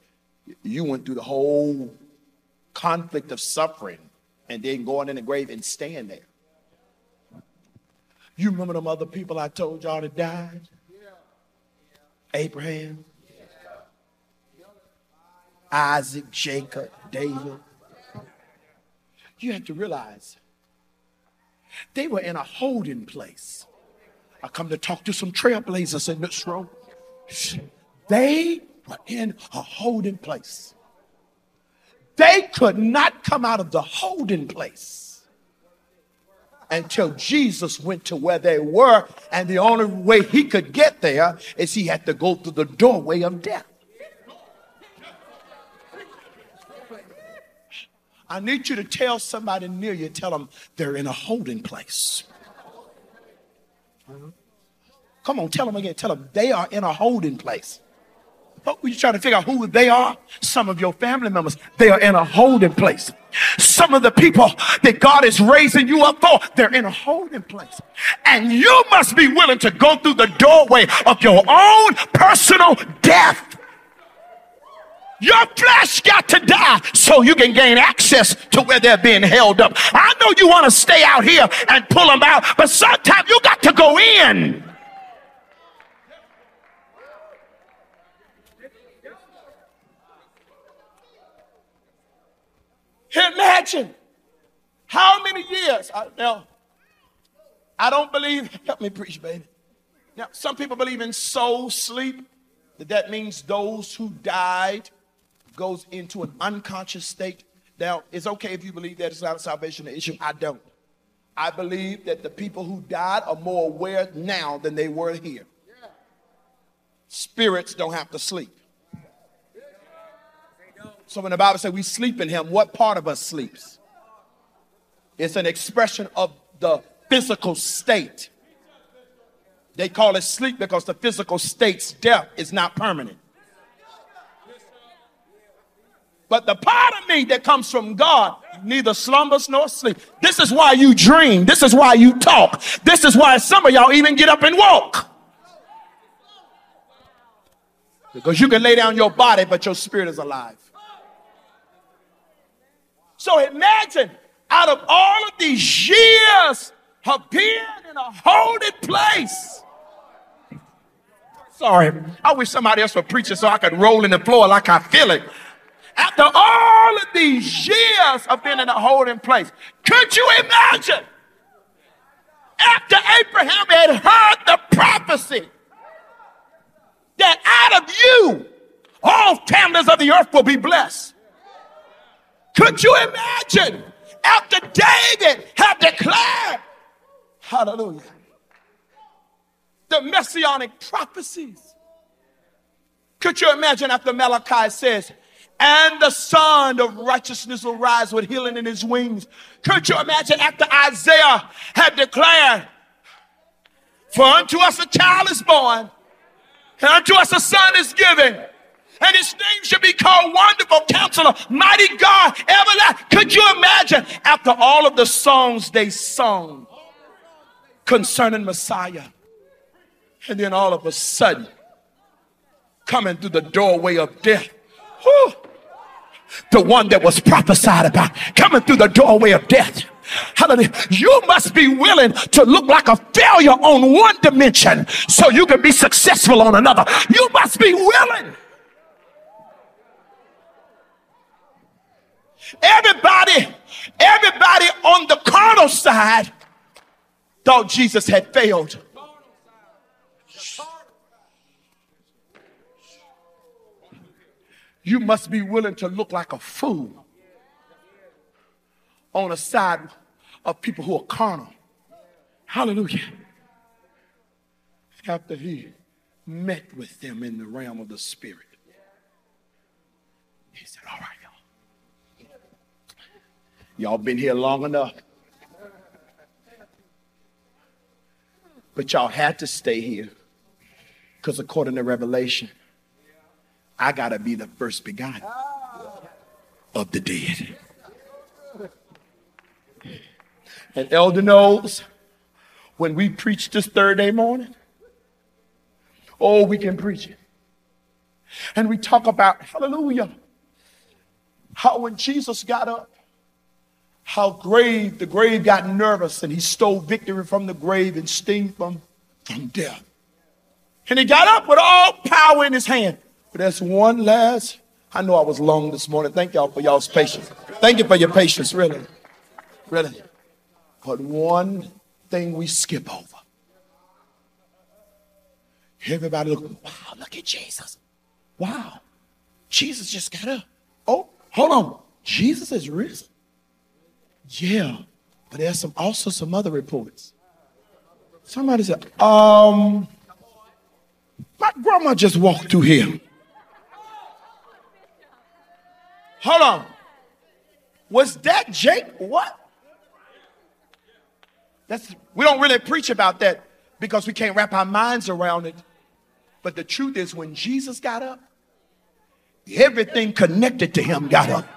You 0.61 0.83
went 0.83 1.05
through 1.05 1.15
the 1.15 1.23
whole 1.23 1.91
conflict 2.75 3.31
of 3.31 3.41
suffering 3.41 3.97
and 4.49 4.61
then 4.61 4.85
going 4.85 5.09
in 5.09 5.15
the 5.15 5.21
grave 5.23 5.49
and 5.49 5.65
staying 5.65 6.07
there. 6.07 6.27
You 8.35 8.51
remember 8.51 8.73
them 8.73 8.85
other 8.85 9.07
people 9.07 9.39
I 9.39 9.47
told 9.47 9.83
y'all 9.83 9.99
that 9.99 10.15
died? 10.15 10.61
Abraham, 12.35 13.03
Isaac, 15.71 16.31
Jacob, 16.31 16.91
David. 17.11 17.59
You 19.39 19.53
have 19.53 19.65
to 19.65 19.73
realize 19.73 20.37
they 21.93 22.07
were 22.07 22.19
in 22.19 22.35
a 22.35 22.43
holding 22.43 23.05
place. 23.05 23.65
I 24.41 24.47
come 24.47 24.69
to 24.69 24.77
talk 24.77 25.03
to 25.05 25.13
some 25.13 25.31
trailblazers 25.31 26.09
in 26.09 26.21
this 26.21 26.47
room. 26.47 26.69
They 28.07 28.61
were 28.87 28.97
in 29.05 29.35
a 29.53 29.61
holding 29.61 30.17
place. 30.17 30.73
They 32.15 32.49
could 32.53 32.77
not 32.77 33.23
come 33.23 33.45
out 33.45 33.59
of 33.59 33.71
the 33.71 33.81
holding 33.81 34.47
place 34.47 35.21
until 36.71 37.11
Jesus 37.11 37.79
went 37.79 38.05
to 38.05 38.15
where 38.15 38.39
they 38.39 38.59
were. 38.59 39.07
And 39.31 39.47
the 39.47 39.59
only 39.59 39.85
way 39.85 40.23
he 40.23 40.45
could 40.45 40.71
get 40.71 41.01
there 41.01 41.37
is 41.57 41.73
he 41.73 41.85
had 41.85 42.05
to 42.07 42.13
go 42.13 42.35
through 42.35 42.53
the 42.53 42.65
doorway 42.65 43.21
of 43.21 43.41
death. 43.41 43.65
I 48.29 48.39
need 48.39 48.67
you 48.67 48.75
to 48.75 48.83
tell 48.83 49.19
somebody 49.19 49.67
near 49.67 49.93
you, 49.93 50.09
tell 50.09 50.31
them 50.31 50.49
they're 50.75 50.95
in 50.95 51.07
a 51.07 51.11
holding 51.11 51.61
place. 51.63 52.23
Come 55.23 55.39
on, 55.39 55.49
tell 55.49 55.65
them 55.65 55.75
again. 55.75 55.93
Tell 55.95 56.09
them 56.09 56.29
they 56.33 56.51
are 56.51 56.67
in 56.71 56.83
a 56.83 56.93
holding 56.93 57.37
place. 57.37 57.81
But 58.63 58.83
you 58.83 58.95
trying 58.95 59.13
to 59.13 59.19
figure 59.19 59.37
out 59.37 59.45
who 59.45 59.67
they 59.67 59.87
are? 59.87 60.17
Some 60.41 60.67
of 60.67 60.81
your 60.81 60.91
family 60.93 61.29
members, 61.29 61.57
they 61.77 61.89
are 61.89 61.99
in 61.99 62.15
a 62.15 62.23
holding 62.25 62.73
place. 62.73 63.11
Some 63.57 63.93
of 63.93 64.03
the 64.03 64.11
people 64.11 64.49
that 64.83 64.99
God 64.99 65.23
is 65.23 65.39
raising 65.39 65.87
you 65.87 66.03
up 66.03 66.19
for, 66.19 66.39
they're 66.55 66.73
in 66.73 66.85
a 66.85 66.91
holding 66.91 67.43
place. 67.43 67.79
And 68.25 68.51
you 68.51 68.83
must 68.89 69.15
be 69.15 69.27
willing 69.27 69.59
to 69.59 69.71
go 69.71 69.97
through 69.97 70.15
the 70.15 70.27
doorway 70.37 70.85
of 71.05 71.21
your 71.21 71.43
own 71.47 71.93
personal 72.13 72.75
death. 73.01 73.56
Your 75.19 75.45
flesh 75.55 76.01
got 76.01 76.27
to 76.29 76.39
die 76.39 76.81
so 76.93 77.21
you 77.21 77.33
can 77.33 77.53
gain 77.53 77.77
access 77.77 78.35
to 78.51 78.61
where 78.61 78.79
they're 78.79 78.97
being 78.97 79.23
held 79.23 79.61
up. 79.61 79.73
I 79.75 80.13
know 80.21 80.33
you 80.37 80.47
want 80.47 80.65
to 80.65 80.71
stay 80.71 81.03
out 81.03 81.23
here 81.23 81.47
and 81.69 81.89
pull 81.89 82.07
them 82.07 82.21
out, 82.21 82.45
but 82.57 82.69
sometimes 82.69 83.27
you 83.29 83.39
got 83.41 83.61
to 83.63 83.73
go 83.73 83.97
in. 83.97 84.63
Imagine 93.33 93.95
how 94.85 95.23
many 95.23 95.43
years. 95.49 95.89
I, 95.93 96.07
now, 96.17 96.45
I 97.79 97.89
don't 97.89 98.11
believe, 98.11 98.49
help 98.67 98.81
me 98.81 98.91
preach, 98.91 99.19
baby. 99.21 99.45
Now, 100.15 100.27
some 100.31 100.55
people 100.55 100.75
believe 100.75 101.01
in 101.01 101.13
soul 101.13 101.69
sleep, 101.71 102.27
that 102.77 102.89
that 102.89 103.09
means 103.09 103.41
those 103.41 103.95
who 103.95 104.09
died 104.21 104.89
goes 105.57 105.85
into 105.91 106.23
an 106.23 106.33
unconscious 106.39 107.05
state. 107.05 107.43
Now, 107.77 108.03
it's 108.13 108.25
okay 108.27 108.53
if 108.53 108.63
you 108.63 108.71
believe 108.71 108.97
that 108.99 109.11
it's 109.11 109.21
not 109.21 109.35
a 109.35 109.39
salvation 109.39 109.87
issue. 109.87 110.15
I 110.21 110.31
don't. 110.31 110.61
I 111.35 111.51
believe 111.51 112.05
that 112.05 112.23
the 112.23 112.29
people 112.29 112.63
who 112.63 112.81
died 112.87 113.23
are 113.27 113.35
more 113.35 113.67
aware 113.67 114.09
now 114.15 114.57
than 114.57 114.75
they 114.75 114.87
were 114.87 115.13
here. 115.13 115.45
Spirits 117.09 117.73
don't 117.73 117.93
have 117.93 118.09
to 118.11 118.19
sleep. 118.19 118.49
So 121.05 121.21
when 121.21 121.31
the 121.31 121.37
Bible 121.37 121.59
says 121.59 121.71
we 121.71 121.83
sleep 121.83 122.19
in 122.21 122.29
him, 122.29 122.49
what 122.49 122.73
part 122.73 122.97
of 122.97 123.07
us 123.07 123.19
sleeps? 123.19 123.79
It's 125.17 125.35
an 125.35 125.45
expression 125.45 126.07
of 126.15 126.33
the 126.59 126.81
physical 127.09 127.55
state. 127.55 128.29
They 129.75 129.89
call 129.89 130.15
it 130.15 130.23
sleep 130.23 130.59
because 130.59 130.85
the 130.85 130.93
physical 130.93 131.37
state's 131.37 131.93
death 131.93 132.27
is 132.35 132.51
not 132.51 132.75
permanent. 132.75 133.17
But 136.29 136.45
the 136.45 136.55
part 136.55 136.93
of 137.01 137.07
me 137.07 137.23
that 137.25 137.43
comes 137.43 137.71
from 137.71 137.95
God 137.95 138.35
neither 138.63 138.93
slumbers 138.93 139.49
nor 139.49 139.67
sleep. 139.67 139.97
This 140.21 140.39
is 140.39 140.51
why 140.51 140.73
you 140.73 140.93
dream. 140.93 141.45
This 141.45 141.63
is 141.63 141.73
why 141.73 141.93
you 141.93 142.17
talk. 142.19 142.61
This 142.83 143.03
is 143.03 143.15
why 143.15 143.37
some 143.37 143.65
of 143.65 143.71
y'all 143.71 143.93
even 143.93 144.15
get 144.15 144.29
up 144.29 144.43
and 144.43 144.57
walk. 144.57 145.09
Because 148.13 148.39
you 148.39 148.47
can 148.47 148.63
lay 148.63 148.75
down 148.75 148.95
your 148.95 149.11
body, 149.11 149.45
but 149.45 149.65
your 149.65 149.75
spirit 149.75 150.07
is 150.07 150.17
alive. 150.17 150.57
So 153.17 153.39
imagine 153.39 154.11
out 154.49 154.69
of 154.69 154.83
all 154.87 155.27
of 155.27 155.33
these 155.37 155.89
years 155.89 156.71
of 157.05 157.29
being 157.29 157.61
in 157.89 157.97
a 157.97 158.11
holy 158.11 158.71
place. 158.81 159.61
Sorry, 161.51 161.91
I 162.23 162.33
wish 162.33 162.49
somebody 162.49 162.83
else 162.83 162.93
would 162.95 163.09
preach 163.09 163.31
it 163.31 163.37
so 163.37 163.47
I 163.47 163.57
could 163.57 163.77
roll 163.77 164.05
in 164.05 164.11
the 164.11 164.19
floor 164.19 164.47
like 164.47 164.69
I 164.69 164.79
feel 164.79 165.11
it. 165.11 165.23
After 165.97 166.23
all 166.33 166.97
of 166.97 167.07
these 167.13 167.67
years 167.67 168.27
of 168.29 168.43
being 168.43 168.59
in 168.59 168.69
a 168.69 168.79
holding 168.79 169.19
place, 169.19 169.51
could 169.85 170.15
you 170.15 170.29
imagine? 170.39 171.03
After 172.59 172.97
Abraham 173.19 173.67
had 173.67 173.95
heard 173.97 174.37
the 174.45 174.59
prophecy 174.75 175.49
that 177.17 177.39
out 177.45 177.83
of 177.83 177.95
you 177.95 178.45
all 179.03 179.35
families 179.47 179.87
of 179.87 179.99
the 179.99 180.11
earth 180.11 180.31
will 180.33 180.43
be 180.43 180.57
blessed. 180.57 181.13
Could 182.55 182.83
you 182.83 182.95
imagine 182.95 183.83
after 184.23 184.59
David 184.59 185.45
had 185.55 185.79
declared, 185.79 186.59
hallelujah, 187.39 188.01
the 189.89 190.01
messianic 190.01 190.79
prophecies? 190.79 191.75
Could 193.19 193.39
you 193.39 193.51
imagine 193.51 193.91
after 193.91 194.13
Malachi 194.13 194.69
says, 194.69 195.11
and 195.59 196.01
the 196.01 196.09
Son 196.09 196.79
of 196.79 196.95
Righteousness 196.95 197.63
will 197.63 197.77
rise 197.77 198.13
with 198.13 198.29
healing 198.29 198.57
in 198.57 198.65
his 198.65 198.85
wings. 198.85 199.27
Could 199.63 199.89
you 199.89 199.99
imagine 199.99 200.39
after 200.39 200.65
Isaiah 200.71 201.49
had 201.73 201.95
declared, 201.95 202.67
For 204.13 204.23
unto 204.23 204.59
us 204.59 204.79
a 204.79 204.85
child 204.85 205.31
is 205.31 205.41
born, 205.41 205.89
and 206.79 206.89
unto 206.89 207.15
us 207.15 207.31
a 207.31 207.39
son 207.39 207.75
is 207.77 207.93
given, 207.93 208.35
and 208.35 209.15
his 209.15 209.33
name 209.33 209.63
should 209.63 209.81
be 209.81 209.93
called 209.93 210.33
Wonderful 210.33 210.81
Counselor, 210.89 211.33
Mighty 211.49 211.97
God, 211.97 212.37
Everlasting. 212.47 213.07
Could 213.09 213.33
you 213.33 213.43
imagine 213.55 214.05
after 214.23 214.55
all 214.57 214.85
of 214.85 214.95
the 214.95 215.05
songs 215.05 215.71
they 215.71 215.89
sung 215.89 216.67
concerning 217.85 218.43
Messiah, 218.43 219.05
and 220.27 220.39
then 220.39 220.53
all 220.53 220.73
of 220.73 220.85
a 220.85 220.91
sudden, 220.91 221.47
coming 222.85 223.17
through 223.17 223.29
the 223.29 223.41
doorway 223.41 223.97
of 223.97 224.21
death, 224.21 224.49
whew, 225.01 225.33
the 226.51 226.61
one 226.61 226.89
that 226.89 227.03
was 227.03 227.19
prophesied 227.19 227.85
about 227.85 228.11
coming 228.35 228.61
through 228.61 228.77
the 228.77 228.87
doorway 228.87 229.31
of 229.31 229.47
death. 229.47 229.85
Hallelujah. 230.35 230.71
You 230.89 231.21
must 231.27 231.53
be 231.53 231.67
willing 231.67 232.13
to 232.13 232.43
look 232.43 232.65
like 232.65 232.87
a 232.87 232.95
failure 233.13 233.51
on 233.51 233.93
one 233.93 234.15
dimension 234.21 234.87
so 235.07 235.29
you 235.29 235.45
can 235.45 235.61
be 235.61 235.71
successful 235.71 236.41
on 236.41 236.55
another. 236.55 236.85
You 237.13 237.27
must 237.33 237.59
be 237.59 237.73
willing. 237.73 238.33
Everybody, 242.61 243.53
everybody 243.99 244.65
on 244.83 245.07
the 245.07 245.19
carnal 245.25 245.67
side 245.67 246.31
thought 247.43 247.67
Jesus 247.69 248.07
had 248.07 248.33
failed. 248.33 248.77
You 254.87 255.01
must 255.01 255.29
be 255.29 255.41
willing 255.41 255.75
to 255.75 255.89
look 255.89 256.13
like 256.13 256.31
a 256.31 256.39
fool 256.39 257.05
on 259.13 259.31
the 259.31 259.35
side 259.35 259.81
of 260.45 260.61
people 260.61 260.85
who 260.85 260.95
are 260.95 261.03
carnal. 261.03 261.49
Hallelujah. 262.45 263.01
After 265.05 265.35
he 265.35 265.73
met 266.25 266.63
with 266.77 267.01
them 267.01 267.21
in 267.21 267.37
the 267.37 267.45
realm 267.45 267.81
of 267.81 267.89
the 267.89 267.97
spirit, 267.97 268.37
he 270.53 270.65
said, 270.65 270.83
All 270.89 270.99
right, 270.99 271.17
y'all. 272.19 272.29
Y'all 273.75 273.97
been 273.97 274.17
here 274.17 274.35
long 274.35 274.63
enough. 274.63 274.93
But 278.73 278.93
y'all 278.93 279.09
had 279.09 279.37
to 279.39 279.47
stay 279.47 279.81
here. 279.81 280.07
Because 281.17 281.39
according 281.39 281.75
to 281.75 281.83
Revelation, 281.83 282.49
I 283.79 283.91
got 283.91 284.09
to 284.09 284.19
be 284.19 284.35
the 284.35 284.47
first 284.47 284.83
begotten 284.83 285.23
of 286.73 286.91
the 286.91 286.99
dead. 286.99 287.55
And 290.75 290.91
Elder 290.91 291.21
knows 291.21 291.83
when 292.77 292.93
we 292.95 293.09
preach 293.09 293.49
this 293.49 293.65
Thursday 293.65 294.11
morning, 294.11 294.55
oh, 296.19 296.45
we 296.45 296.57
can 296.57 296.77
preach 296.77 297.07
it. 297.07 297.17
And 298.55 298.69
we 298.69 298.77
talk 298.77 299.07
about, 299.07 299.41
hallelujah, 299.41 300.11
how 301.53 301.79
when 301.79 301.95
Jesus 301.95 302.43
got 302.43 302.67
up, 302.67 302.91
how 304.03 304.31
grave, 304.31 304.99
the 304.99 305.05
grave 305.05 305.43
got 305.43 305.67
nervous 305.67 306.23
and 306.23 306.31
he 306.31 306.39
stole 306.39 306.79
victory 306.79 307.25
from 307.25 307.45
the 307.45 307.53
grave 307.53 307.97
and 307.97 308.07
sting 308.07 308.49
from, 308.49 308.81
from 309.25 309.47
death. 309.47 309.83
And 310.89 310.99
he 310.99 311.05
got 311.05 311.27
up 311.27 311.49
with 311.49 311.59
all 311.61 311.93
power 312.05 312.45
in 312.45 312.53
his 312.53 312.65
hand. 312.67 312.97
But 313.37 313.43
that's 313.43 313.61
one 313.61 313.99
last, 313.99 314.57
I 314.91 315.03
know 315.03 315.13
I 315.13 315.21
was 315.21 315.39
long 315.39 315.69
this 315.69 315.87
morning. 315.87 316.11
Thank 316.11 316.33
y'all 316.33 316.47
for 316.47 316.59
y'all's 316.59 316.87
patience. 316.87 317.29
Thank 317.61 317.77
you 317.77 317.85
for 317.85 317.95
your 317.95 318.09
patience, 318.09 318.51
really. 318.51 318.81
Really. 319.69 320.01
But 320.83 320.99
one 320.99 321.69
thing 322.09 322.33
we 322.33 322.47
skip 322.47 322.91
over. 322.91 323.17
Everybody 325.85 326.31
look, 326.31 326.63
wow, 326.63 326.95
look 326.97 327.15
at 327.15 327.25
Jesus. 327.25 327.77
Wow. 328.39 328.79
Jesus 329.49 329.91
just 329.91 330.11
got 330.11 330.27
up. 330.27 330.43
Oh, 330.87 331.07
hold 331.29 331.51
on. 331.51 331.79
Jesus 332.03 332.51
is 332.51 332.71
risen. 332.71 333.07
Yeah. 334.29 334.77
But 335.29 335.41
there's 335.41 335.59
some 335.59 335.73
also 335.77 336.09
some 336.09 336.33
other 336.33 336.49
reports. 336.49 337.13
Somebody 338.23 338.63
said, 338.63 338.91
um, 338.99 339.87
my 341.39 341.51
grandma 341.61 341.93
just 341.93 342.17
walked 342.17 342.49
through 342.49 342.61
here. 342.61 342.99
Hold 346.27 346.41
on. 346.41 346.65
Was 347.89 348.17
that 348.17 348.51
Jake? 348.51 348.85
What? 348.97 349.33
That's 351.67 351.95
we 352.15 352.25
don't 352.25 352.41
really 352.41 352.59
preach 352.59 352.89
about 352.89 353.21
that 353.21 353.45
because 353.79 354.05
we 354.05 354.11
can't 354.11 354.35
wrap 354.35 354.53
our 354.53 354.65
minds 354.65 355.07
around 355.07 355.45
it. 355.45 355.55
But 356.43 356.57
the 356.57 356.65
truth 356.65 356.97
is 356.97 357.15
when 357.15 357.33
Jesus 357.33 357.79
got 357.79 358.03
up, 358.03 358.19
everything 359.55 360.11
connected 360.11 360.73
to 360.73 360.83
him 360.83 361.07
got 361.07 361.29
up. 361.29 361.47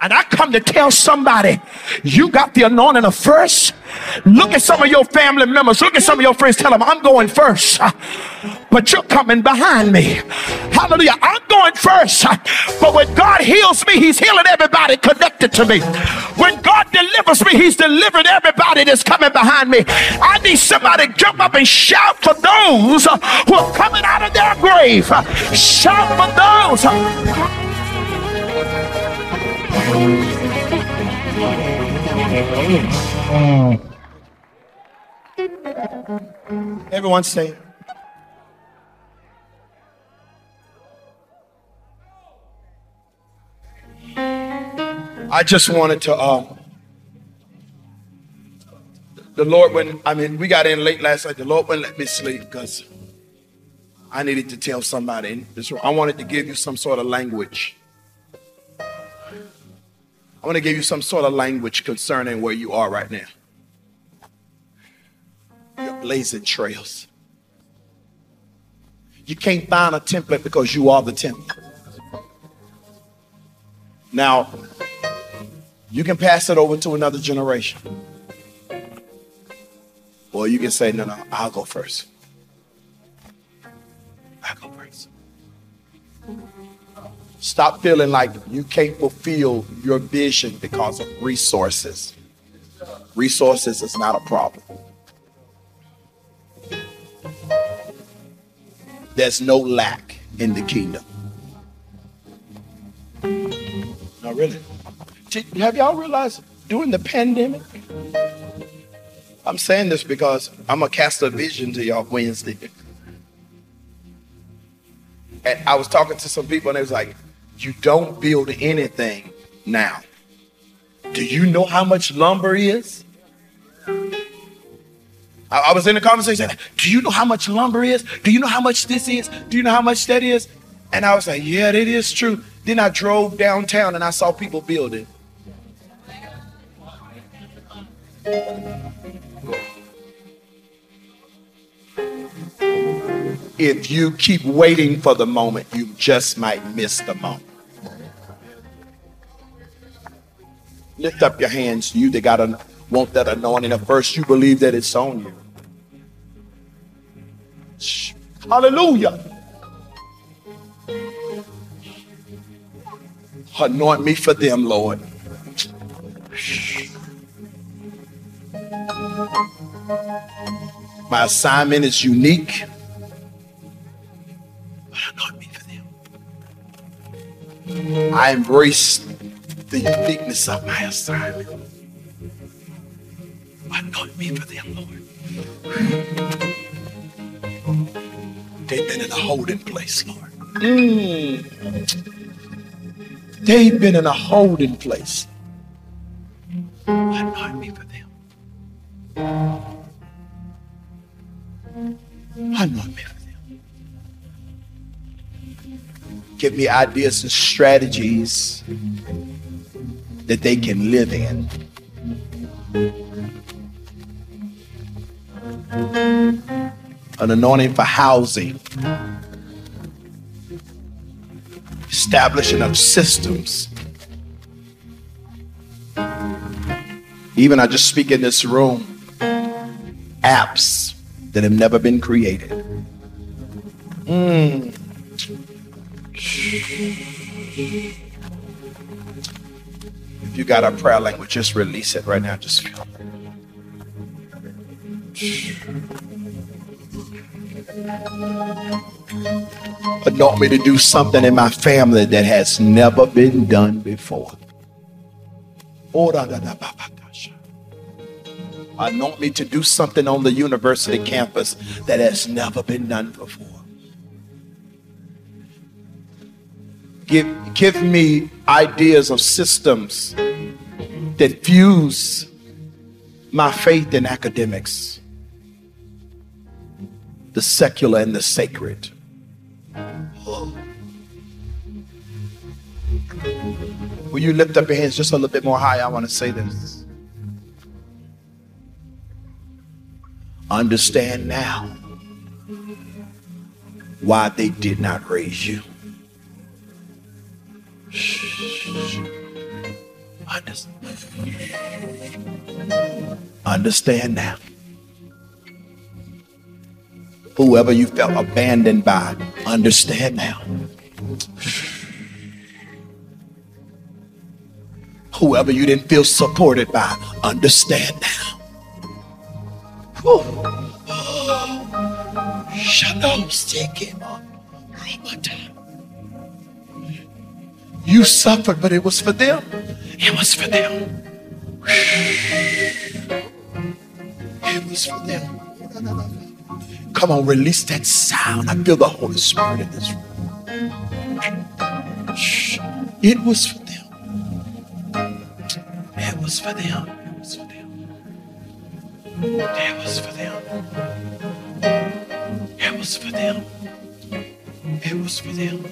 And 0.00 0.12
I 0.12 0.22
come 0.22 0.52
to 0.52 0.60
tell 0.60 0.92
somebody, 0.92 1.60
you 2.04 2.30
got 2.30 2.54
the 2.54 2.62
anointing 2.62 3.04
of 3.04 3.16
first. 3.16 3.74
Look 4.24 4.52
at 4.52 4.62
some 4.62 4.80
of 4.80 4.88
your 4.88 5.04
family 5.04 5.46
members. 5.46 5.80
Look 5.80 5.96
at 5.96 6.04
some 6.04 6.20
of 6.20 6.22
your 6.22 6.34
friends. 6.34 6.56
Tell 6.56 6.70
them, 6.70 6.84
I'm 6.84 7.02
going 7.02 7.26
first. 7.26 7.80
But 8.70 8.92
you're 8.92 9.02
coming 9.02 9.42
behind 9.42 9.92
me. 9.92 10.20
Hallelujah. 10.72 11.14
I'm 11.22 11.42
going 11.48 11.74
first. 11.74 12.24
But 12.80 12.94
when 12.94 13.12
God 13.14 13.40
heals 13.40 13.86
me, 13.86 13.94
He's 13.94 14.18
healing 14.18 14.44
everybody 14.48 14.96
connected 14.96 15.52
to 15.52 15.64
me. 15.64 15.80
When 16.36 16.60
God 16.62 16.86
delivers 16.92 17.44
me, 17.44 17.52
He's 17.52 17.76
delivering 17.76 18.26
everybody 18.26 18.84
that's 18.84 19.02
coming 19.02 19.32
behind 19.32 19.70
me. 19.70 19.84
I 19.88 20.38
need 20.44 20.56
somebody 20.56 21.08
to 21.08 21.12
jump 21.14 21.40
up 21.40 21.54
and 21.54 21.66
shout 21.66 22.22
for 22.22 22.34
those 22.34 23.04
who 23.04 23.54
are 23.54 23.72
coming 23.74 24.04
out 24.04 24.22
of 24.22 24.32
their 24.34 24.54
grave. 24.56 25.06
Shout 25.56 26.08
for 26.18 26.28
those. 26.36 26.84
Everyone 36.92 37.24
say. 37.24 37.56
I 45.30 45.42
just 45.42 45.68
wanted 45.68 46.02
to. 46.02 46.14
Uh, 46.14 46.56
the 49.34 49.44
Lord, 49.44 49.72
when 49.72 50.00
I 50.04 50.14
mean, 50.14 50.38
we 50.38 50.48
got 50.48 50.66
in 50.66 50.82
late 50.82 51.00
last 51.00 51.26
night. 51.26 51.36
The 51.36 51.44
Lord 51.44 51.68
wouldn't 51.68 51.86
let 51.86 51.98
me 51.98 52.06
sleep 52.06 52.40
because 52.40 52.84
I 54.10 54.22
needed 54.22 54.48
to 54.50 54.56
tell 54.56 54.82
somebody. 54.82 55.46
I 55.82 55.90
wanted 55.90 56.18
to 56.18 56.24
give 56.24 56.46
you 56.46 56.54
some 56.54 56.76
sort 56.76 56.98
of 56.98 57.06
language 57.06 57.78
I 60.42 60.46
want 60.46 60.56
to 60.56 60.60
give 60.60 60.76
you 60.76 60.82
some 60.82 61.02
sort 61.02 61.24
of 61.24 61.32
language 61.32 61.84
concerning 61.84 62.40
where 62.40 62.54
you 62.54 62.72
are 62.72 62.88
right 62.88 63.10
now. 63.10 63.26
You're 65.78 66.00
blazing 66.00 66.44
trails. 66.44 67.08
You 69.26 69.36
can't 69.36 69.68
find 69.68 69.94
a 69.94 70.00
template 70.00 70.42
because 70.44 70.74
you 70.74 70.90
are 70.90 71.02
the 71.02 71.12
template. 71.12 71.50
Now, 74.12 74.48
you 75.90 76.04
can 76.04 76.16
pass 76.16 76.50
it 76.50 76.58
over 76.58 76.76
to 76.76 76.94
another 76.94 77.18
generation. 77.18 77.80
Or 80.32 80.46
you 80.46 80.58
can 80.58 80.70
say, 80.70 80.92
no, 80.92 81.04
no, 81.04 81.16
I'll 81.32 81.50
go 81.50 81.64
first. 81.64 82.06
I'll 84.42 84.56
go 84.56 84.68
first. 84.70 85.08
Stop 87.40 87.80
feeling 87.80 88.10
like 88.10 88.30
you 88.50 88.64
can't 88.64 88.96
fulfill 88.98 89.64
your 89.82 89.98
vision 89.98 90.56
because 90.60 91.00
of 91.00 91.06
resources. 91.22 92.14
Resources 93.14 93.82
is 93.82 93.96
not 93.96 94.14
a 94.14 94.20
problem. 94.26 94.62
There's 99.14 99.40
no 99.40 99.58
lack 99.58 100.18
in 100.38 100.52
the 100.54 100.62
kingdom. 100.62 101.04
Not 104.22 104.36
really. 104.36 104.60
Have 105.34 105.76
y'all 105.76 105.94
realized 105.94 106.42
during 106.68 106.90
the 106.90 106.98
pandemic? 106.98 107.60
I'm 109.44 109.58
saying 109.58 109.90
this 109.90 110.02
because 110.02 110.50
I'm 110.68 110.80
going 110.80 110.90
to 110.90 110.96
cast 110.96 111.22
a 111.22 111.30
vision 111.30 111.72
to 111.74 111.84
y'all 111.84 112.04
Wednesday. 112.04 112.56
And 115.44 115.68
I 115.68 115.74
was 115.74 115.88
talking 115.88 116.16
to 116.16 116.28
some 116.28 116.46
people 116.46 116.70
and 116.70 116.76
they 116.76 116.80
was 116.80 116.90
like, 116.90 117.14
you 117.58 117.74
don't 117.80 118.20
build 118.20 118.50
anything 118.60 119.30
now. 119.66 120.00
Do 121.12 121.24
you 121.24 121.46
know 121.46 121.64
how 121.64 121.84
much 121.84 122.14
lumber 122.14 122.54
is? 122.54 123.04
I, 125.50 125.58
I 125.68 125.72
was 125.74 125.86
in 125.86 125.96
a 125.96 126.00
conversation. 126.00 126.50
Do 126.76 126.90
you 126.90 127.02
know 127.02 127.10
how 127.10 127.24
much 127.24 127.48
lumber 127.48 127.84
is? 127.84 128.04
Do 128.22 128.32
you 128.32 128.40
know 128.40 128.46
how 128.46 128.60
much 128.60 128.86
this 128.86 129.08
is? 129.08 129.28
Do 129.48 129.56
you 129.56 129.62
know 129.62 129.72
how 129.72 129.82
much 129.82 130.06
that 130.06 130.22
is? 130.22 130.48
And 130.92 131.04
I 131.04 131.14
was 131.14 131.26
like, 131.26 131.42
yeah, 131.44 131.72
that 131.72 131.88
is 131.88 132.12
true. 132.12 132.42
Then 132.64 132.78
I 132.78 132.88
drove 132.88 133.36
downtown 133.38 133.94
and 133.94 134.04
I 134.04 134.10
saw 134.10 134.32
people 134.32 134.60
building. 134.60 135.06
If 143.58 143.90
you 143.90 144.12
keep 144.12 144.44
waiting 144.44 145.00
for 145.00 145.14
the 145.14 145.26
moment, 145.26 145.66
you 145.74 145.86
just 145.96 146.38
might 146.38 146.64
miss 146.74 147.00
the 147.00 147.14
moment. 147.14 147.44
Lift 150.96 151.22
up 151.22 151.40
your 151.40 151.48
hands, 151.48 151.94
you 151.94 152.10
that 152.10 152.20
got 152.22 152.40
a 152.40 152.58
want 152.90 153.12
that 153.14 153.28
anointing. 153.28 153.72
At 153.72 153.86
first, 153.86 154.16
you 154.16 154.24
believe 154.24 154.60
that 154.60 154.74
it's 154.74 154.94
on 154.94 155.20
you. 155.20 155.32
Hallelujah. 158.48 159.18
Anoint 163.60 164.04
me 164.04 164.14
for 164.14 164.34
them, 164.34 164.64
Lord. 164.66 165.00
My 171.10 171.24
assignment 171.24 171.84
is 171.84 172.04
unique. 172.04 172.64
But 174.90 175.38
me 175.38 175.48
for 175.52 175.64
them. 175.64 175.86
I 178.14 178.32
embrace 178.32 178.98
the 179.70 179.80
uniqueness 179.80 180.48
of 180.48 180.66
my 180.66 180.82
assignment. 180.82 181.48
Anoint 183.72 184.18
me 184.18 184.28
for 184.36 184.46
them, 184.46 184.74
Lord. 184.76 185.02
They've 188.68 188.88
been 188.88 189.00
in 189.00 189.10
a 189.10 189.14
holding 189.14 189.58
place, 189.58 190.06
Lord. 190.06 190.32
Mm. 190.60 191.44
They've 193.40 193.80
been 193.80 193.96
in 193.96 194.06
a 194.06 194.12
holding 194.12 194.76
place. 194.76 195.26
Anoint 196.86 197.58
me 197.58 197.70
for 197.70 197.84
them. 202.66 202.94
Give 206.38 206.56
me 206.56 206.68
ideas 206.68 207.22
and 207.22 207.32
strategies 207.32 208.62
that 210.26 210.42
they 210.42 210.56
can 210.56 210.90
live 210.90 211.12
in. 211.12 211.48
An 217.20 217.30
anointing 217.32 217.74
for 217.74 217.82
housing, 217.82 218.60
establishing 221.88 222.62
of 222.62 222.78
systems. 222.78 223.68
Even 227.34 227.58
I 227.58 227.66
just 227.66 227.88
speak 227.88 228.12
in 228.12 228.20
this 228.20 228.44
room, 228.44 228.97
apps 230.22 230.94
that 231.32 231.42
have 231.42 231.52
never 231.52 231.78
been 231.78 232.00
created. 232.00 232.50
Mm. 234.04 234.74
If 240.22 240.36
you 240.36 240.44
got 240.44 240.64
a 240.64 240.72
prayer 240.72 241.00
language, 241.00 241.30
just 241.30 241.54
release 241.54 241.94
it 241.94 242.06
right 242.06 242.22
now. 242.22 242.36
Just. 242.36 242.66
Anoint 250.06 250.40
me 250.40 250.48
to 250.48 250.58
do 250.58 250.78
something 250.78 251.24
in 251.24 251.34
my 251.34 251.48
family 251.48 252.04
that 252.06 252.24
has 252.24 252.60
never 252.60 253.06
been 253.06 253.46
done 253.46 253.80
before. 253.80 254.32
Anoint 258.78 259.18
me 259.18 259.30
to 259.30 259.44
do 259.44 259.62
something 259.62 260.06
on 260.06 260.22
the 260.22 260.32
university 260.32 260.98
campus 260.98 261.54
that 261.86 261.98
has 261.98 262.28
never 262.28 262.62
been 262.62 262.88
done 262.88 263.10
before. 263.10 263.46
Give, 267.06 267.54
give 267.54 267.82
me 267.82 268.30
ideas 268.46 269.10
of 269.10 269.20
systems 269.20 270.14
that 271.16 271.40
fuse 271.42 272.30
my 273.32 273.50
faith 273.50 273.92
in 273.94 274.06
academics, 274.06 275.00
the 277.32 277.42
secular 277.42 278.00
and 278.00 278.14
the 278.14 278.22
sacred. 278.22 278.90
Will 284.12 284.20
you 284.20 284.32
lift 284.32 284.56
up 284.56 284.68
your 284.68 284.76
hands 284.76 284.96
just 284.96 285.12
a 285.12 285.16
little 285.16 285.28
bit 285.28 285.44
more 285.44 285.58
high? 285.58 285.80
I 285.80 285.88
want 285.88 286.08
to 286.08 286.14
say 286.14 286.30
this. 286.30 286.77
Understand 290.50 291.28
now 291.28 291.66
why 294.00 294.30
they 294.30 294.48
did 294.48 294.80
not 294.80 295.08
raise 295.10 295.46
you. 295.46 295.62
Understand 303.44 304.14
now. 304.14 304.36
Whoever 307.36 307.72
you 307.72 307.86
felt 307.86 308.16
abandoned 308.16 308.84
by, 308.84 309.16
understand 309.46 310.16
now. 310.16 310.40
Whoever 315.14 315.52
you 315.52 315.66
didn't 315.66 315.88
feel 315.88 316.04
supported 316.04 316.70
by, 316.72 316.96
understand 317.22 318.00
now. 318.00 318.37
Shalom, 322.54 323.28
You 327.84 328.04
suffered, 328.04 328.60
but 328.60 328.72
it 328.72 328.84
was 328.84 329.00
for 329.00 329.10
them. 329.10 329.42
It 329.98 330.16
was 330.16 330.34
for 330.34 330.48
them. 330.48 331.02
It 334.44 334.64
was 334.70 334.86
for 334.86 335.00
them. 335.04 335.40
Come 336.92 337.10
on, 337.10 337.26
release 337.26 337.64
that 337.64 337.84
sound. 337.84 338.48
I 338.50 338.54
feel 338.54 338.76
the 338.76 338.88
Holy 338.88 339.16
Spirit 339.18 339.60
in 339.60 339.70
this 339.72 339.92
room. 339.92 340.04
It 343.02 343.18
was 343.24 343.46
for 343.48 343.58
them. 343.64 343.84
It 345.96 346.16
was 346.22 346.38
for 346.38 346.54
them. 346.54 346.68
It 346.76 346.86
was 346.86 346.86
for 346.86 346.86
them. 346.86 346.97
It 349.20 349.78
was 349.78 349.98
for 349.98 350.12
them. 350.12 350.42
It 352.60 352.78
was 352.78 352.96
for 352.96 353.10
them. 353.10 353.44
It 354.64 354.94
was 354.94 355.18
for 355.18 355.32
them. 355.32 355.64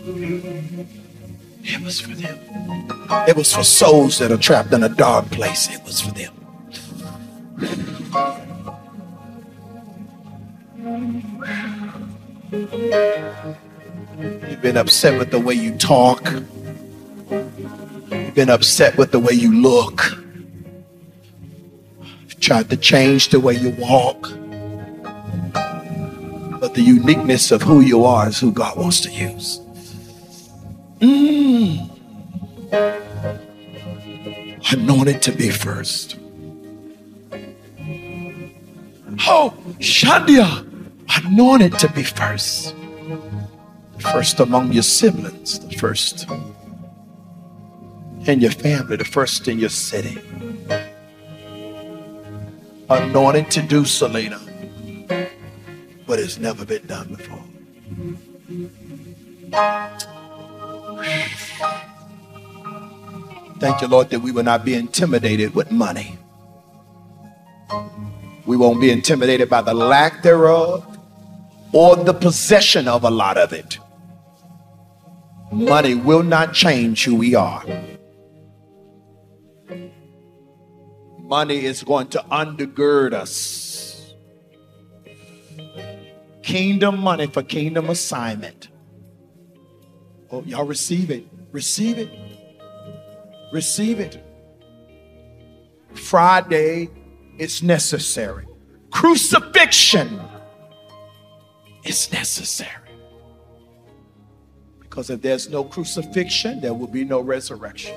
It 1.62 1.80
was 1.80 2.00
for 2.00 2.14
them. 2.14 2.38
It 3.28 3.36
was 3.36 3.54
for 3.54 3.62
souls 3.62 4.18
that 4.18 4.32
are 4.32 4.36
trapped 4.36 4.72
in 4.72 4.82
a 4.82 4.88
dark 4.88 5.30
place. 5.30 5.72
It 5.72 5.84
was 5.84 6.00
for 6.00 6.10
them. 6.10 6.32
You've 14.50 14.62
been 14.62 14.76
upset 14.76 15.18
with 15.20 15.30
the 15.30 15.38
way 15.38 15.54
you 15.54 15.76
talk. 15.76 16.28
You've 18.10 18.34
been 18.34 18.50
upset 18.50 18.96
with 18.96 19.12
the 19.12 19.20
way 19.20 19.34
you 19.34 19.54
look. 19.62 20.25
Tried 22.46 22.70
to 22.70 22.76
change 22.76 23.30
the 23.30 23.40
way 23.40 23.54
you 23.54 23.70
walk. 23.70 24.30
But 26.60 26.74
the 26.74 26.80
uniqueness 26.80 27.50
of 27.50 27.60
who 27.60 27.80
you 27.80 28.04
are 28.04 28.28
is 28.28 28.38
who 28.38 28.52
God 28.52 28.78
wants 28.78 29.00
to 29.00 29.10
use. 29.10 29.58
Mm. 31.00 31.90
Anointed 34.70 35.22
to 35.22 35.32
be 35.32 35.50
first. 35.50 36.20
Oh, 39.26 39.52
Shandia, 39.80 40.64
anointed 41.24 41.76
to 41.80 41.88
be 41.94 42.04
first. 42.04 42.76
First 43.98 44.38
among 44.38 44.70
your 44.70 44.84
siblings, 44.84 45.58
the 45.58 45.76
first 45.76 46.30
in 48.28 48.40
your 48.40 48.52
family, 48.52 48.94
the 48.98 49.04
first 49.04 49.48
in 49.48 49.58
your 49.58 49.68
city. 49.68 50.22
Anointed 52.88 53.50
to 53.50 53.62
do, 53.62 53.84
Selena, 53.84 54.38
but 56.06 56.20
it's 56.20 56.38
never 56.38 56.64
been 56.64 56.86
done 56.86 57.08
before. 57.08 57.42
Thank 63.58 63.80
you, 63.82 63.88
Lord, 63.88 64.10
that 64.10 64.20
we 64.20 64.30
will 64.30 64.44
not 64.44 64.64
be 64.64 64.74
intimidated 64.74 65.54
with 65.54 65.72
money. 65.72 66.16
We 68.46 68.56
won't 68.56 68.80
be 68.80 68.90
intimidated 68.90 69.50
by 69.50 69.62
the 69.62 69.74
lack 69.74 70.22
thereof 70.22 70.86
or 71.72 71.96
the 71.96 72.14
possession 72.14 72.86
of 72.86 73.02
a 73.02 73.10
lot 73.10 73.36
of 73.36 73.52
it. 73.52 73.78
Money 75.50 75.94
will 75.96 76.22
not 76.22 76.52
change 76.52 77.04
who 77.04 77.16
we 77.16 77.34
are. 77.34 77.64
Money 81.26 81.64
is 81.64 81.82
going 81.82 82.06
to 82.08 82.24
undergird 82.30 83.12
us. 83.12 84.14
Kingdom 86.42 87.00
money 87.00 87.26
for 87.26 87.42
kingdom 87.42 87.90
assignment. 87.90 88.68
Oh, 90.30 90.42
y'all 90.42 90.64
receive 90.64 91.10
it. 91.10 91.26
Receive 91.50 91.98
it. 91.98 92.10
Receive 93.52 93.98
it. 93.98 94.22
Friday 95.94 96.90
is 97.38 97.60
necessary. 97.60 98.46
Crucifixion 98.92 100.20
is 101.82 102.12
necessary. 102.12 102.70
Because 104.78 105.10
if 105.10 105.22
there's 105.22 105.48
no 105.48 105.64
crucifixion, 105.64 106.60
there 106.60 106.72
will 106.72 106.86
be 106.86 107.04
no 107.04 107.20
resurrection. 107.20 107.96